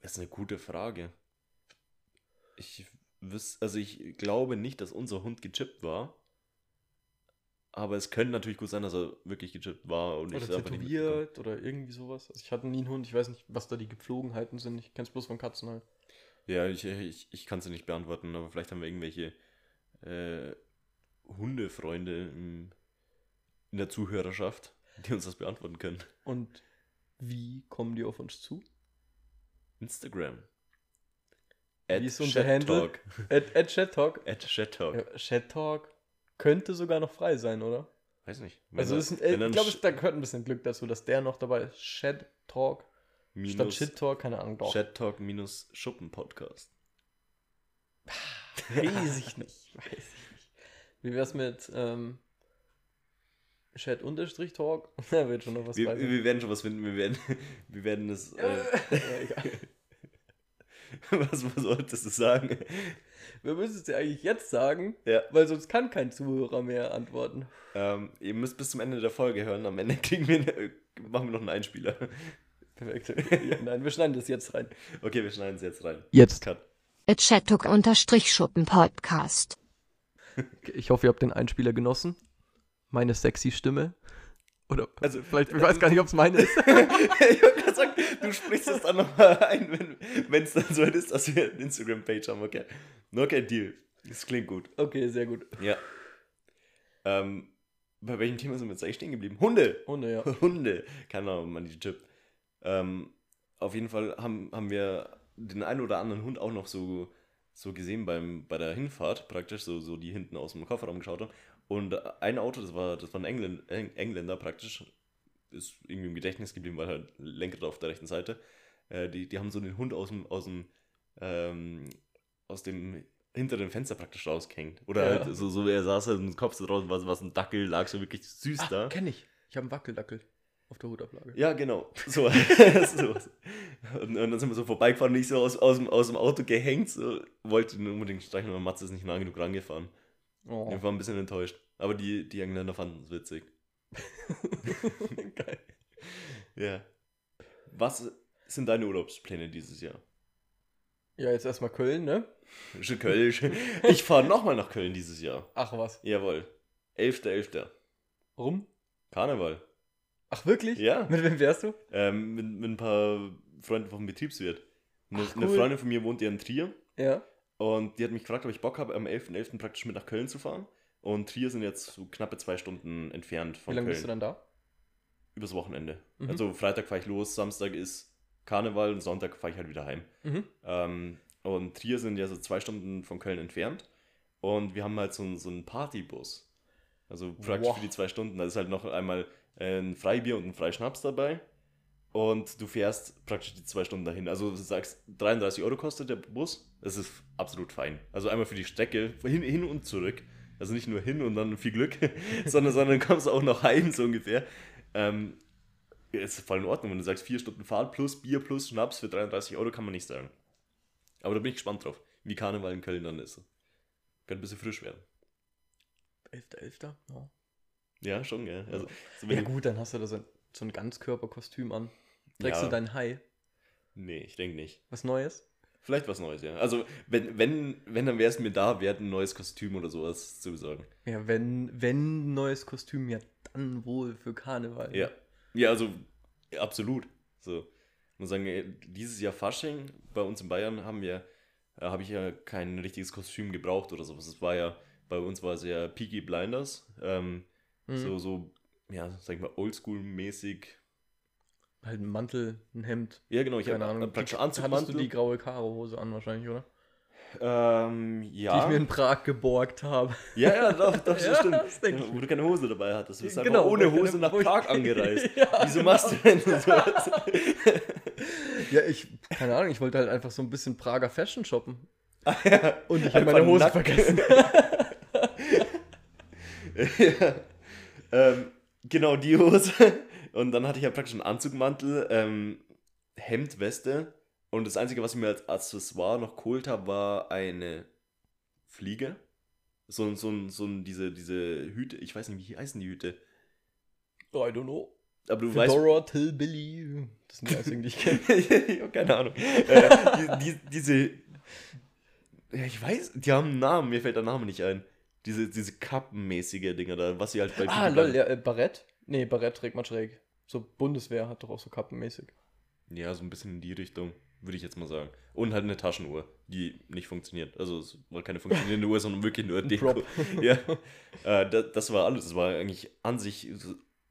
[0.00, 1.12] Das ist eine gute Frage.
[2.56, 2.86] Ich
[3.60, 6.16] also ich glaube nicht, dass unser Hund gechippt war.
[7.72, 11.60] Aber es könnte natürlich gut sein, dass er wirklich gechippt war und Oder tätowiert oder
[11.60, 12.30] irgendwie sowas.
[12.30, 14.78] Also ich hatte nie einen Hund, ich weiß nicht, was da die Gepflogenheiten sind.
[14.78, 15.82] Ich kenne es bloß von Katzen halt.
[16.46, 19.32] Ja, ich, ich, ich kann es nicht beantworten, aber vielleicht haben wir irgendwelche
[20.02, 20.54] äh,
[21.26, 22.70] Hundefreunde im,
[23.72, 24.72] in der Zuhörerschaft,
[25.06, 25.98] die uns das beantworten können.
[26.22, 26.62] Und
[27.18, 28.62] wie kommen die auf uns zu?
[29.80, 30.38] Instagram.
[31.88, 32.80] Wie ist unser Handle?
[32.80, 33.00] Talk.
[33.30, 34.20] At, at Chat Talk.
[34.26, 34.94] At Chat Talk.
[34.94, 35.88] Ja, Chat Talk
[36.38, 37.88] könnte sogar noch frei sein, oder?
[38.26, 38.58] Weiß nicht.
[38.74, 41.36] Also er- ist ein, ich glaube, da gehört ein bisschen Glück dazu, dass der noch
[41.36, 41.76] dabei ist.
[41.76, 42.90] Chat Talk statt
[43.34, 44.72] minus Shit Talk, keine Ahnung, doch.
[44.72, 46.70] Chat Talk minus Schuppen Podcast.
[48.74, 49.76] Weiß ich nicht.
[49.76, 50.50] Weiß ich nicht.
[51.02, 52.18] Wie wär's mit ähm,
[53.76, 54.88] Chat unterstrich Talk?
[55.10, 56.82] Da wird schon noch was Wir, wir werden schon was finden.
[56.84, 57.18] Wir werden,
[57.68, 58.32] wir werden es.
[58.34, 58.56] Äh,
[58.90, 59.50] Ja, egal.
[61.10, 62.58] Was, was solltest du sagen?
[63.42, 65.22] Wir müssen es ja eigentlich jetzt sagen, Ja.
[65.30, 67.46] weil sonst kann kein Zuhörer mehr antworten.
[67.74, 69.66] Ähm, ihr müsst bis zum Ende der Folge hören.
[69.66, 70.70] Am Ende kriegen wir eine,
[71.08, 71.96] machen wir noch einen Einspieler.
[72.74, 73.08] Perfekt.
[73.30, 74.66] Ja, nein, wir schneiden das jetzt rein.
[75.02, 76.02] Okay, wir schneiden es jetzt rein.
[76.10, 76.42] Jetzt.
[76.42, 76.58] Cut.
[77.08, 79.58] Chatok-Schuppen Podcast.
[80.74, 82.16] Ich hoffe, ihr habt den Einspieler genossen.
[82.90, 83.94] Meine sexy Stimme.
[84.68, 86.56] Oder Also, vielleicht, ich weiß gar nicht, ob es meine ist.
[86.58, 86.66] ich
[87.42, 89.96] wollte gerade sagen, du sprichst es dann nochmal ein,
[90.28, 92.64] wenn es dann so ist, dass wir eine Instagram-Page haben, okay?
[93.14, 93.74] Okay, Deal.
[94.08, 94.70] Das klingt gut.
[94.76, 95.46] Okay, sehr gut.
[95.60, 95.76] Ja.
[97.04, 97.48] Ähm,
[98.00, 99.38] bei welchem Thema sind wir jetzt eigentlich stehen geblieben?
[99.40, 99.82] Hunde!
[99.86, 100.24] Hunde, ja.
[100.40, 100.84] Hunde!
[101.08, 102.02] Keine Ahnung, man die Chip.
[102.62, 103.10] Ähm,
[103.58, 107.12] auf jeden Fall haben, haben wir den einen oder anderen Hund auch noch so,
[107.52, 111.20] so gesehen beim, bei der Hinfahrt, praktisch, so, so die hinten aus dem Kofferraum geschaut
[111.20, 111.30] haben.
[111.68, 113.62] Und ein Auto, das war, das war ein Engländer,
[113.96, 114.84] Engländer praktisch,
[115.50, 118.38] ist irgendwie im Gedächtnis geblieben, weil halt Lenkrad auf der rechten Seite.
[118.88, 120.66] Äh, die, die haben so den Hund aus dem, aus dem,
[121.20, 121.88] ähm,
[122.48, 124.82] aus dem hinteren Fenster praktisch rausgehängt.
[124.86, 125.24] Oder Ja.
[125.24, 127.66] halt so, so er saß halt mit dem Kopf so draußen, was, was ein Dackel,
[127.66, 128.84] lag so wirklich süß da.
[128.84, 129.26] Ah, kenn ich.
[129.50, 130.20] Ich habe einen Wackeldackel
[130.68, 131.32] auf der Hutablage.
[131.36, 131.90] Ja, genau.
[132.06, 132.28] So.
[132.96, 133.14] so.
[134.00, 136.44] Und, und dann sind wir so vorbeigefahren, nicht so aus, aus, dem, aus dem Auto
[136.44, 137.20] gehängt, so.
[137.42, 139.88] wollte ihn unbedingt streichen, aber Matze ist nicht nah genug rangefahren.
[140.46, 140.70] Oh.
[140.74, 141.56] Ich war ein bisschen enttäuscht.
[141.78, 143.44] Aber die, die Engländer fanden es witzig.
[145.36, 145.58] Geil.
[146.56, 146.84] Ja.
[147.72, 148.10] Was
[148.46, 150.00] sind deine Urlaubspläne dieses Jahr?
[151.16, 152.26] Ja, jetzt erstmal Köln, ne?
[152.98, 153.32] Köln.
[153.88, 155.48] Ich fahre nochmal nach Köln dieses Jahr.
[155.54, 156.00] Ach was.
[156.02, 156.46] Jawohl.
[156.98, 157.66] 11.11.
[158.38, 158.66] Rum?
[159.10, 159.62] Karneval.
[160.30, 160.78] Ach wirklich?
[160.78, 161.06] Ja.
[161.08, 161.74] Mit wem wärst du?
[161.92, 163.30] Ähm, mit, mit ein paar
[163.62, 164.62] Freunden vom Betriebswirt.
[165.10, 165.56] Eine, Ach, eine cool.
[165.56, 166.72] Freundin von mir wohnt ja in Trier.
[166.98, 167.22] Ja.
[167.56, 169.58] Und die hat mich gefragt, ob ich Bock habe, am 11.11.
[169.58, 170.66] praktisch mit nach Köln zu fahren.
[171.00, 173.92] Und Trier sind jetzt so knappe zwei Stunden entfernt Wie von lange Köln.
[173.94, 174.42] bist du dann da?
[175.34, 175.98] Übers Wochenende.
[176.18, 176.30] Mhm.
[176.30, 178.12] Also Freitag fahre ich los, Samstag ist
[178.46, 180.02] Karneval und Sonntag fahre ich halt wieder heim.
[180.22, 180.44] Mhm.
[180.64, 183.88] Ähm, und Trier sind ja so zwei Stunden von Köln entfernt.
[184.40, 186.50] Und wir haben halt so, einen- so einen Partybus.
[187.08, 187.76] Also praktisch Wow.
[187.76, 188.38] für die zwei Stunden.
[188.38, 191.40] Da ist halt noch einmal ein Freibier und ein Freischnaps dabei.
[192.14, 194.28] Und du fährst praktisch die zwei Stunden dahin.
[194.28, 196.64] Also du sagst, 33 Euro kostet der Bus.
[196.80, 197.98] Das ist absolut fein.
[198.12, 200.22] Also einmal für die Strecke, hin, hin und zurück.
[200.60, 201.98] Also nicht nur hin und dann viel Glück,
[202.46, 204.46] sondern, sondern kommst auch noch heim, so ungefähr.
[204.94, 205.38] Ähm,
[206.12, 209.08] ist voll in Ordnung, wenn du sagst, vier Stunden Fahrt plus Bier plus Schnaps für
[209.08, 210.30] 33 Euro, kann man nicht sagen.
[211.22, 213.40] Aber da bin ich gespannt drauf, wie Karneval in Köln dann ist.
[214.28, 215.00] Könnte ein bisschen frisch werden.
[216.32, 216.94] 11.11.
[217.10, 217.30] Ja.
[218.02, 218.64] Ja, schon, gell?
[218.70, 218.86] Also,
[219.20, 221.90] so ja gut, dann hast du da so ein, so ein Ganzkörperkostüm an.
[222.38, 222.68] Trägst Ja.
[222.68, 223.20] du dein Hai?
[223.94, 224.80] Nee, ich denke nicht.
[224.90, 225.46] Was Neues?
[225.80, 226.56] Vielleicht was Neues, ja.
[226.56, 230.40] Also, wenn, wenn, wenn dann wäre es mir da wert, ein neues Kostüm oder sowas
[230.40, 230.86] zu sagen.
[231.04, 233.18] Ja, wenn, wenn ein neues Kostüm, ja
[233.52, 234.96] dann wohl für Karneval.
[234.96, 235.10] Ja.
[235.52, 235.90] Ja, also,
[236.58, 237.06] absolut.
[237.38, 237.60] So.
[238.14, 241.24] Ich muss sagen, dieses Jahr Fasching bei uns in Bayern haben wir,
[241.76, 244.26] äh, habe ich ja kein richtiges Kostüm gebraucht oder sowas.
[244.26, 244.76] Es war ja,
[245.08, 246.86] bei uns war es ja Peaky Blinders.
[247.02, 247.44] Ähm,
[247.86, 247.98] Mhm.
[247.98, 248.50] So, so,
[248.90, 250.64] ja, sag ich mal, oldschool-mäßig.
[251.84, 253.20] Halt ein Mantel, ein Hemd.
[253.28, 254.12] Ja, genau, ich Keine habe Ahnung.
[254.12, 254.94] praktisch Die- Hattest du Anzugmantel.
[254.96, 256.64] die graue Karo-Hose an wahrscheinlich, oder?
[257.40, 258.66] ähm, Die ich ja.
[258.68, 260.14] mir in Prag geborgt habe.
[260.36, 261.54] ja, ja, doch, doch, das Ja, stimmt.
[261.54, 263.20] das ich Wo du keine Hose dabei hattest.
[263.20, 265.28] Du bist Genau, ohne Hose nach Prag angereist.
[265.36, 265.90] Ja, Wieso genau.
[265.90, 267.10] machst du denn sowas?
[268.70, 271.76] Ja, ich, keine Ahnung, ich wollte halt einfach so ein bisschen Prager Fashion shoppen.
[272.24, 272.74] Ah, ja.
[272.88, 273.72] Und ich habe meine Hose nackt.
[273.72, 274.18] vergessen.
[276.98, 277.34] ja.
[278.12, 278.46] ähm,
[278.84, 279.72] genau, die Hose.
[280.34, 282.58] Und dann hatte ich ja praktisch einen Anzugmantel, ähm,
[283.16, 284.12] Hemd, Weste.
[284.50, 287.84] Und das Einzige, was ich mir als Accessoire noch geholt habe, war eine
[288.66, 289.16] Fliege.
[289.88, 291.34] So, ein- so, ein- so ein- diese, diese
[291.74, 293.10] Hüte, ich weiß nicht, wie heißen die Hüte?
[294.32, 294.92] I don't know.
[295.28, 295.72] Aber du weißt.
[295.74, 297.06] Fedora, Till, Billy.
[297.28, 298.18] Das sind die einzigen, die ich kenne.
[298.36, 299.34] ich habe keine Ahnung.
[299.36, 301.10] äh, die, die, diese.
[302.52, 304.84] Ja, ich weiß, die haben einen Namen, mir fällt der Name nicht ein.
[305.26, 308.84] Diese, diese Kappenmäßige Dinger da, was sie halt bei Ah, lol, ja, äh, Barett?
[309.06, 310.20] Nee, Barett trägt man schräg.
[310.46, 312.26] So Bundeswehr hat doch auch so kappenmäßig.
[312.90, 315.08] Ja, so ein bisschen in die Richtung, würde ich jetzt mal sagen.
[315.32, 317.58] Und halt eine Taschenuhr, die nicht funktioniert.
[317.58, 320.02] Also es war keine funktionierende Uhr, sondern wirklich nur Deko.
[320.42, 320.58] Ja,
[321.24, 322.24] äh, das, das war alles.
[322.24, 323.48] Das war eigentlich an sich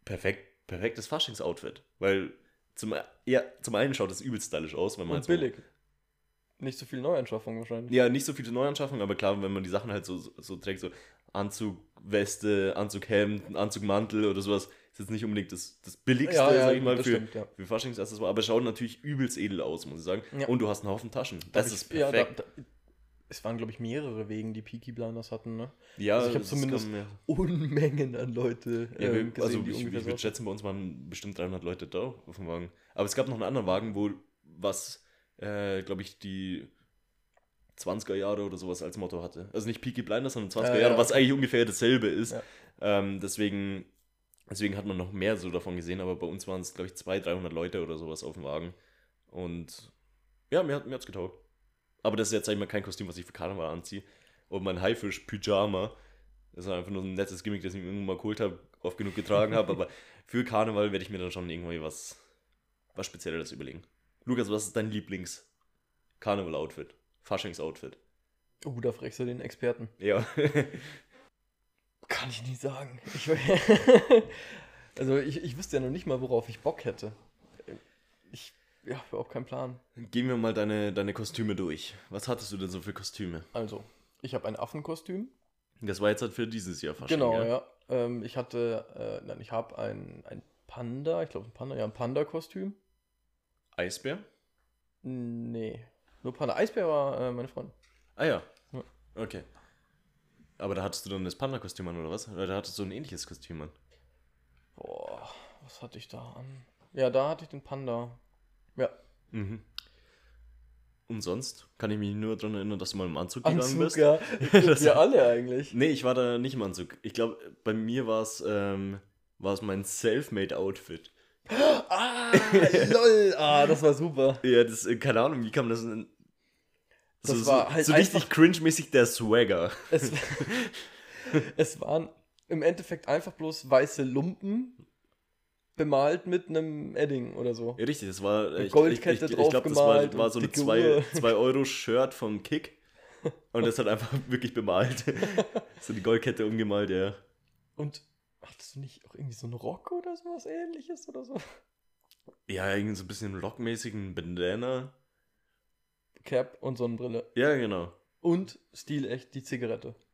[0.05, 1.83] perfekt, perfektes Faschings-Outfit.
[1.99, 2.33] Weil
[2.75, 5.55] zum, ja, zum einen schaut es übelst stylisch aus, wenn man Und halt billig.
[6.59, 7.91] Nicht so viel Neuanschaffung wahrscheinlich.
[7.91, 10.55] Ja, nicht so viele Neuanschaffungen, aber klar, wenn man die Sachen halt so, so, so
[10.55, 10.89] trägt, so
[11.33, 16.35] Anzug, Weste, Anzug, Hemd, Anzug, Mantel oder sowas, ist jetzt nicht unbedingt das, das billigste,
[16.35, 17.47] ja, ja sag ich mal, für, stimmt, ja.
[17.55, 20.21] für Faschingsaccessoire, aber es schaut natürlich übelst edel aus, muss ich sagen.
[20.37, 20.47] Ja.
[20.47, 21.39] Und du hast einen Haufen Taschen.
[21.51, 22.39] Das Hab ist ich- ja, perfekt.
[22.39, 22.63] da, da,
[23.29, 25.71] es waren, glaube ich, mehrere Wegen, die Peaky Blinders hatten, ne?
[25.97, 29.43] Ja, also ich hab das zumindest kann man- Unmengen an Leute Ja, ähm, wir, gesehen,
[29.43, 32.69] also ich, ich würde schätzen, bei uns waren bestimmt 300 Leute da auf dem Wagen.
[32.93, 34.11] Aber es gab noch einen anderen Wagen, wo
[34.59, 35.03] was,
[35.37, 36.67] äh, glaube ich, die
[37.79, 39.49] 20er Jahre oder sowas als Motto hatte.
[39.53, 42.31] Also nicht Peaky Blinders, sondern 20er Ja, Jahre, ja, was eigentlich ungefähr dasselbe ist.
[42.31, 42.41] Ja.
[42.81, 43.85] Ähm, deswegen,
[44.49, 46.95] deswegen hat man noch mehr so davon gesehen, aber bei uns waren es, glaube ich,
[46.95, 48.73] 200, 300 Leute oder sowas auf dem Wagen.
[49.31, 49.91] Und
[50.51, 51.39] ja, mir hat es getaugt.
[52.03, 54.03] Aber das ist jetzt, sag ich mal, kein Kostüm, was ich für Karneval anziehe.
[54.49, 55.95] Und mein Haifisch-Pyjama
[56.51, 58.97] Das war einfach nur ein nettes Gimmick, das ich mir irgendwann mal geholt habe, oft
[58.97, 59.71] genug getragen habe.
[59.71, 59.87] Aber
[60.27, 62.21] für Karneval werde ich mir dann schon irgendwie was,
[62.93, 63.81] was Spezielles überlegen.
[64.25, 66.93] Lukas, was ist dein Lieblings-Karneval-Outfit?
[67.23, 67.97] Faschings-Outfit?
[68.65, 69.89] Oh, da fragst du den Experten.
[69.97, 70.25] Ja.
[72.07, 72.99] Kann ich nie sagen.
[73.13, 73.29] Ich,
[74.99, 77.11] also ich, ich wüsste ja noch nicht mal, worauf ich Bock hätte.
[78.31, 78.53] Ich
[78.85, 79.79] ja, überhaupt keinen Plan.
[79.95, 81.95] Gehen wir mal deine, deine Kostüme durch.
[82.09, 83.43] Was hattest du denn so für Kostüme?
[83.53, 83.83] Also,
[84.21, 85.29] ich habe ein Affenkostüm.
[85.81, 87.47] Das war jetzt halt für dieses Jahr Fasching, Genau, gell?
[87.47, 87.63] ja.
[87.89, 91.83] Ähm, ich hatte, äh, nein, ich habe ein, ein Panda, ich glaube ein Panda, ja,
[91.85, 92.73] ein Panda-Kostüm.
[93.75, 94.19] Eisbär?
[95.01, 95.85] Nee,
[96.23, 96.55] nur Panda.
[96.55, 97.73] Eisbär war äh, meine Freundin.
[98.15, 98.43] Ah ja.
[98.71, 98.83] Ja.
[99.15, 99.43] Okay.
[100.57, 102.27] Aber da hattest du dann das Panda-Kostüm an, oder was?
[102.29, 103.69] Oder da hattest du ein ähnliches Kostüm an?
[104.75, 105.29] Boah,
[105.63, 106.45] was hatte ich da an?
[106.93, 108.17] Ja, da hatte ich den Panda.
[108.75, 108.89] Ja,
[109.31, 109.61] Mhm.
[111.07, 113.79] Und sonst kann ich mich nur daran erinnern, dass du mal im Anzug gegangen Anzug,
[113.79, 113.97] bist.
[113.97, 114.19] ja.
[114.51, 115.73] Das- Wir alle eigentlich.
[115.73, 116.97] Nee, ich war da nicht im Anzug.
[117.01, 118.99] Ich glaube, bei mir war es ähm,
[119.37, 121.11] war's mein Selfmade-Outfit.
[121.95, 122.31] Ah,
[122.89, 123.35] lol.
[123.37, 124.39] Ah, das war super.
[124.43, 125.85] Ja, das, äh, keine Ahnung, wie man das.
[127.23, 129.71] Das so, war halt so richtig cringe-mäßig der Swagger.
[129.91, 130.11] Es,
[131.57, 132.09] es waren
[132.49, 134.85] im Endeffekt einfach bloß weiße Lumpen
[135.75, 137.75] bemalt mit einem Edding oder so.
[137.79, 138.47] Ja, richtig, das war.
[138.49, 141.03] Eine Ich, Goldkette ich, ich, ich glaube, das war, war so ein dicke Uhr.
[141.13, 142.77] 2-Euro-Shirt vom Kick.
[143.53, 145.05] Und das hat einfach wirklich bemalt.
[145.79, 147.15] so die Goldkette umgemalt, ja.
[147.77, 148.01] Und
[148.41, 151.37] hattest du nicht auch irgendwie so einen Rock oder sowas ähnliches oder so?
[152.47, 154.93] Ja, irgendwie so ein bisschen rockmäßigen Bandana.
[156.23, 157.29] Cap und Sonnenbrille.
[157.35, 157.91] Ja, genau.
[158.21, 159.95] Und stilecht die Zigarette.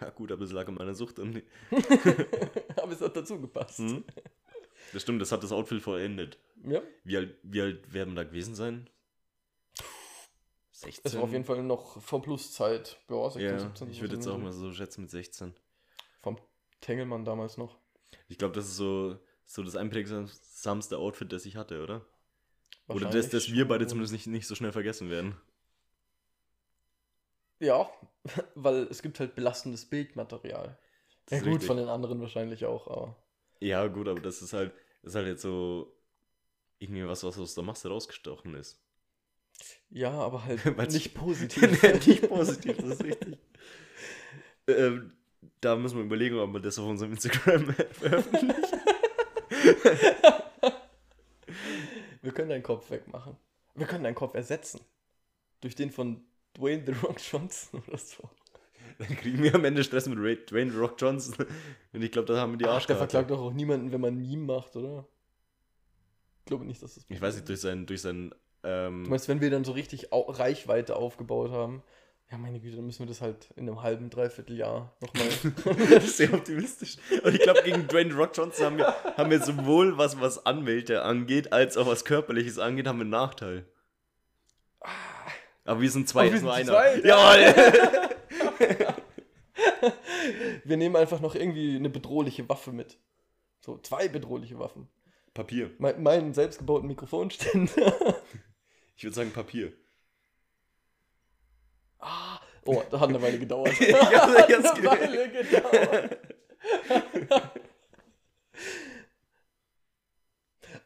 [0.00, 1.18] Ja, gut, aber es lag an meiner Sucht.
[2.76, 3.78] Aber es hat dazu gepasst.
[3.78, 4.04] hm?
[4.92, 6.38] Das stimmt, das hat das Outfit vollendet.
[6.62, 8.88] Ja, Wie alt, wie alt werden wir da gewesen sein?
[10.72, 11.00] 16?
[11.04, 13.00] es war auf jeden Fall noch vom Pluszeit.
[13.08, 13.90] Ja, 16, Ja, 17.
[13.90, 15.54] ich würde jetzt auch mal so schätzen mit 16.
[16.22, 16.36] Vom
[16.82, 17.78] Tengelmann damals noch.
[18.28, 22.04] Ich glaube, das ist so, so das einprägsamste Outfit, das ich hatte, oder?
[22.88, 25.36] Oder das, Wahrscheinlich das wir beide zumindest nicht, nicht so schnell vergessen werden.
[27.58, 27.90] Ja,
[28.54, 30.78] weil es gibt halt belastendes Bildmaterial.
[31.30, 31.66] Ja gut, richtig.
[31.66, 33.16] von den anderen wahrscheinlich auch, aber.
[33.60, 34.72] Ja, gut, aber das ist halt,
[35.02, 35.92] das ist halt jetzt so
[36.78, 38.80] irgendwie was, was aus der Masse rausgestochen ist.
[39.90, 41.82] Ja, aber halt nicht positiv.
[42.06, 43.38] nicht positiv, das ist richtig.
[44.68, 45.12] ähm,
[45.60, 48.54] da müssen wir überlegen, ob wir das auf unserem Instagram veröffentlichen.
[52.26, 53.36] Wir können deinen Kopf wegmachen.
[53.76, 54.80] Wir können deinen Kopf ersetzen.
[55.60, 56.24] Durch den von
[56.58, 58.28] Dwayne The Rock Johnson oder so.
[58.98, 61.46] Dann kriegen wir am Ende Stress mit Ray, Dwayne The Rock Johnson.
[61.92, 64.14] Und ich glaube, da haben wir die Ach, der verklagt doch auch niemanden, wenn man
[64.14, 65.06] ein Meme macht, oder?
[66.40, 67.06] Ich glaube nicht, dass das.
[67.08, 70.08] Ich weiß nicht, durch seinen, durch seinen, ähm, Du meinst, wenn wir dann so richtig
[70.10, 71.84] Reichweite aufgebaut haben,
[72.30, 76.00] ja, meine Güte, dann müssen wir das halt in einem halben, dreiviertel Jahr nochmal.
[76.00, 76.96] sehr optimistisch.
[77.22, 81.02] Und ich glaube, gegen Dwayne Rock Johnson haben wir, haben wir sowohl was, was Anwälte
[81.02, 83.64] angeht, als auch was Körperliches angeht, haben wir einen Nachteil.
[85.64, 86.72] Aber wir sind zwei, jetzt nur sind einer.
[86.72, 87.54] zwei, Jawohl!
[90.64, 92.98] wir nehmen einfach noch irgendwie eine bedrohliche Waffe mit.
[93.60, 94.88] So, zwei bedrohliche Waffen.
[95.32, 95.70] Papier.
[95.78, 98.20] Mein, meinen selbstgebauten Mikrofonständer.
[98.96, 99.72] Ich würde sagen Papier.
[102.00, 103.72] Ah, oh, das hat eine Weile gedauert.
[103.80, 106.18] Ja, hab's eine Weile gedauert.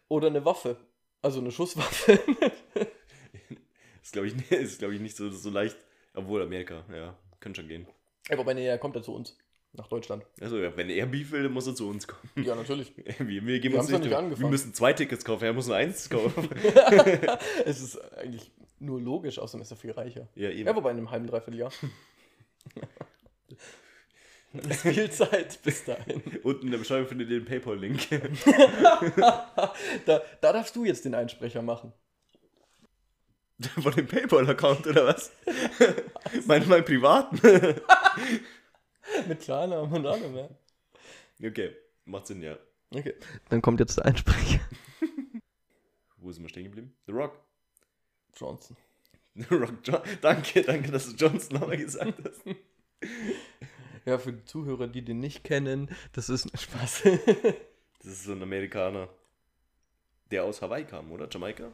[0.09, 0.77] Oder eine Waffe.
[1.23, 2.19] Also eine Schusswaffe.
[4.03, 5.77] Ist, glaube ich, ist, glaub ich, nicht so, so leicht.
[6.15, 7.87] Obwohl, Amerika, ja, könnte schon gehen.
[8.29, 9.37] Ja, wobei, nee, er kommt ja zu uns.
[9.73, 10.27] Nach Deutschland.
[10.41, 12.29] Also, ja, wenn er Beef will, dann muss er zu uns kommen.
[12.45, 12.93] Ja, natürlich.
[12.97, 14.01] Wir, wir geben Wir uns nicht.
[14.01, 14.51] nicht wir angefangen.
[14.51, 16.49] müssen zwei Tickets kaufen, er muss nur eins kaufen.
[17.65, 18.51] es ist eigentlich
[18.81, 20.29] nur logisch, außerdem ist er viel reicher.
[20.35, 20.67] ja, eben.
[20.67, 21.73] Ja, wobei in einem halben, dreiviertel Jahr.
[24.71, 26.23] Viel Zeit bis dahin.
[26.43, 28.09] Unten in der Beschreibung findet ihr den PayPal-Link.
[30.07, 31.93] Da, da darfst du jetzt den Einsprecher machen.
[33.81, 35.33] Von dem PayPal-Account oder was?
[36.47, 37.41] mein, mein privaten.
[39.29, 40.49] Mit Klarnamen und allem, ja.
[41.47, 42.59] okay, macht Sinn, ja.
[42.91, 43.15] Okay.
[43.51, 44.61] Dann kommt jetzt der Einsprecher.
[46.17, 46.97] Wo sind wir stehen geblieben?
[47.07, 47.39] The Rock.
[48.41, 48.77] Johnson.
[49.51, 52.43] Rock John danke, danke, dass du Johnson nochmal gesagt hast.
[54.07, 57.03] Ja, für die Zuhörer, die den nicht kennen, das ist ein Spaß.
[57.99, 59.09] Das ist so ein Amerikaner,
[60.31, 61.29] der aus Hawaii kam, oder?
[61.31, 61.71] Jamaika?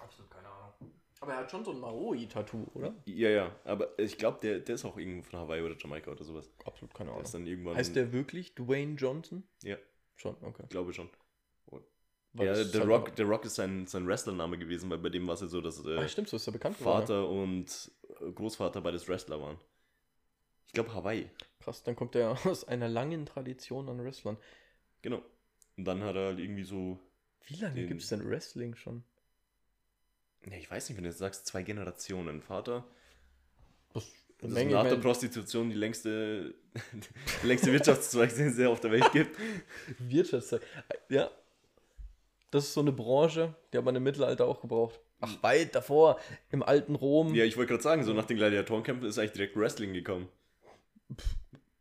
[0.00, 0.72] Absolut keine Ahnung.
[1.20, 2.92] Aber er hat schon so ein Maori-Tattoo, oder?
[3.04, 6.24] Ja, ja, aber ich glaube, der, der ist auch irgendwo von Hawaii oder Jamaika oder
[6.24, 6.50] sowas.
[6.64, 7.46] Absolut keine Der ist Ahnung.
[7.46, 7.76] dann irgendwann.
[7.76, 9.44] Heißt der wirklich Dwayne Johnson?
[9.62, 9.76] Ja,
[10.16, 10.64] Schon, okay.
[10.68, 11.08] glaube schon.
[12.34, 15.34] Ja, der halt Rock, der Rock ist sein, sein Wrestlername gewesen, weil bei dem war
[15.34, 17.00] es ja so, dass noch- Ah, äh, stimmt, so ist er bekannt geworden.
[17.06, 19.58] Vater und äh, Großvater beides Wrestler waren.
[20.66, 21.28] Ich glaube Hawaii.
[21.60, 24.38] Krass, dann kommt er aus einer langen Tradition an Wrestlern.
[25.02, 25.20] Genau.
[25.76, 26.98] Und dann hat er halt irgendwie so.
[27.46, 29.04] Wie lange gibt es denn Wrestling schon?
[30.46, 32.40] Ja, ich weiß nicht, wenn du jetzt sagst, zwei Generationen.
[32.40, 32.84] Vater.
[33.92, 36.54] Das, Das Menge, ist nach der Prostitution die längste,
[37.42, 39.36] der längste Wirtschaftszweig, den es ja auf der Welt gibt.
[39.98, 40.62] Wirtschaftszeit.
[41.10, 41.30] Ja.
[42.52, 45.00] Das ist so eine Branche, die hat man im Mittelalter auch gebraucht.
[45.20, 46.18] Ach, weit davor,
[46.50, 47.34] im alten Rom.
[47.34, 50.28] Ja, ich wollte gerade sagen, so nach den Gladiatorenkämpfen ist eigentlich direkt Wrestling gekommen.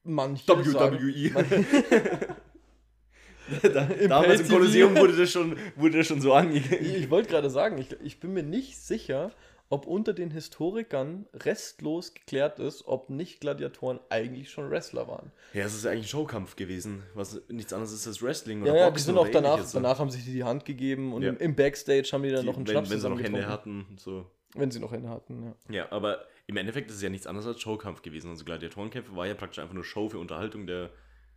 [0.03, 2.35] Manche sagen- WWE.
[3.73, 4.47] da, Im damals im.
[4.47, 6.85] Kolosseum wurde das schon, wurde das schon so Ich, angegeben.
[6.85, 9.31] ich wollte gerade sagen, ich, ich bin mir nicht sicher,
[9.71, 15.31] ob unter den Historikern restlos geklärt ist, ob nicht Gladiatoren eigentlich schon Wrestler waren.
[15.53, 18.73] Ja, es ist ja eigentlich ein Showkampf gewesen, was nichts anderes ist als Wrestling Ja,
[18.73, 21.13] oder ja, die Boxen sind auch oder danach, danach haben sich die die Hand gegeben
[21.13, 21.31] und Ja.
[21.31, 23.85] im, Backstage haben die dann Die, noch einen wenn, Schnaps wenn sie noch Hände hatten,
[23.97, 24.25] so.
[24.53, 25.55] Wenn sie noch Hände hatten, ja.
[25.73, 28.29] Ja, aber im Endeffekt ist es ja nichts anderes als Showkampf gewesen.
[28.29, 30.89] Also Gladiatorenkämpfe war ja praktisch einfach nur Show für Unterhaltung der,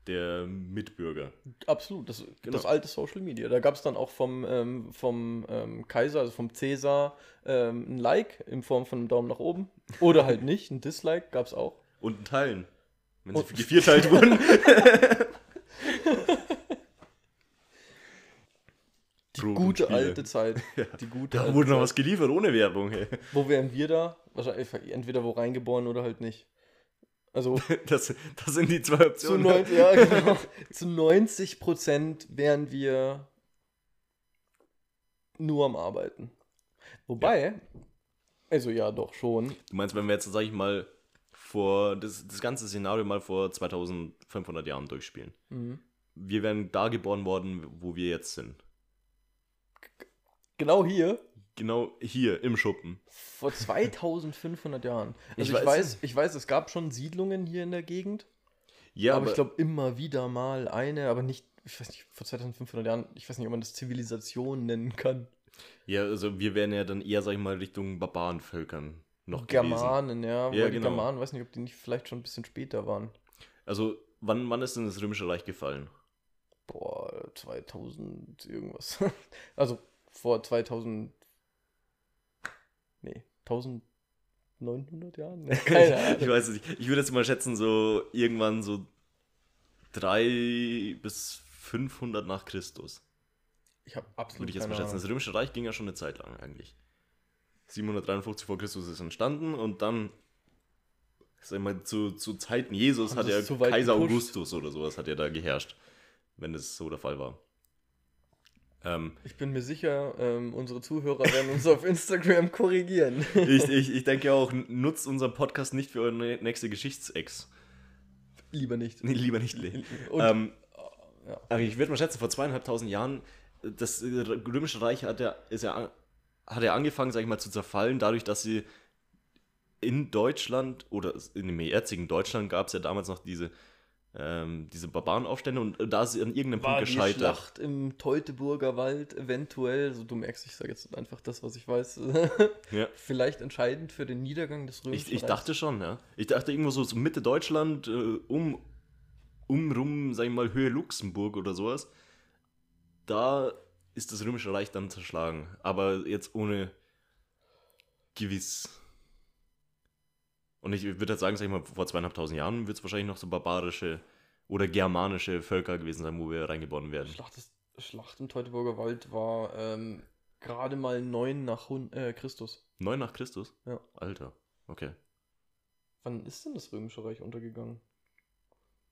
[0.06, 1.32] der Mitbürger.
[1.66, 2.56] Absolut, das, Genau.
[2.56, 3.48] das alte Social Media.
[3.48, 7.98] Da gab es dann auch vom, ähm, vom ähm, Kaiser, also vom Cäsar, ähm, ein
[7.98, 9.68] Like in Form von einem Daumen nach oben.
[10.00, 11.74] Oder halt nicht, ein Dislike gab es auch.
[12.00, 12.66] Und ein Teilen.
[13.24, 14.38] Wenn sie gevierteilt wurden.
[19.36, 20.62] Die gute alte Zeit.
[21.00, 22.90] Die gute Da alte wurde noch was geliefert ohne Werbung.
[22.90, 23.06] Hey.
[23.32, 24.16] Wo wären wir da?
[24.32, 26.46] Wahrscheinlich entweder wo reingeboren oder halt nicht.
[27.34, 29.42] Also Das, das sind die zwei zu, Optionen.
[29.42, 30.38] 90, ja, genau,
[30.70, 33.28] zu 90 Prozent wären wir
[35.36, 36.30] nur am Arbeiten.
[37.06, 37.60] Wobei,
[38.48, 39.48] also ja, doch schon.
[39.48, 40.86] Du meinst, wenn wir jetzt, sag ich mal,
[41.32, 45.34] vor das, das ganze Szenario mal vor 2500 Jahren durchspielen.
[45.50, 45.80] Mhm.
[46.14, 48.54] Wir wären da geboren worden, wo wir jetzt sind.
[50.56, 51.18] Genau hier,
[51.56, 53.00] Genau hier im Schuppen.
[53.08, 55.14] vor 2500 Jahren.
[55.36, 58.26] Also Ich ich, weiß weiß, ich weiß, es gab schon Siedlungen hier in der Gegend,
[58.94, 62.86] Ja, aber, ich glaube immer wieder mal eine, aber nicht, ich weiß nicht, vor 2500
[62.86, 65.26] Jahren, ich weiß nicht, ob man das Zivilisation nennen kann.
[65.86, 69.86] ja, also wir wären ja dann eher, sag ich mal, Richtung Barbarenvölkern noch gewesen.
[69.86, 70.90] Germanen, ja, Ja, weil die genau.
[70.90, 73.10] Germanen, weiß nicht, ob die nicht vielleicht schon ein bisschen später waren.
[73.66, 75.88] Also, wann, wann ist denn das Römische Reich gefallen?
[76.66, 78.98] Boah, 2000 irgendwas.
[79.56, 79.78] Also
[80.12, 81.12] vor 2000.
[83.04, 85.44] Nee, 1900 Jahren?
[85.44, 86.28] Nee, keine ich Ahnung.
[86.28, 86.80] weiß es nicht.
[86.80, 88.86] Ich würde jetzt mal schätzen, so irgendwann so
[89.92, 93.02] 3 bis 500 nach Christus.
[93.84, 94.94] Ich habe Würde absolut ich jetzt mal schätzen.
[94.94, 96.74] Das Römische Reich ging ja schon eine Zeit lang eigentlich.
[97.66, 100.10] 753 vor Christus ist entstanden und dann,
[101.40, 104.10] sag ich mal, zu, zu Zeiten Jesus Haben hat ja so Kaiser gepusht?
[104.12, 105.76] Augustus oder sowas hat ja da geherrscht,
[106.36, 107.38] wenn es so der Fall war.
[108.84, 113.24] Ähm, Ich bin mir sicher, ähm, unsere Zuhörer werden uns auf Instagram korrigieren.
[113.34, 117.50] ich, ich, ich denke auch, nutzt unseren Podcast nicht für eure nächste Geschichtsex.
[118.50, 119.02] Lieber nicht.
[119.02, 119.58] Nee, lieber nicht.
[120.10, 120.52] Und, ähm,
[121.26, 121.40] ja.
[121.48, 123.22] aber ich würde mal schätzen, vor zweieinhalbtausend Jahren,
[123.62, 125.90] das äh, Römische Reich hat ja, ist ja,
[126.46, 128.64] hat ja angefangen, sag ich mal, zu zerfallen, dadurch, dass sie
[129.80, 133.50] in Deutschland oder in dem jetzigen Deutschland gab es ja damals noch diese,
[134.16, 137.18] ähm, diese Barbarenaufstände und äh, da ist sie an irgendeinem war Punkt die gescheitert.
[137.36, 141.66] Schlacht im Teutoburger Wald eventuell, also du merkst, ich sage jetzt einfach das, was ich
[141.66, 142.00] weiß,
[142.70, 142.88] Ja.
[142.94, 145.98] vielleicht entscheidend für den Niedergang des Römischen Ich, ich dachte schon, ja.
[146.16, 148.60] Ich dachte irgendwo so, so Mitte Deutschland, äh, um,
[149.48, 151.88] um rum, sag ich mal, Höhe Luxemburg oder sowas.
[153.06, 153.52] Da
[153.94, 155.48] ist das Römische Reich dann zerschlagen.
[155.62, 156.70] Aber jetzt ohne
[158.14, 158.68] gewiss.
[160.64, 163.18] Und ich würde jetzt sagen, sag ich mal, vor zweieinhalbtausend Jahren wird es wahrscheinlich noch
[163.18, 164.00] so barbarische
[164.48, 167.12] oder germanische Völker gewesen sein, wo wir reingeboren werden.
[167.12, 170.02] Schlacht, des, Schlacht im Teutoburger Wald war ähm,
[170.40, 172.66] gerade mal 9 nach Hun äh, Christus.
[172.78, 173.54] Neun nach Christus?
[173.66, 173.78] Ja.
[173.96, 174.32] Alter.
[174.66, 174.92] Okay.
[176.02, 177.78] Wann ist denn das Römische Reich untergegangen?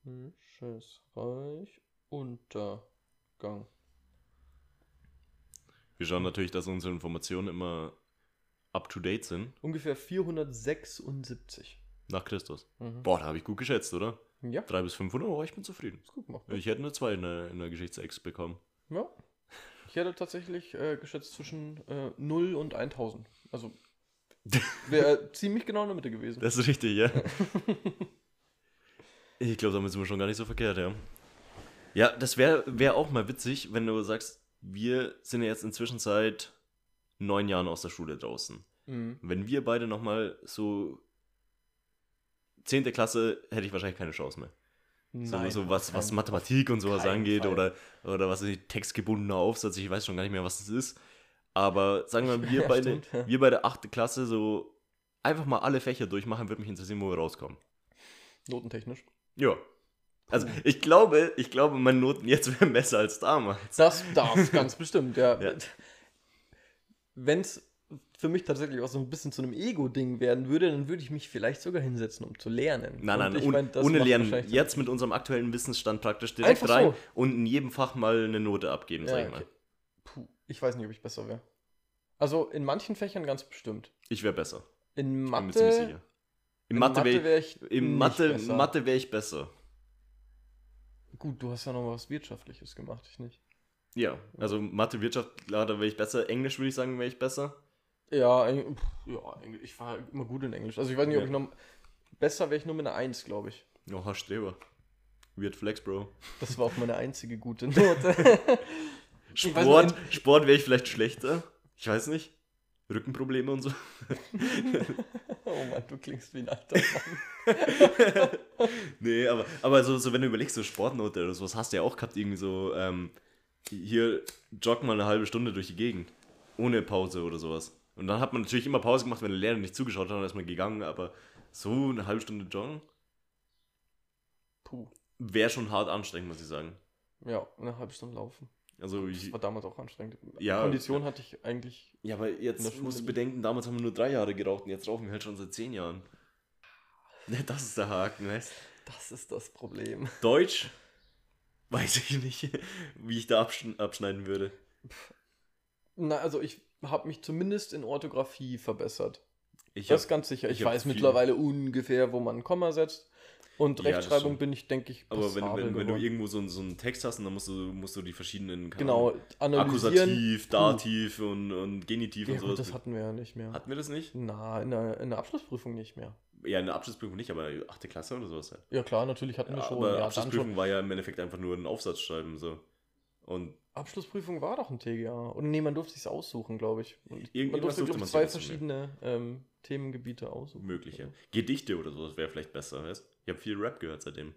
[0.04, 3.66] Römisches Reich Untergang.
[5.96, 7.94] Wir schauen natürlich, dass unsere Informationen immer
[8.72, 9.52] up to date sind.
[9.62, 11.80] Ungefähr 476.
[12.08, 12.68] Nach Christus.
[12.78, 13.02] Mhm.
[13.02, 14.18] Boah, da habe ich gut geschätzt, oder?
[14.42, 16.00] Ja, 3 bis 500, oh, ich bin zufrieden.
[16.02, 16.44] ist gut gemacht.
[16.48, 18.58] Ich hätte eine 2 in der, in der Geschichtsex bekommen.
[18.90, 19.08] Ja.
[19.88, 23.28] Ich hätte tatsächlich äh, geschätzt zwischen äh, 0 und 1000.
[23.52, 23.72] Also
[24.88, 26.40] wäre ziemlich genau in der Mitte gewesen.
[26.40, 27.06] Das ist richtig, ja.
[29.38, 30.92] ich glaube, damit sind wir schon gar nicht so verkehrt, ja.
[31.94, 35.98] Ja, das wäre wär auch mal witzig, wenn du sagst, wir sind ja jetzt inzwischen
[35.98, 36.52] seit
[37.26, 38.64] neun Jahren aus der Schule draußen.
[38.86, 39.18] Mhm.
[39.22, 40.98] Wenn wir beide nochmal so
[42.64, 42.84] 10.
[42.92, 44.50] Klasse, hätte ich wahrscheinlich keine Chance mehr.
[45.14, 47.52] So, Nein, so was, auf was keinen Mathematik und sowas angeht Fall.
[47.52, 50.98] oder, oder was ist textgebundener Aufsatz, ich weiß schon gar nicht mehr, was das ist.
[51.52, 53.26] Aber sagen wir mal, wir Ja, beide, stimmt, ja.
[53.26, 53.92] wir beide 8.
[53.92, 54.74] Klasse so
[55.22, 57.58] einfach mal alle Fächer durchmachen, würde mich interessieren, wo wir rauskommen.
[58.48, 59.04] Notentechnisch.
[59.36, 59.56] Ja.
[60.30, 63.58] Also ich glaube, ich glaube, meine Noten jetzt wären besser als damals.
[63.76, 65.38] Das darf ganz bestimmt, ja.
[65.42, 65.52] Ja.
[67.14, 67.62] Wenn es
[68.16, 71.10] für mich tatsächlich auch so ein bisschen zu einem Ego-Ding werden würde, dann würde ich
[71.10, 72.98] mich vielleicht sogar hinsetzen, um zu lernen.
[73.02, 74.48] Nein, nein, ich ohne, mein, ohne Lernen.
[74.48, 76.96] Jetzt mit unserem aktuellen Wissensstand praktisch direkt Einfach rein so.
[77.14, 79.42] und in jedem Fach mal eine Note abgeben, sag Ja, ich mal.
[79.42, 79.46] okay.
[80.04, 81.40] Puh, ich weiß nicht, ob ich besser wäre.
[82.18, 83.90] Also in manchen Fächern ganz bestimmt.
[84.08, 84.62] Ich wäre besser.
[84.94, 86.02] In Bin mir Mathe, ziemlich sicher.
[86.68, 88.38] In in Mathe wäre wär ich ich, in Mathe.
[88.38, 89.50] Mathe wär ich besser.
[91.18, 93.40] Gut, du hast ja noch was Wirtschaftliches gemacht, ich nicht.
[93.94, 96.28] Ja, also Mathe, Wirtschaft, klar, da wäre ich besser.
[96.30, 97.54] Englisch würde ich sagen, wäre ich besser.
[98.10, 98.76] Ja, Eng-
[99.06, 100.78] ja, Englisch, ich war immer gut in Englisch.
[100.78, 101.26] Also ich weiß nicht, ob Ja.
[101.26, 101.48] ich noch.
[102.18, 103.64] Besser wäre ich nur mit einer 1, glaube ich.
[103.92, 104.56] Oha, Streber.
[105.36, 106.08] Weird Flex, Bro.
[106.40, 108.38] Das war auch meine einzige gute Note.
[109.34, 111.42] Sport, Sport wäre ich vielleicht schlechter.
[111.76, 112.32] Ich weiß nicht.
[112.92, 113.70] Rückenprobleme und so.
[115.46, 118.28] oh Mann, du klingst wie ein alter Mann.
[119.00, 121.82] Nee, aber, aber so, so wenn du überlegst, so Sportnote oder sowas hast du ja
[121.82, 123.10] auch gehabt, irgendwie so, ähm,
[123.68, 124.22] hier
[124.60, 126.12] joggen mal eine halbe Stunde durch die Gegend.
[126.56, 127.76] Ohne Pause oder sowas.
[127.96, 130.24] Und dann hat man natürlich immer Pause gemacht, wenn der Lehrer nicht zugeschaut hat, dann
[130.24, 131.12] ist man gegangen, aber
[131.50, 132.80] so eine halbe Stunde joggen
[134.64, 134.86] Puh.
[135.18, 136.74] wäre schon hart anstrengend, muss ich sagen.
[137.24, 138.48] Ja, eine halbe Stunde laufen.
[138.80, 140.16] Also Das ich, war damals auch anstrengend.
[140.40, 140.62] Ja.
[140.62, 141.92] Kondition hatte ich eigentlich.
[142.02, 144.88] ja, aber jetzt musst du bedenken, damals haben wir nur drei Jahre geraucht und jetzt
[144.88, 146.02] rauchen wir halt schon seit zehn Jahren.
[147.46, 148.52] Das ist der Haken, weißt
[148.84, 150.08] Das ist das Problem.
[150.20, 150.68] Deutsch,
[151.72, 152.50] weiß ich nicht,
[152.96, 154.52] wie ich da abschn abschneiden würde.
[155.96, 159.22] Na, also ich habe mich zumindest in Orthographie verbessert.
[159.74, 160.50] Ich das hab- ist ganz sicher.
[160.50, 163.08] Ich, ich weiß mittlerweile ungefähr, wo man ein Komma setzt.
[163.58, 166.48] Und Ja, Rechtschreibung bin ich, denke ich, Aber wenn, wenn, wenn du irgendwo so, einen-
[166.48, 169.68] so einen Text hast und dann musst du, musst du die verschiedenen Genau, analysieren.
[169.68, 172.56] Akkusativ, Dativ und, und Genitiv Ja, und sowas.
[172.56, 173.52] das hatten wir ja nicht mehr.
[173.52, 174.14] Hatten wir das nicht?
[174.14, 176.14] Na, in der, in der Abschlussprüfung nicht mehr.
[176.44, 177.88] Ja, in der Abschlussprüfung nicht, aber 8.
[177.88, 178.62] Klasse oder sowas halt.
[178.70, 179.78] Ja klar, natürlich hatten wir Ja, schon.
[179.78, 180.56] aber Ja, Abschlussprüfung schon.
[180.56, 182.38] war ja im Endeffekt einfach nur ein Aufsatz schreiben.
[182.38, 182.58] So.
[183.26, 185.28] Und Abschlussprüfung war doch ein TGA.
[185.28, 186.96] Und nee, man durfte sich aussuchen, glaube ich.
[187.08, 190.66] Und man durfte, durfte man zwei verschiedene ähm, Themengebiete aussuchen.
[190.66, 191.12] mögliche.
[191.30, 194.34] Gedichte oder sowas wäre vielleicht besser, weißt Ich habe viel Rap gehört seitdem.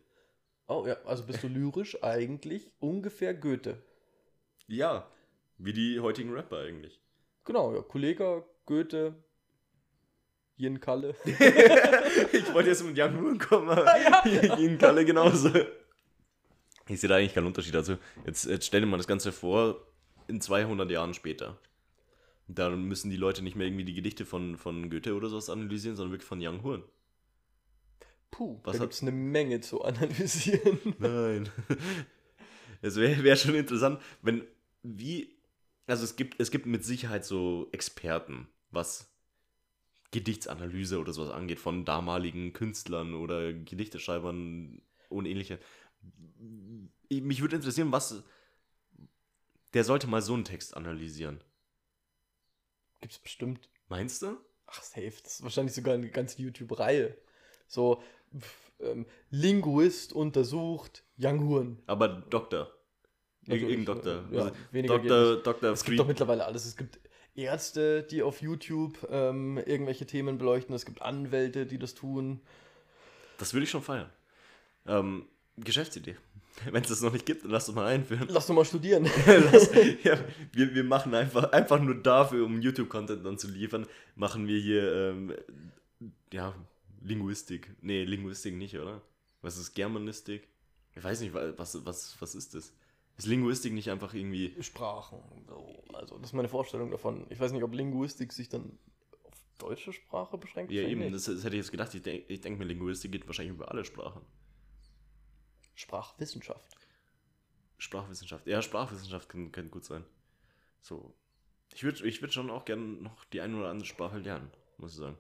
[0.67, 3.81] Oh ja, also bist du lyrisch eigentlich ungefähr Goethe.
[4.67, 5.09] Ja,
[5.57, 6.99] wie die heutigen Rapper eigentlich.
[7.43, 7.81] Genau, ja.
[7.81, 9.15] Kollege, Goethe,
[10.57, 11.15] Jen Kalle.
[11.25, 14.25] ich wollte jetzt mit Jan Huren kommen, aber
[14.59, 15.49] Ihnen Kalle genauso.
[16.88, 17.75] Ich sehe da eigentlich keinen Unterschied.
[17.75, 19.86] Also, jetzt, jetzt stell dir mal das Ganze vor,
[20.27, 21.57] in 200 Jahren später.
[22.47, 25.95] Da müssen die Leute nicht mehr irgendwie die Gedichte von, von Goethe oder sowas analysieren,
[25.95, 26.83] sondern wirklich von Young Huren.
[28.32, 30.80] Puh, Was da gibt es eine Menge zu analysieren.
[30.99, 31.49] Nein.
[32.82, 34.45] Es wäre wär schon interessant, wenn,
[34.84, 35.38] wie,
[35.88, 39.09] also es gibt, es gibt mit Sicherheit so Experten, was
[40.11, 45.59] Gedichtsanalyse oder sowas angeht, von damaligen Künstlern oder Gedichteschreibern und ähnliche.
[47.09, 48.23] Ich- Mich würde interessieren, was,
[49.73, 51.41] der sollte mal so einen Text analysieren.
[53.01, 53.69] Gibt's bestimmt.
[53.88, 54.38] Meinst du?
[54.67, 55.13] Ach, safe.
[55.23, 57.17] Das ist wahrscheinlich sogar eine ganze YouTube-Reihe.
[57.76, 58.01] So,
[58.38, 61.80] pf, ähm, Linguist untersucht Young Huren.
[61.86, 62.71] Aber Doktor.
[63.41, 64.23] Natürlich, Irgendein Doktor.
[64.32, 66.65] ja, Also weniger Doktor, Doktor Es gibt doch mittlerweile alles.
[66.65, 66.99] Es gibt
[67.36, 70.73] Ärzte, die auf YouTube ähm, irgendwelche Themen beleuchten.
[70.73, 72.41] Es gibt Anwälte, die das tun.
[73.38, 74.09] Das würde ich schon feiern.
[74.88, 76.15] Ähm, Geschäftsidee.
[76.71, 78.28] Wenn es das noch nicht gibt, dann lass uns mal einführen.
[78.32, 79.03] Lass doch mal studieren.
[79.51, 79.69] Lass,
[80.03, 80.17] ja,
[80.53, 84.93] wir, wir machen einfach, einfach nur dafür, um YouTube-Content dann zu liefern, machen wir hier,
[84.93, 85.34] ähm,
[86.32, 86.55] ja,
[87.06, 87.76] Linguistik.
[87.82, 89.01] Nee, Linguistik nicht, oder?
[89.41, 90.47] Was ist Germanistik?
[90.95, 92.74] Ich weiß nicht, wa- was, was, was ist das?
[93.18, 94.62] Ist Linguistik nicht einfach irgendwie.
[94.62, 95.20] Sprachen.
[95.47, 95.84] So.
[95.93, 97.26] Also, das ist meine Vorstellung davon.
[97.30, 98.78] Ich weiß nicht, ob Linguistik sich dann
[99.24, 100.72] auf deutsche Sprache beschränkt.
[100.72, 101.93] Ja, eben, das, das hätte ich jetzt gedacht.
[101.93, 104.22] Ich denke denk mir, Linguistik geht wahrscheinlich über alle Sprachen.
[105.76, 106.76] Sprachwissenschaft.
[107.78, 108.47] Sprachwissenschaft.
[108.47, 110.03] Ja, Sprachwissenschaft kann, kann gut sein.
[110.82, 111.14] So.
[111.74, 114.91] Ich würde ich würd schon auch gerne noch die eine oder andere Sprache lernen, muss
[114.93, 115.18] ich sagen.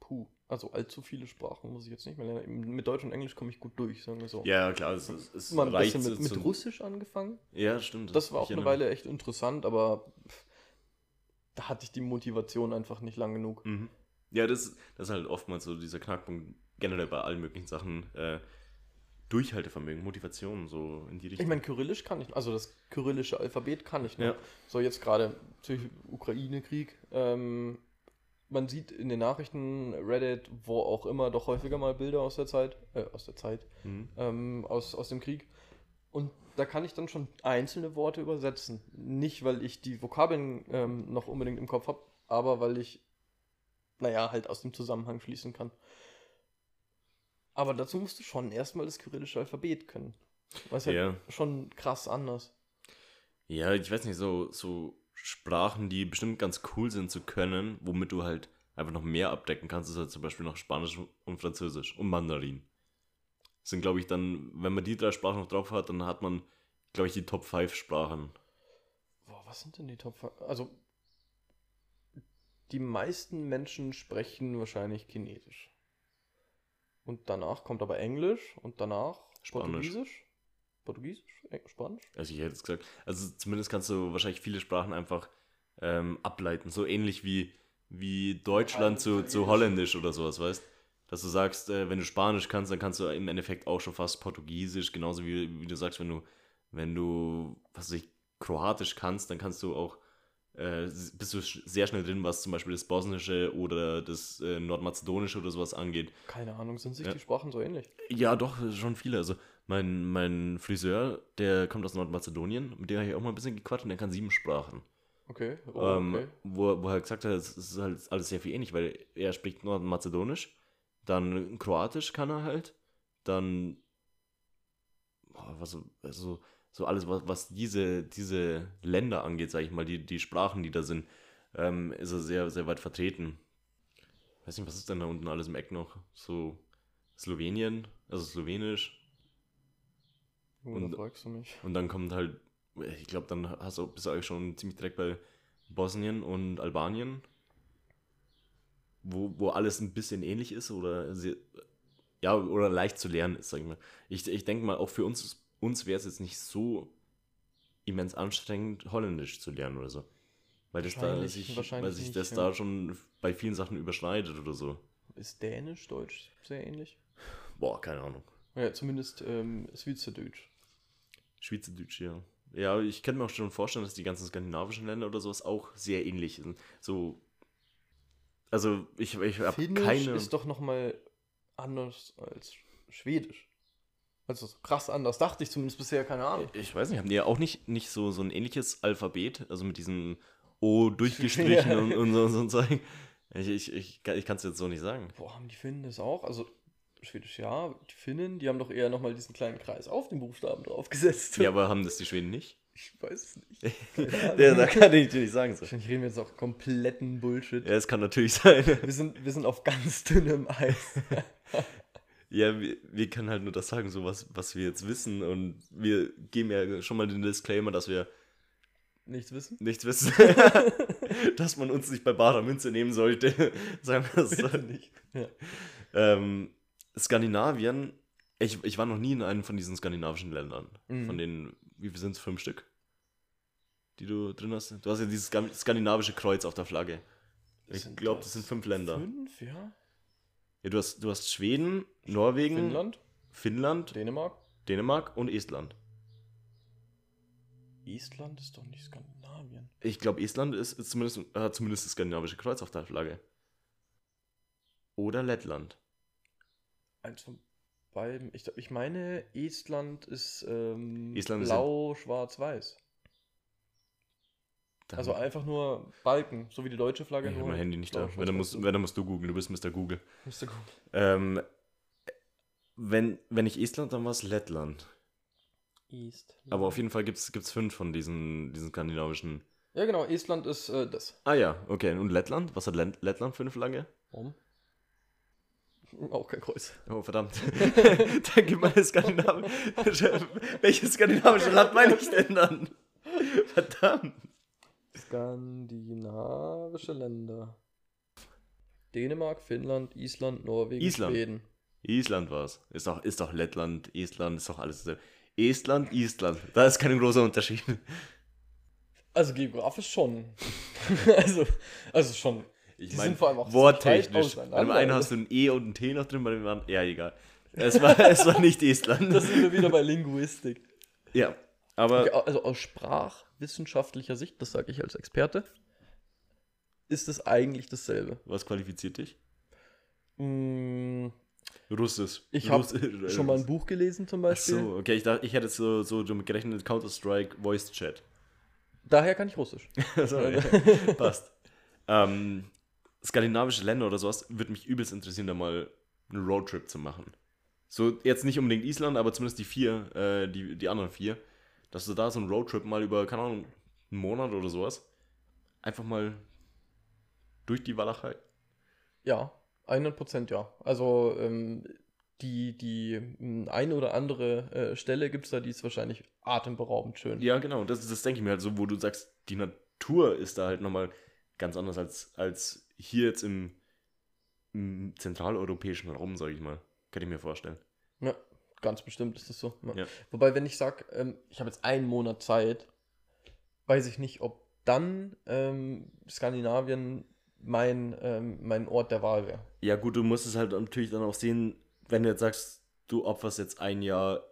[0.00, 0.26] Puh.
[0.46, 2.74] Also, allzu viele Sprachen muss ich jetzt nicht mehr lernen.
[2.74, 4.42] Mit Deutsch und Englisch komme ich gut durch, sagen wir so.
[4.44, 7.38] Ja, klar, es, es, es Mal ein reicht bisschen mit, mit Russisch angefangen.
[7.52, 8.14] Ja, stimmt.
[8.14, 10.44] Das war auch eine Weile echt interessant, aber pff,
[11.54, 13.64] da hatte ich die Motivation einfach nicht lang genug.
[13.64, 13.88] Mhm.
[14.32, 18.14] Ja, das, das ist halt oftmals so dieser Knackpunkt, generell bei allen möglichen Sachen.
[18.14, 18.38] Äh,
[19.30, 21.44] Durchhaltevermögen, Motivation, so in die Richtung.
[21.44, 24.26] Ich meine, Kyrillisch kann ich, also das kyrillische Alphabet kann ich noch.
[24.26, 24.36] Ja.
[24.68, 25.34] So, jetzt gerade
[25.66, 26.94] durch Ukraine-Krieg.
[27.10, 27.78] Ähm,
[28.48, 32.46] man sieht in den Nachrichten, Reddit, wo auch immer, doch häufiger mal Bilder aus der
[32.46, 34.08] Zeit, äh, aus der Zeit, Mhm.
[34.16, 35.48] ähm, aus, aus dem Krieg.
[36.12, 38.80] Und da kann ich dann schon einzelne Worte übersetzen.
[38.92, 43.00] Nicht, weil ich die Vokabeln ähm, noch unbedingt im Kopf habe, aber weil ich,
[43.98, 45.70] naja, halt aus dem Zusammenhang schließen kann.
[47.54, 50.14] Aber dazu musst du schon erstmal das kyrillische Alphabet können.
[50.70, 51.16] Was halt Ja.
[51.28, 52.52] schon krass anders.
[53.48, 58.12] Ja, ich weiß nicht, so, so Sprachen, die bestimmt ganz cool sind zu können, womit
[58.12, 61.98] du halt einfach noch mehr abdecken kannst, ist halt zum Beispiel noch Spanisch und Französisch
[61.98, 62.62] und Mandarin.
[63.62, 66.20] Das sind, glaube ich, dann, wenn man die drei Sprachen noch drauf hat, dann hat
[66.20, 66.42] man,
[66.92, 68.34] glaube ich, die Top 5 Sprachen.
[69.24, 70.42] Boah, was sind denn die Top 5?
[70.42, 70.70] Also,
[72.72, 75.70] die meisten Menschen sprechen wahrscheinlich Chinesisch.
[77.06, 79.72] Und danach kommt aber Englisch und danach Spanisch.
[79.72, 80.23] Portugiesisch.
[80.84, 81.24] Portugiesisch?
[81.50, 82.02] Eng- Spanisch?
[82.16, 85.28] Also ich hätte jetzt gesagt, also zumindest kannst du wahrscheinlich viele Sprachen einfach
[85.80, 86.70] ähm, ableiten.
[86.70, 87.52] So ähnlich wie,
[87.88, 90.62] wie Deutschland zu, zu Holländisch oder sowas, weißt
[91.08, 93.92] Dass du sagst, äh, wenn du Spanisch kannst, dann kannst du im Endeffekt auch schon
[93.94, 96.22] fast Portugiesisch, genauso wie, wie du sagst, wenn du,
[96.72, 98.08] wenn du, was weiß ich,
[98.40, 99.96] Kroatisch kannst, dann kannst du auch,
[100.54, 105.38] äh, bist du sehr schnell drin, was zum Beispiel das Bosnische oder das äh, Nordmazedonische
[105.38, 106.12] oder sowas angeht.
[106.26, 107.12] Keine Ahnung, sind sich Ja.
[107.12, 107.90] die Sprachen so ähnlich?
[108.08, 109.18] Ja, doch, schon viele.
[109.18, 109.34] Also
[109.66, 113.56] mein, mein Friseur, der kommt aus Nordmazedonien, mit dem habe ich auch mal ein bisschen
[113.56, 114.82] gequatscht und der kann sieben Sprachen.
[115.30, 115.58] Okay.
[115.74, 116.26] Oh, ähm, okay.
[116.42, 119.64] wo, wo er gesagt hat, es ist halt alles sehr viel ähnlich, weil er spricht
[119.64, 120.56] Nordmazedonisch,
[121.04, 122.74] dann Kroatisch kann er halt,
[123.24, 123.78] dann
[125.32, 126.40] boah, was, so- also,
[126.72, 130.70] so alles, was, was diese, diese Länder angeht, sage ich mal, die, die Sprachen, die
[130.70, 131.06] da sind,
[131.54, 133.38] ähm, ist er sehr, sehr weit vertreten.
[134.44, 135.96] Weiß nicht, was ist denn da unten alles im Eck noch?
[136.12, 136.58] So
[137.18, 139.03] Slowenien, also Slowenisch,
[140.64, 141.54] Oh, und- fragst du mich.
[141.62, 142.40] und dann kommt halt,
[142.98, 145.16] ich glaube, dann hast du, bist du eigentlich schon ziemlich direkt bei
[145.68, 147.22] Bosnien und Albanien,
[149.02, 151.36] wo, wo alles ein bisschen ähnlich ist oder sehr,
[152.22, 153.76] ja, oder leicht zu lernen ist, sag ich mal.
[154.08, 156.90] Ich, ich denke mal, auch für uns, uns wäre es jetzt nicht so
[157.84, 160.04] immens anstrengend, Holländisch zu lernen oder so.
[160.72, 162.36] Weil das da sich, weil sich nicht, das ja.
[162.36, 164.80] da schon bei vielen Sachen überschneidet oder so.
[165.14, 166.96] Ist Dänisch, Deutsch sehr ähnlich?
[167.58, 168.24] Boah, keine Ahnung.
[168.56, 170.48] Ja, zumindest ähm, Schweizerdeutsch.
[171.44, 172.22] Schweizerdeutsch, ja.
[172.54, 175.68] Ja, ich könnte mir auch schon vorstellen, dass die ganzen skandinavischen Länder oder sowas auch
[175.74, 176.58] sehr ähnlich sind.
[176.80, 177.20] So.
[178.50, 180.12] Also, ich, ich habe Finnisch keine.
[180.12, 180.98] ist doch nochmal
[181.56, 182.54] anders als
[182.88, 183.48] Schwedisch.
[184.26, 186.48] Also so krass anders, dachte ich zumindest bisher, keine Ahnung.
[186.54, 189.44] Ich weiß nicht, haben die ja auch nicht, nicht so, so ein ähnliches Alphabet?
[189.50, 190.16] Also mit diesem
[190.60, 192.80] O durchgestrichen und, und so, so ein Zeug.
[193.34, 195.08] Ich, ich, ich, ich kann es jetzt so nicht sagen.
[195.16, 196.24] Boah, haben die Finnen das auch?
[196.24, 196.46] Also
[197.04, 200.62] Schwedisch ja, die Finnen, die haben doch eher nochmal diesen kleinen Kreis auf den Buchstaben
[200.62, 201.38] draufgesetzt.
[201.38, 202.56] Ja, aber haben das die Schweden nicht?
[202.74, 203.76] Ich weiß es nicht.
[204.38, 205.54] ja, da kann ich dir nicht sagen.
[205.54, 205.62] So.
[205.62, 207.64] Wahrscheinlich reden wir jetzt auch kompletten Bullshit.
[207.64, 208.66] Ja, es kann natürlich sein.
[208.66, 211.00] Wir, sind, wir sind auf ganz dünnem Eis.
[212.30, 215.22] Ja, wir, wir können halt nur das sagen, so was, was wir jetzt wissen.
[215.22, 218.08] Und wir geben ja schon mal den Disclaimer, dass wir
[219.06, 219.56] Nichts wissen?
[219.60, 220.12] nichts wissen.
[221.36, 223.52] dass man uns nicht bei barer Münze nehmen sollte.
[223.82, 224.48] sagen wir es so.
[224.48, 224.90] nicht.
[225.12, 225.28] Ja.
[225.92, 226.50] Ähm,
[226.98, 227.92] Skandinavien,
[228.38, 230.68] ich, ich war noch nie in einem von diesen skandinavischen Ländern.
[230.88, 231.06] Mhm.
[231.06, 232.18] Von den, wie viel sind es?
[232.18, 232.64] Fünf Stück?
[233.98, 234.70] Die du drin hast?
[234.70, 237.00] Du hast ja dieses skandinavische Kreuz auf der Flagge.
[237.68, 238.98] Ich glaube, das sind fünf Länder.
[238.98, 239.72] Fünf, ja.
[240.62, 242.98] Ja, du, hast, du hast Schweden, Norwegen, Finnland,
[243.30, 244.36] Finnland, Dänemark.
[244.68, 245.76] Dänemark und Estland.
[247.84, 249.68] Island ist doch nicht Skandinavien.
[249.80, 253.20] Ich glaube, Estland ist, ist zumindest, hat zumindest das skandinavische Kreuz auf der Flagge.
[254.96, 255.76] Oder Lettland.
[257.04, 257.38] Eins von
[257.92, 258.30] beiden.
[258.34, 262.76] Ich, ich meine, Estland ist ähm, Estland blau, schwarz, weiß.
[264.88, 267.30] Dann- Also einfach nur Balken, so wie die deutsche Flagge.
[267.30, 268.08] ich habe mein Handy nicht da.
[268.16, 269.28] Wenn, dann musst, wenn, dann musst du googeln.
[269.28, 269.70] Du bist Mr.
[269.70, 270.00] Google.
[270.24, 270.62] Müsste gucken.
[270.92, 271.40] Ähm,
[272.76, 274.86] wenn, wenn nicht Estland, dann war es Lettland.
[275.90, 276.36] East.
[276.50, 279.42] Aber auf jeden Fall gibt es fünf von diesen, diesen skandinavischen.
[279.74, 281.20] Ja, genau, Estland ist äh, das.
[281.24, 281.92] Ah ja, okay.
[281.96, 282.54] Und Lettland?
[282.56, 283.86] Was hat Lett- Lettland für eine Flagge?
[284.10, 284.34] Warum?
[286.10, 286.72] Auch kein Kreuz.
[286.88, 287.32] Oh, verdammt.
[288.34, 290.20] dann gib mal eine skandinavische.
[290.60, 292.68] Welches skandinavische Land meine ich denn dann?
[293.52, 294.14] Verdammt.
[294.96, 297.56] Skandinavische Länder.
[298.94, 301.12] Dänemark, Finnland, Island, Norwegen, Island.
[301.14, 301.42] Schweden.
[301.82, 302.60] Island war es.
[302.70, 305.00] Ist doch, ist doch Lettland, Estland, ist doch alles dasselbe.
[305.36, 306.38] Estland, Island.
[306.54, 307.62] Da ist kein großer Unterschied.
[309.12, 310.24] Also geografisch schon.
[311.16, 311.46] also,
[311.92, 312.44] also schon.
[312.76, 314.36] Ich Die meine, sind vor allem auch worttechnisch.
[314.36, 316.68] Bei dem einen hast du ein E und ein T noch drin, bei dem anderen.
[316.68, 317.12] Ja, egal.
[317.52, 319.12] Es war, es war nicht Estland.
[319.12, 320.60] Da sind wir wieder bei Linguistik.
[321.12, 321.34] ja,
[321.76, 322.02] aber.
[322.02, 325.44] Okay, also aus sprachwissenschaftlicher Sicht, das sage ich als Experte,
[326.88, 328.18] ist es eigentlich dasselbe.
[328.24, 329.16] Was qualifiziert dich?
[330.16, 331.08] Mm,
[331.70, 332.22] Russisch.
[332.30, 332.64] Ich habe
[333.08, 334.58] schon mal ein Buch gelesen zum Ach Beispiel.
[334.58, 338.02] so, okay, ich, dachte, ich hätte jetzt so, so damit gerechnet, Counter-Strike Voice Chat.
[338.84, 339.68] Daher kann ich Russisch.
[340.06, 340.40] so, ja.
[340.96, 341.30] Passt.
[341.88, 342.44] Ähm,
[343.06, 345.70] skandinavische Länder oder sowas würde mich übelst interessieren, da mal
[346.10, 347.04] einen Roadtrip zu machen.
[347.68, 351.16] So, jetzt nicht unbedingt Island, aber zumindest die vier, äh, die, die anderen vier.
[351.70, 353.44] Dass du da so einen Roadtrip mal über, keine Ahnung,
[353.90, 354.88] einen Monat oder sowas,
[355.60, 356.16] einfach mal
[357.46, 358.14] durch die Walachei.
[359.02, 359.32] Ja,
[359.66, 360.52] 100% ja.
[360.60, 361.64] Also ähm,
[362.20, 366.98] die, die m, eine oder andere äh, Stelle gibt es da, die ist wahrscheinlich atemberaubend
[366.98, 367.20] schön.
[367.20, 370.38] Ja, genau, das, das denke ich mir halt so, wo du sagst, die Natur ist
[370.38, 370.90] da halt nochmal
[371.38, 373.52] ganz anders als, als hier jetzt im,
[374.52, 376.60] im zentraleuropäischen Raum, sage ich mal.
[376.90, 377.56] Kann ich mir vorstellen.
[378.00, 378.14] Ja,
[378.60, 379.58] ganz bestimmt ist das so.
[379.62, 379.74] Ja.
[379.74, 379.86] Ja.
[380.10, 382.66] Wobei, wenn ich sage, ähm, ich habe jetzt einen Monat Zeit,
[383.66, 387.04] weiß ich nicht, ob dann ähm, Skandinavien
[387.40, 389.40] mein, ähm, mein Ort der Wahl wäre.
[389.60, 391.56] Ja, gut, du musst es halt natürlich dann auch sehen,
[391.88, 394.22] wenn du jetzt sagst, du opferst jetzt ein Jahr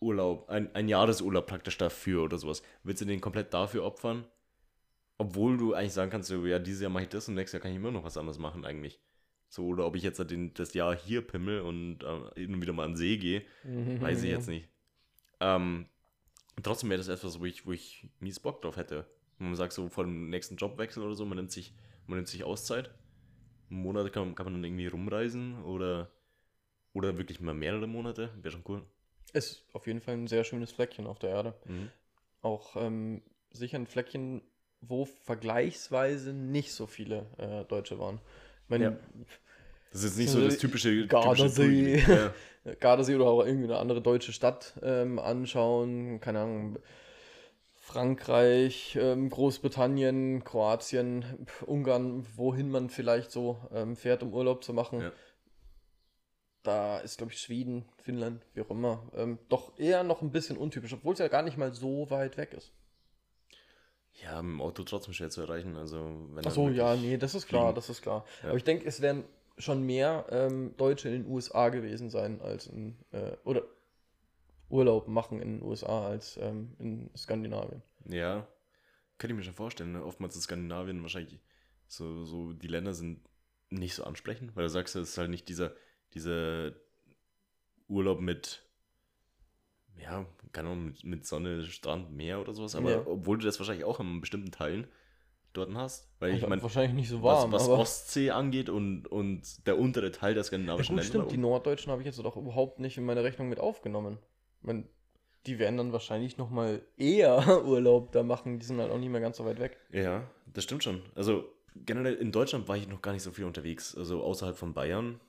[0.00, 2.62] Urlaub, ein, ein Jahresurlaub praktisch dafür oder sowas.
[2.82, 4.26] Willst du den komplett dafür opfern?
[5.22, 7.70] Obwohl du eigentlich sagen kannst, ja, dieses Jahr mache ich das und nächstes Jahr kann
[7.70, 9.00] ich immer noch was anderes machen eigentlich.
[9.48, 12.92] So, oder ob ich jetzt den, das Jahr hier pimmel und äh, wieder mal an
[12.92, 13.44] den See gehe,
[14.00, 14.68] weiß ich jetzt nicht.
[15.40, 15.86] Ähm,
[16.62, 19.06] trotzdem wäre das etwas, wo ich, wo ich mies Bock drauf hätte.
[19.38, 21.74] Wenn man sagt, so vor dem nächsten Jobwechsel oder so, man nimmt sich,
[22.06, 22.94] man nimmt sich Auszeit.
[23.70, 26.10] Einen Monat kann, kann man dann irgendwie rumreisen oder,
[26.92, 28.30] oder wirklich mal mehrere Monate.
[28.40, 28.82] Wäre schon cool.
[29.32, 31.54] Ist auf jeden Fall ein sehr schönes Fleckchen auf der Erde.
[31.66, 31.90] Mhm.
[32.40, 34.42] Auch ähm, sicher ein Fleckchen,
[34.82, 38.20] wo vergleichsweise nicht so viele äh, Deutsche waren.
[38.64, 38.96] Ich meine, Ja.
[39.92, 41.98] Das ist jetzt nicht so das typische, Gardasee.
[41.98, 42.32] Ja.
[42.80, 46.20] Gardasee oder auch irgendwie eine andere deutsche Stadt ähm, anschauen.
[46.20, 46.78] Keine Ahnung.
[47.74, 51.24] Frankreich, ähm, Großbritannien, Kroatien,
[51.66, 55.00] Ungarn, wohin man vielleicht so ähm, fährt, um Urlaub zu machen.
[55.00, 55.12] Ja.
[56.62, 60.56] Da ist, glaube ich, Schweden, Finnland, wie auch immer, ähm, doch eher noch ein bisschen
[60.56, 62.72] untypisch, obwohl es ja gar nicht mal so weit weg ist.
[64.22, 65.76] Ja, mit dem Auto trotzdem schwer zu erreichen.
[65.76, 67.74] Also, wenn Ach so, ja, nee, das ist klar, fliegen.
[67.76, 68.24] das ist klar.
[68.42, 68.48] Ja.
[68.48, 69.24] Aber ich denke, es werden
[69.58, 73.62] schon mehr ähm, Deutsche in den USA gewesen sein als in, äh, oder
[74.68, 77.82] Urlaub machen in den USA als ähm, in Skandinavien.
[78.06, 78.46] Ja,
[79.18, 79.92] könnte ich mir schon vorstellen.
[79.92, 80.04] Ne?
[80.04, 81.38] Oftmals in Skandinavien wahrscheinlich
[81.86, 83.20] so, so die Länder sind
[83.70, 85.72] nicht so ansprechend, weil du sagst, es ist halt nicht dieser,
[86.14, 86.72] dieser
[87.88, 88.64] Urlaub mit,
[90.00, 93.02] ja, keine Ahnung, mit, mit Sonne, Strand, Meer oder sowas, aber Ja.
[93.06, 94.86] obwohl du das wahrscheinlich auch in bestimmten Teilen
[95.52, 98.68] dort hast, weil ich Also meine, wahrscheinlich nicht so was, warm, was aber Ostsee angeht
[98.68, 101.18] und, und der untere Teil der ja, skandinavischen gut, Länder.
[101.18, 104.18] stimmt, die Norddeutschen habe ich jetzt doch überhaupt nicht in meine Rechnung mit aufgenommen.
[104.60, 104.88] Ich mein,
[105.46, 109.10] die werden dann wahrscheinlich noch mal eher Urlaub da machen, die sind halt auch nicht
[109.10, 109.76] mehr ganz so weit weg.
[109.90, 111.02] Ja, das stimmt schon.
[111.14, 113.96] Also generell in Deutschland war ich noch gar nicht so viel unterwegs.
[113.96, 115.20] Also außerhalb von Bayern.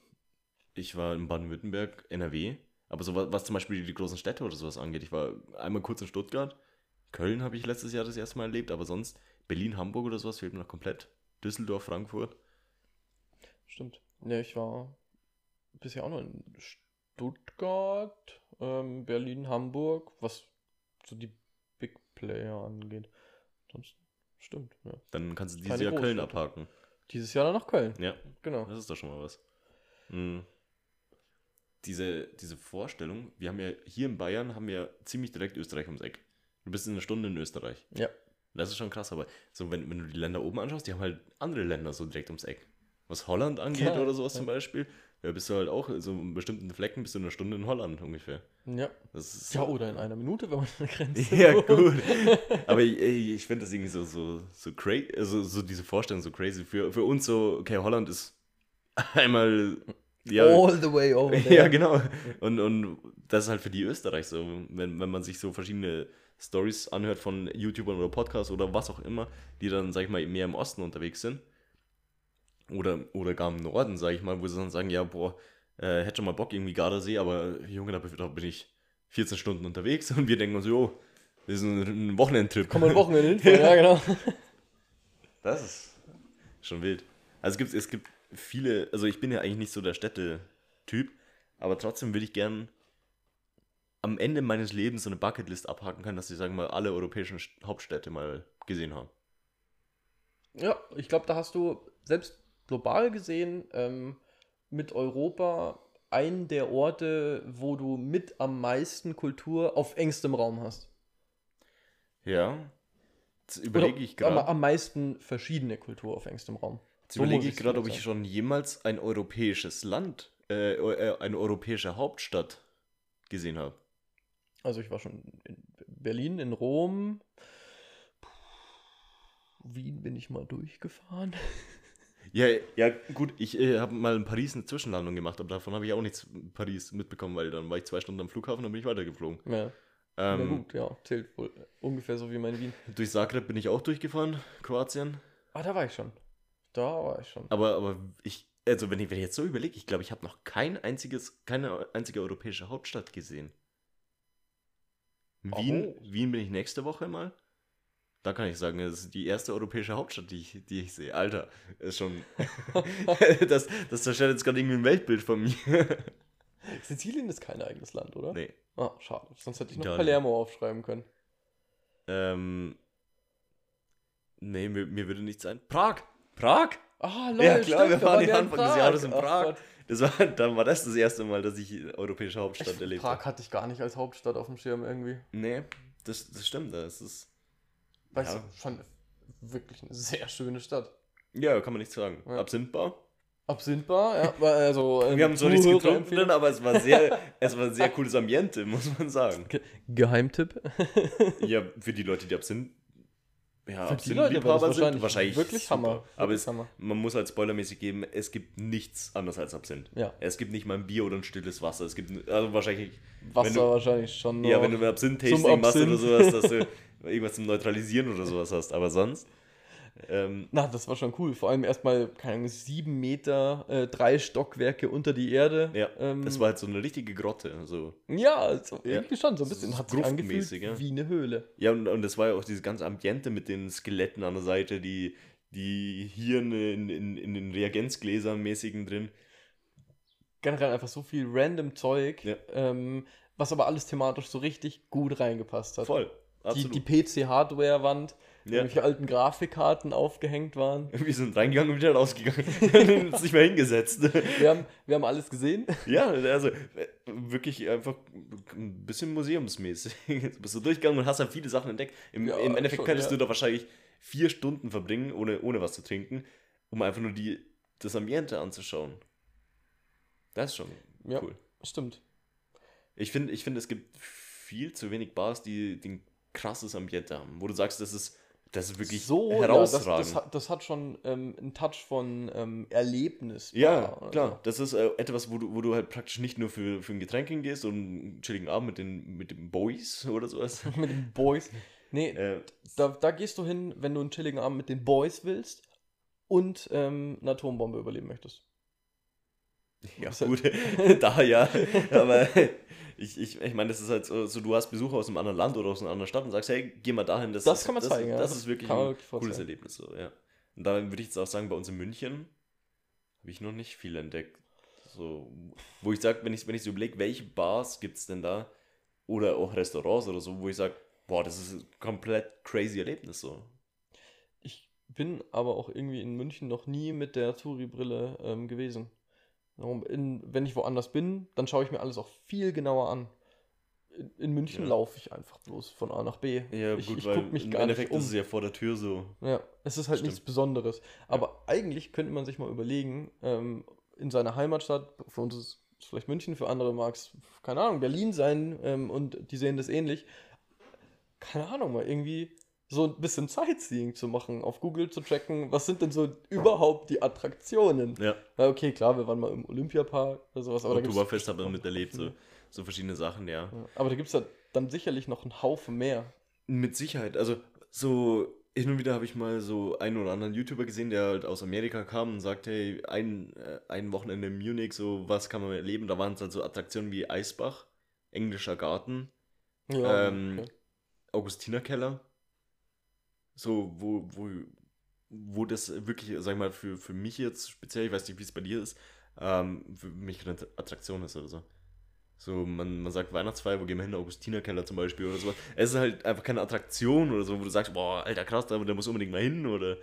[0.74, 2.56] Ich war in Baden-Württemberg, NRW.
[2.94, 5.02] Aber so was, was zum Beispiel die großen Städte oder sowas angeht.
[5.02, 6.56] Ich war einmal kurz in Stuttgart.
[7.12, 8.70] Köln habe ich letztes Jahr das erste Mal erlebt.
[8.70, 11.10] Aber sonst Berlin, Hamburg oder sowas fehlt mir noch komplett.
[11.44, 12.36] Düsseldorf, Frankfurt.
[13.66, 14.00] Stimmt.
[14.24, 14.96] Ja, ich war
[15.80, 20.46] bisher auch noch in Stuttgart, ähm, Berlin, Hamburg, was
[21.08, 21.32] so die
[21.80, 23.10] Big Player angeht.
[23.72, 23.96] Sonst
[24.38, 24.92] stimmt, ja.
[25.10, 26.68] Dann kannst du dieses Keine Jahr Köln abhaken.
[27.10, 27.96] Dieses Jahr dann nach Köln.
[27.98, 28.14] Ja,
[28.44, 28.66] Genau.
[28.66, 29.40] das ist doch schon mal was.
[30.10, 30.46] Mhm.
[31.86, 36.02] Diese, diese Vorstellung, wir haben ja hier in Bayern haben wir ziemlich direkt Österreich ums
[36.02, 36.20] Eck.
[36.64, 37.86] Du bist in einer Stunde in Österreich.
[37.96, 38.08] Ja.
[38.54, 41.02] Das ist schon krass, aber so, wenn, wenn du die Länder oben anschaust, die haben
[41.02, 42.68] halt andere Länder so direkt ums Eck.
[43.08, 44.38] Was Holland angeht Ja, oder sowas ja.
[44.38, 44.86] zum Beispiel,
[45.24, 47.66] ja, bist du halt auch, so in bestimmten Flecken bist du in einer Stunde in
[47.66, 48.42] Holland ungefähr.
[48.66, 48.90] Ja.
[49.52, 51.68] Ja, oder in einer Minute, wenn man an der Grenze ja, wohnt.
[51.68, 51.94] gut.
[52.68, 56.22] Aber ich, ich ich finde das irgendwie so, so, so crazy, also so diese Vorstellung
[56.22, 56.64] so crazy.
[56.64, 58.36] Für, für uns so, okay, Holland ist
[59.14, 59.78] einmal.
[60.26, 61.56] Ja, All the way over there.
[61.56, 62.02] ja, genau.
[62.40, 62.98] Und, und
[63.28, 64.46] das ist halt für die Österreich so.
[64.70, 66.08] Wenn, wenn man sich so verschiedene
[66.40, 69.28] Stories anhört von YouTubern oder Podcasts oder was auch immer,
[69.62, 71.40] die dann, sag ich mal, mehr im Osten unterwegs sind.
[72.72, 75.36] Oder, oder gar im Norden, sag ich mal, wo sie dann sagen, ja, boah,
[75.78, 78.68] äh, hätte schon mal Bock, irgendwie Gardasee, aber Junge, da bin ich
[79.10, 80.98] 14 Stunden unterwegs und wir denken uns, jo,
[81.46, 82.70] wir sind ein Wochenendtrip.
[82.70, 84.02] Kommen wir ein Wochenende hinfahren, ja, genau.
[85.44, 85.96] Das ist
[86.62, 87.04] schon wild.
[87.42, 91.12] Also es gibt, es gibt viele, also ich bin ja eigentlich nicht so der Städte-Typ,
[91.60, 92.70] aber trotzdem würde ich gern
[94.04, 96.94] am Ende meines Lebens so eine Bucketlist abhaken können, dass ich, sagen wir mal, alle
[96.94, 99.10] europäischen St- Hauptstädte mal gesehen habe.
[100.56, 104.18] Ja, ich glaube, da hast du selbst global gesehen ähm,
[104.70, 105.80] mit Europa
[106.10, 110.90] einen der Orte, wo du mit am meisten Kultur auf engstem Raum hast.
[112.26, 112.58] Ja.
[113.62, 116.80] Überlege ich Am, gerade, am meisten verschiedene Kultur auf engstem Raum.
[117.14, 121.18] Jetzt so überlege ich gerade, ob vielleicht ich schon jemals ein europäisches Land, äh, äh,
[121.20, 122.62] eine europäische Hauptstadt
[123.30, 123.76] gesehen habe.
[124.64, 125.58] Also ich war schon in
[125.88, 127.22] Berlin, in Rom.
[129.64, 131.36] Wien bin ich mal durchgefahren.
[132.32, 132.48] Ja,
[132.78, 135.94] ja, gut, ich äh, habe mal in Paris eine Zwischenlandung gemacht, aber davon habe ich
[135.94, 138.72] auch nichts in Paris mitbekommen, weil dann war ich zwei Stunden am Flughafen und dann
[138.72, 139.40] bin ich weitergeflogen.
[139.46, 139.66] Ja.
[140.18, 142.74] Ähm, Na gut, ja, zählt wohl ungefähr so wie mein Wien.
[142.96, 145.18] Durch Zagreb bin ich auch durchgefahren, Kroatien.
[145.54, 146.12] Ah, da war ich schon.
[146.74, 147.46] Da war ich schon.
[147.50, 150.26] Aber, aber ich, also wenn ich, wenn ich jetzt so überlege, ich glaube, ich habe
[150.26, 153.52] noch kein einziges, keine einzige europäische Hauptstadt gesehen.
[155.44, 156.00] Wien, Oh.
[156.02, 157.34] Wien bin ich nächste Woche mal.
[158.24, 161.14] Da kann ich sagen, das ist die erste europäische Hauptstadt, die ich, die ich sehe.
[161.14, 161.50] Alter,
[161.80, 162.24] ist schon.
[163.50, 165.54] das, das zerstört jetzt gerade irgendwie ein Weltbild von mir.
[166.84, 168.34] Sizilien ist kein eigenes Land, oder?
[168.34, 168.54] nee.
[168.78, 169.28] Ah, schade.
[169.38, 169.98] Sonst hätte ich noch Italien.
[170.06, 171.04] Palermo aufschreiben können.
[172.08, 172.78] Ähm.
[174.40, 175.60] Nee, mir, mir würde nicht sein.
[175.68, 176.02] Prag!
[176.36, 176.70] Prag!
[177.00, 179.56] Ah, lol, Ja, klar, wir da waren wir ja Anfang des Jahres in Prag.
[179.88, 183.26] Das war, dann war das das erste Mal, dass ich europäische Hauptstadt erlebt Prag habe.
[183.26, 185.18] hatte ich gar nicht als Hauptstadt auf dem Schirm irgendwie.
[185.32, 185.64] Nee,
[186.06, 186.74] das, das stimmt.
[186.74, 187.30] Das ist.
[188.12, 188.40] Weißt Ja.
[188.40, 188.80] du, schon
[189.42, 190.90] wirklich eine sehr schöne Stadt.
[191.34, 192.24] Ja, kann man nicht sagen.
[192.28, 192.40] Ja.
[192.40, 192.96] Absinthbar.
[193.48, 194.48] Absintbar, ja.
[194.48, 197.90] Also, ähm, Wir haben so nichts getrunken aber es war sehr, es war ein sehr
[197.90, 199.46] cooles Ambiente, muss man sagen.
[199.50, 199.60] Ge
[199.90, 200.62] Geheimtipp.
[201.42, 202.72] Ja, für die Leute, die Absinth.
[203.68, 205.76] Ja, Für die Leute war das wahrscheinlich wahrscheinlich wirklich super.
[205.76, 206.04] Hammer.
[206.18, 206.68] Aber Wirklich es, Hammer.
[206.78, 209.90] man muss halt spoilermäßig geben, es gibt nichts anderes als Absinth.
[209.96, 210.14] Ja.
[210.20, 211.86] Es gibt nicht mal ein Bier oder ein stilles Wasser.
[211.86, 212.92] Es gibt also wahrscheinlich.
[213.32, 214.44] Wasser du, wahrscheinlich schon.
[214.44, 216.68] ja, wenn du ein Absinth-Tasting machst oder sowas, dass du
[217.04, 218.74] irgendwas zum Neutralisieren oder sowas hast.
[218.74, 219.28] Aber sonst.
[220.10, 221.34] Ähm, Na, das war schon cool.
[221.36, 225.70] Vor allem erstmal, keine Ahnung, sieben Meter, äh, drei Stockwerke unter die Erde.
[225.74, 227.56] ja, ähm, das war halt so eine richtige Grotte.
[227.66, 227.94] So.
[228.08, 228.92] Ja, also Ja.
[228.96, 229.72] irgendwie schon so ein So- bisschen.
[229.72, 230.80] so Hat sich angefühlt ja.
[230.80, 231.48] wie eine Höhle.
[231.58, 234.44] Ja, und, und das war ja auch dieses ganze Ambiente mit den Skeletten an der
[234.44, 235.16] Seite, die,
[235.52, 239.10] die Hirne in, in, in den Reagenzgläsern mäßigen drin.
[240.42, 242.36] Generell einfach so viel random Zeug, Ja.
[242.52, 243.06] ähm,
[243.38, 245.86] was aber alles thematisch so richtig gut reingepasst hat.
[245.88, 246.12] Voll,
[246.44, 246.76] Die, absolut.
[246.76, 248.16] die PC-Hardware-Wand,
[248.46, 248.58] Ja.
[248.58, 250.90] irgendwelche alten Grafikkarten aufgehängt waren.
[250.94, 252.44] Wir sind reingegangen und wieder rausgegangen.
[252.62, 254.02] und uns nicht mehr hingesetzt.
[254.40, 255.66] Wir haben, wir haben alles gesehen.
[255.86, 256.50] ja, also
[257.06, 257.96] wirklich einfach
[258.56, 259.94] ein bisschen museumsmäßig.
[260.08, 261.94] Du bist so durchgegangen und hast dann viele Sachen entdeckt.
[262.12, 263.18] Im, Ja, im Endeffekt schon, könntest ja.
[263.18, 263.66] du da wahrscheinlich
[264.00, 266.26] vier Stunden verbringen, ohne, ohne was zu trinken,
[266.70, 267.40] um einfach nur die,
[267.80, 268.94] das Ambiente anzuschauen.
[270.34, 270.70] Das ist schon
[271.08, 271.22] Ja.
[271.22, 271.36] cool.
[271.64, 272.02] Stimmt.
[272.96, 277.40] Ich finde, ich find, es gibt viel zu wenig Bars, die, ein krasses Ambiente haben,
[277.40, 278.18] wo du sagst, das ist,
[278.54, 279.88] das ist wirklich so, herausragend.
[279.88, 283.52] Ja, das, das, hat, das hat schon ähm, einen Touch von ähm, Erlebnis.
[283.52, 284.40] Ja, klar.
[284.44, 287.00] Das ist äh, etwas, wo du, wo du halt praktisch nicht nur für, für ein
[287.00, 290.62] Getränk hingehst und einen chilligen Abend mit den, mit den Boys oder sowas.
[290.62, 290.70] So.
[290.80, 291.50] mit den Boys.
[291.90, 292.42] Nee, äh,
[292.76, 295.64] da, da gehst du hin, wenn du einen chilligen Abend mit den Boys willst
[296.28, 298.46] und ähm, eine Atombombe überleben möchtest.
[300.00, 300.44] ja, gut,
[301.00, 301.50] da ja.
[301.90, 302.28] Aber
[303.04, 305.38] ich, ich, ich meine, das ist halt so, so, du hast Besucher aus einem anderen
[305.38, 307.34] Land oder aus einer anderen Stadt und sagst, hey, geh mal dahin.
[307.34, 308.18] Das, Das ist, kann man das, zeigen, ja.
[308.18, 309.40] Das Das ist wirklich kann ein wirklich cooles.
[309.40, 309.76] Erlebnis.
[309.76, 310.12] So, ja.
[310.56, 312.28] Und da würde ich jetzt auch sagen, bei uns in München
[313.22, 314.38] habe ich noch nicht viel entdeckt.
[314.96, 315.32] So,
[315.82, 318.50] wo ich sage, wenn ich, wenn ich so überlege, welche Bars gibt es denn da?
[319.08, 320.76] Oder auch Restaurants oder so, wo ich sage,
[321.08, 323.44] boah, das ist ein komplett crazy Erlebnis so.
[324.42, 328.90] Ich bin aber auch irgendwie in München noch nie mit der Touri-Brille ähm, gewesen.
[329.58, 333.08] In, wenn ich woanders bin, dann schaue ich mir alles auch viel genauer an.
[333.96, 334.70] In, in München Ja.
[334.70, 336.42] laufe ich einfach bloß von A nach B.
[336.52, 338.02] Ja, ich gut, ich gucke mich im gar Endeffekt nicht um.
[338.02, 339.06] ist es ja vor der Tür so.
[339.22, 340.14] Ja, es ist halt Stimmt.
[340.14, 340.82] nichts Besonderes.
[341.08, 343.64] Aber eigentlich könnte man sich mal überlegen, ähm,
[343.98, 347.12] in seiner Heimatstadt, für uns ist es vielleicht München, für andere mag es,
[347.44, 350.06] keine Ahnung, Berlin sein ähm, und die sehen das ähnlich.
[351.20, 352.32] Keine Ahnung, mal irgendwie
[352.74, 356.90] so ein bisschen Sightseeing zu machen, auf Google zu checken, was sind denn so überhaupt
[356.90, 357.96] die Attraktionen?
[358.00, 361.54] Ja, Ja, okay, klar, wir waren mal im Olympiapark oder sowas, aber Oktoberfest man bestimmt
[361.54, 362.12] miterlebt, so,
[362.50, 363.44] so verschiedene Sachen, ja.
[363.44, 366.06] Ja, aber da gibt es ja dann sicherlich noch einen Haufen mehr.
[366.48, 367.16] Mit Sicherheit.
[367.18, 367.38] Also,
[367.72, 371.26] so hin und wieder habe ich mal so einen oder anderen YouTuber gesehen, der halt
[371.26, 375.42] aus Amerika kam und sagt, hey, ein, äh, ein Wochenende in Munich, so was kann
[375.42, 375.88] man erleben?
[375.88, 377.66] Da waren es halt so Attraktionen wie Eisbach,
[378.12, 379.10] Englischer Garten,
[379.70, 380.52] Ja, Ähm, okay.
[381.12, 382.02] Augustinerkeller.
[383.36, 384.30] So, wo, wo,
[385.10, 388.24] wo das wirklich, sag ich mal, für, für mich jetzt speziell, ich weiß nicht, wie
[388.24, 388.78] es bei dir ist,
[389.20, 391.44] ähm, für mich eine Attraktion ist oder so.
[392.18, 393.96] So, man, man sagt Weihnachtsfeier, wo gehen wir hin?
[393.96, 395.36] Augustinerkeller zum Beispiel oder sowas.
[395.56, 398.58] Es ist halt einfach keine Attraktion oder so, wo du sagst, boah, alter krass, da,
[398.58, 399.78] muss unbedingt mal hin oder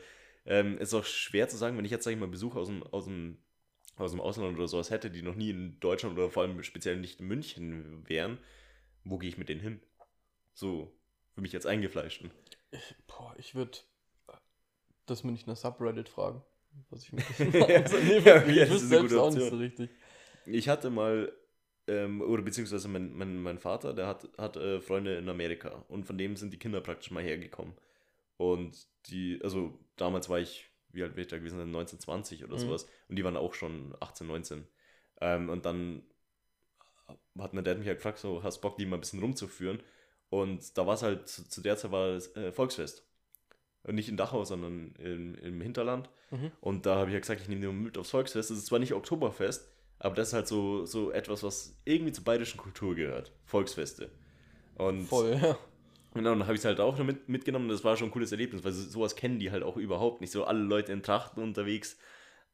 [0.46, 2.82] ähm, ist auch schwer zu sagen, wenn ich jetzt, sag ich mal, Besuch aus dem,
[2.82, 3.36] aus dem,
[3.96, 6.96] aus dem Ausland oder sowas hätte, die noch nie in Deutschland oder vor allem speziell
[6.96, 8.38] nicht in München wären,
[9.04, 9.80] wo gehe ich mit denen hin?
[10.54, 10.90] So,
[11.34, 11.66] für mich als
[12.72, 13.04] Eingefleischten.
[13.06, 13.78] Boah, ich würde
[15.06, 16.42] das Münchner Subreddit fragen.
[16.90, 19.90] Was ich mit Also, nee, ja, ich wüsste selbst auch nicht so richtig.
[20.46, 21.32] Ich hatte mal,
[21.86, 26.04] ähm, oder beziehungsweise mein, mein, mein Vater, der hat, hat äh, Freunde in Amerika und
[26.04, 27.74] von dem sind die Kinder praktisch mal hergekommen.
[28.36, 32.58] Und die, also damals war ich wie alt wäre ich da gewesen, 1920 oder Mhm.
[32.58, 32.86] sowas.
[33.08, 34.66] Und die waren auch schon 18, 19.
[35.20, 36.02] Ähm, und dann
[37.38, 39.82] hat mein Dad mich halt gefragt, so, hast Bock, die mal ein bisschen rumzuführen?
[40.30, 43.04] Und da war es halt, zu, zu der Zeit war es äh, Volksfest.
[43.82, 46.08] Und nicht in Dachau, sondern im, im Hinterland.
[46.30, 46.52] Mhm.
[46.60, 48.50] Und da habe ich ja gesagt, ich nehme den mit aufs Volksfest.
[48.50, 49.68] Das ist zwar nicht Oktoberfest,
[49.98, 53.32] aber das ist halt so, so etwas, was irgendwie zur bayerischen Kultur gehört.
[53.44, 54.10] Volksfeste.
[54.76, 55.58] Und Voll, ja.
[56.14, 57.68] Genau, dann habe ich es halt auch noch mit, mitgenommen.
[57.68, 60.32] Das war schon ein cooles Erlebnis, weil so- sowas kennen die halt auch überhaupt nicht.
[60.32, 61.96] So alle Leute in Trachten unterwegs.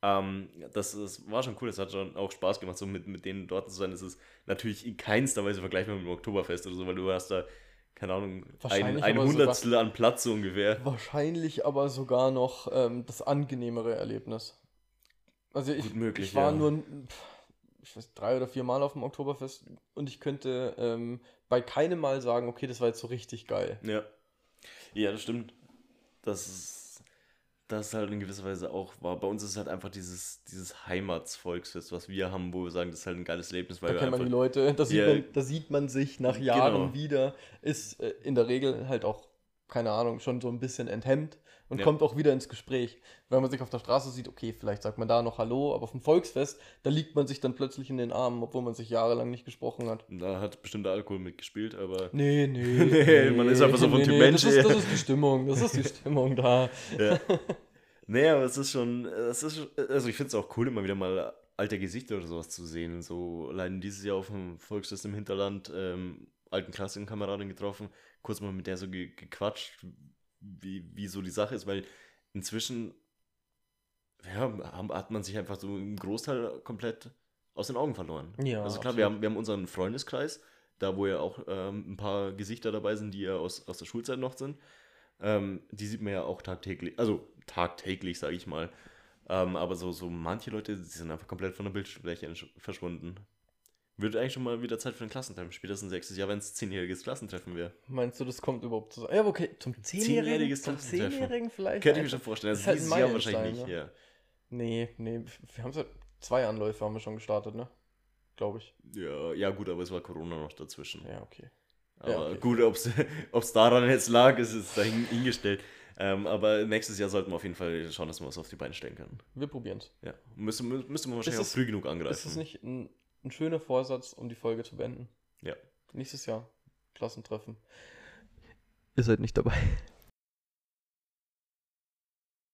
[0.02, 1.68] Ähm, das, das war schon cool.
[1.68, 3.90] Das hat schon auch Spaß gemacht, so mit, mit denen dort zu sein.
[3.90, 7.28] Das ist natürlich in keinster Weise vergleichbar mit dem Oktoberfest oder so, weil du hast
[7.28, 7.44] da,
[7.96, 10.84] keine Ahnung, ein, ein Hundertstel an Platz so ungefähr.
[10.84, 14.60] Wahrscheinlich aber sogar noch ähm, das angenehmere Erlebnis.
[15.54, 16.56] Also ich, möglich, ich war ja.
[16.56, 16.82] nur
[17.82, 21.98] ich weiß, drei oder vier Mal auf dem Oktoberfest und ich könnte ähm, bei keinem
[21.98, 23.80] Mal sagen, okay, das war jetzt so richtig geil.
[23.82, 24.04] Ja.
[24.92, 25.54] Ja, das stimmt.
[26.22, 26.85] Das ist,
[27.68, 29.18] das halt in gewisser Weise auch war.
[29.18, 32.90] Bei uns ist es halt einfach dieses, dieses Heimatsvolksfest, was wir haben, wo wir sagen,
[32.90, 34.30] das ist halt ein geiles Erlebnis, weil Da kennt man die.
[34.30, 35.06] Leute, da sieht, Ja.
[35.08, 36.94] man, da sieht man sich nach Jahren Genau.
[36.94, 39.26] wieder, ist äh, in der Regel halt auch,
[39.68, 41.38] keine Ahnung, schon so ein bisschen enthemmt
[41.68, 41.84] und Ja.
[41.84, 42.98] kommt auch wieder ins Gespräch.
[43.28, 45.84] Wenn man sich auf der Straße sieht, okay, vielleicht sagt man da noch Hallo, aber
[45.84, 48.88] auf dem Volksfest, da liegt man sich dann plötzlich in den Armen, obwohl man sich
[48.88, 50.04] jahrelang nicht gesprochen hat.
[50.08, 52.10] Da hat bestimmt der Alkohol mitgespielt, aber.
[52.12, 52.62] Nee, nee.
[53.06, 55.60] Nee, man ist einfach so von Typ Mensch, Das ist, das ist die Stimmung, das
[55.62, 56.70] ist die Stimmung da.
[56.98, 57.20] Ja.
[58.06, 60.94] nee, aber es ist schon, es ist, also ich finde es auch cool, immer wieder
[60.94, 63.02] mal alte Gesichter oder sowas zu sehen.
[63.02, 67.88] So allein dieses Jahr auf dem Volksfest im Hinterland, ähm, alten Klassenkameradin getroffen,
[68.22, 69.84] kurz mal mit der so ge gequatscht,
[70.40, 71.84] wie, wie so die Sache ist, weil
[72.32, 72.94] inzwischen
[74.24, 74.52] ja,
[74.90, 77.10] hat man sich einfach so im Großteil komplett
[77.54, 78.34] aus den Augen verloren.
[78.42, 78.96] Ja, also klar, absolut.
[78.96, 80.40] wir haben, wir haben unseren Freundeskreis,
[80.78, 83.86] da wo ja auch ähm, ein paar Gesichter dabei sind, die ja aus, aus der
[83.86, 84.58] Schulzeit noch sind.
[85.20, 88.70] Ähm, die sieht man ja auch tagtäglich, also tagtäglich, sage ich mal.
[89.28, 93.16] Ähm, aber so, so manche Leute, die sind einfach komplett von der Bildfläche verschwunden.
[93.98, 95.52] Wird eigentlich schon mal wieder Zeit für ein Klassentreffen.
[95.52, 97.72] Spätestens nächstes Jahr, wenn es zehnjähriges Klassentreffen wäre.
[97.88, 100.54] Meinst du, das kommt überhaupt zu Ja, okay, zum Zehnjährigen?
[100.56, 100.78] Zum.
[100.78, 101.82] Zehnjährigen vielleicht?
[101.82, 102.52] Könnte ich mir schon vorstellen.
[102.52, 103.72] ist Also halt dieses Jahr wahrscheinlich nicht, ne?
[103.72, 103.90] ja.
[104.50, 105.22] Nee, nee,
[105.54, 105.86] wir haben seit
[106.20, 107.68] zwei Anläufe haben wir schon gestartet, ne?
[108.36, 108.74] Glaube ich.
[108.94, 109.32] ja.
[109.32, 111.00] Ja, gut, aber es war Corona noch dazwischen.
[111.08, 111.48] Ja, okay.
[111.98, 112.38] Aber Ja, okay.
[112.38, 112.74] gut, ob
[113.42, 115.62] es daran jetzt lag, ist es dahin hingestellt.
[115.98, 118.56] Ähm, aber nächstes Jahr sollten wir auf jeden Fall schauen, dass wir was auf die
[118.56, 119.18] Beine stellen können.
[119.34, 119.90] Wir probieren's.
[120.02, 120.12] Ja.
[120.34, 122.12] Müsste, mü- müsste man wahrscheinlich Ist auch es- früh genug angreifen.
[122.12, 122.90] Ist das nicht ein,
[123.24, 125.08] ein schöner Vorsatz, um die Folge zu beenden?
[125.42, 125.54] Ja.
[125.92, 126.48] Nächstes Jahr.
[126.94, 127.56] Klassentreffen.
[128.96, 129.54] Ihr seid nicht dabei.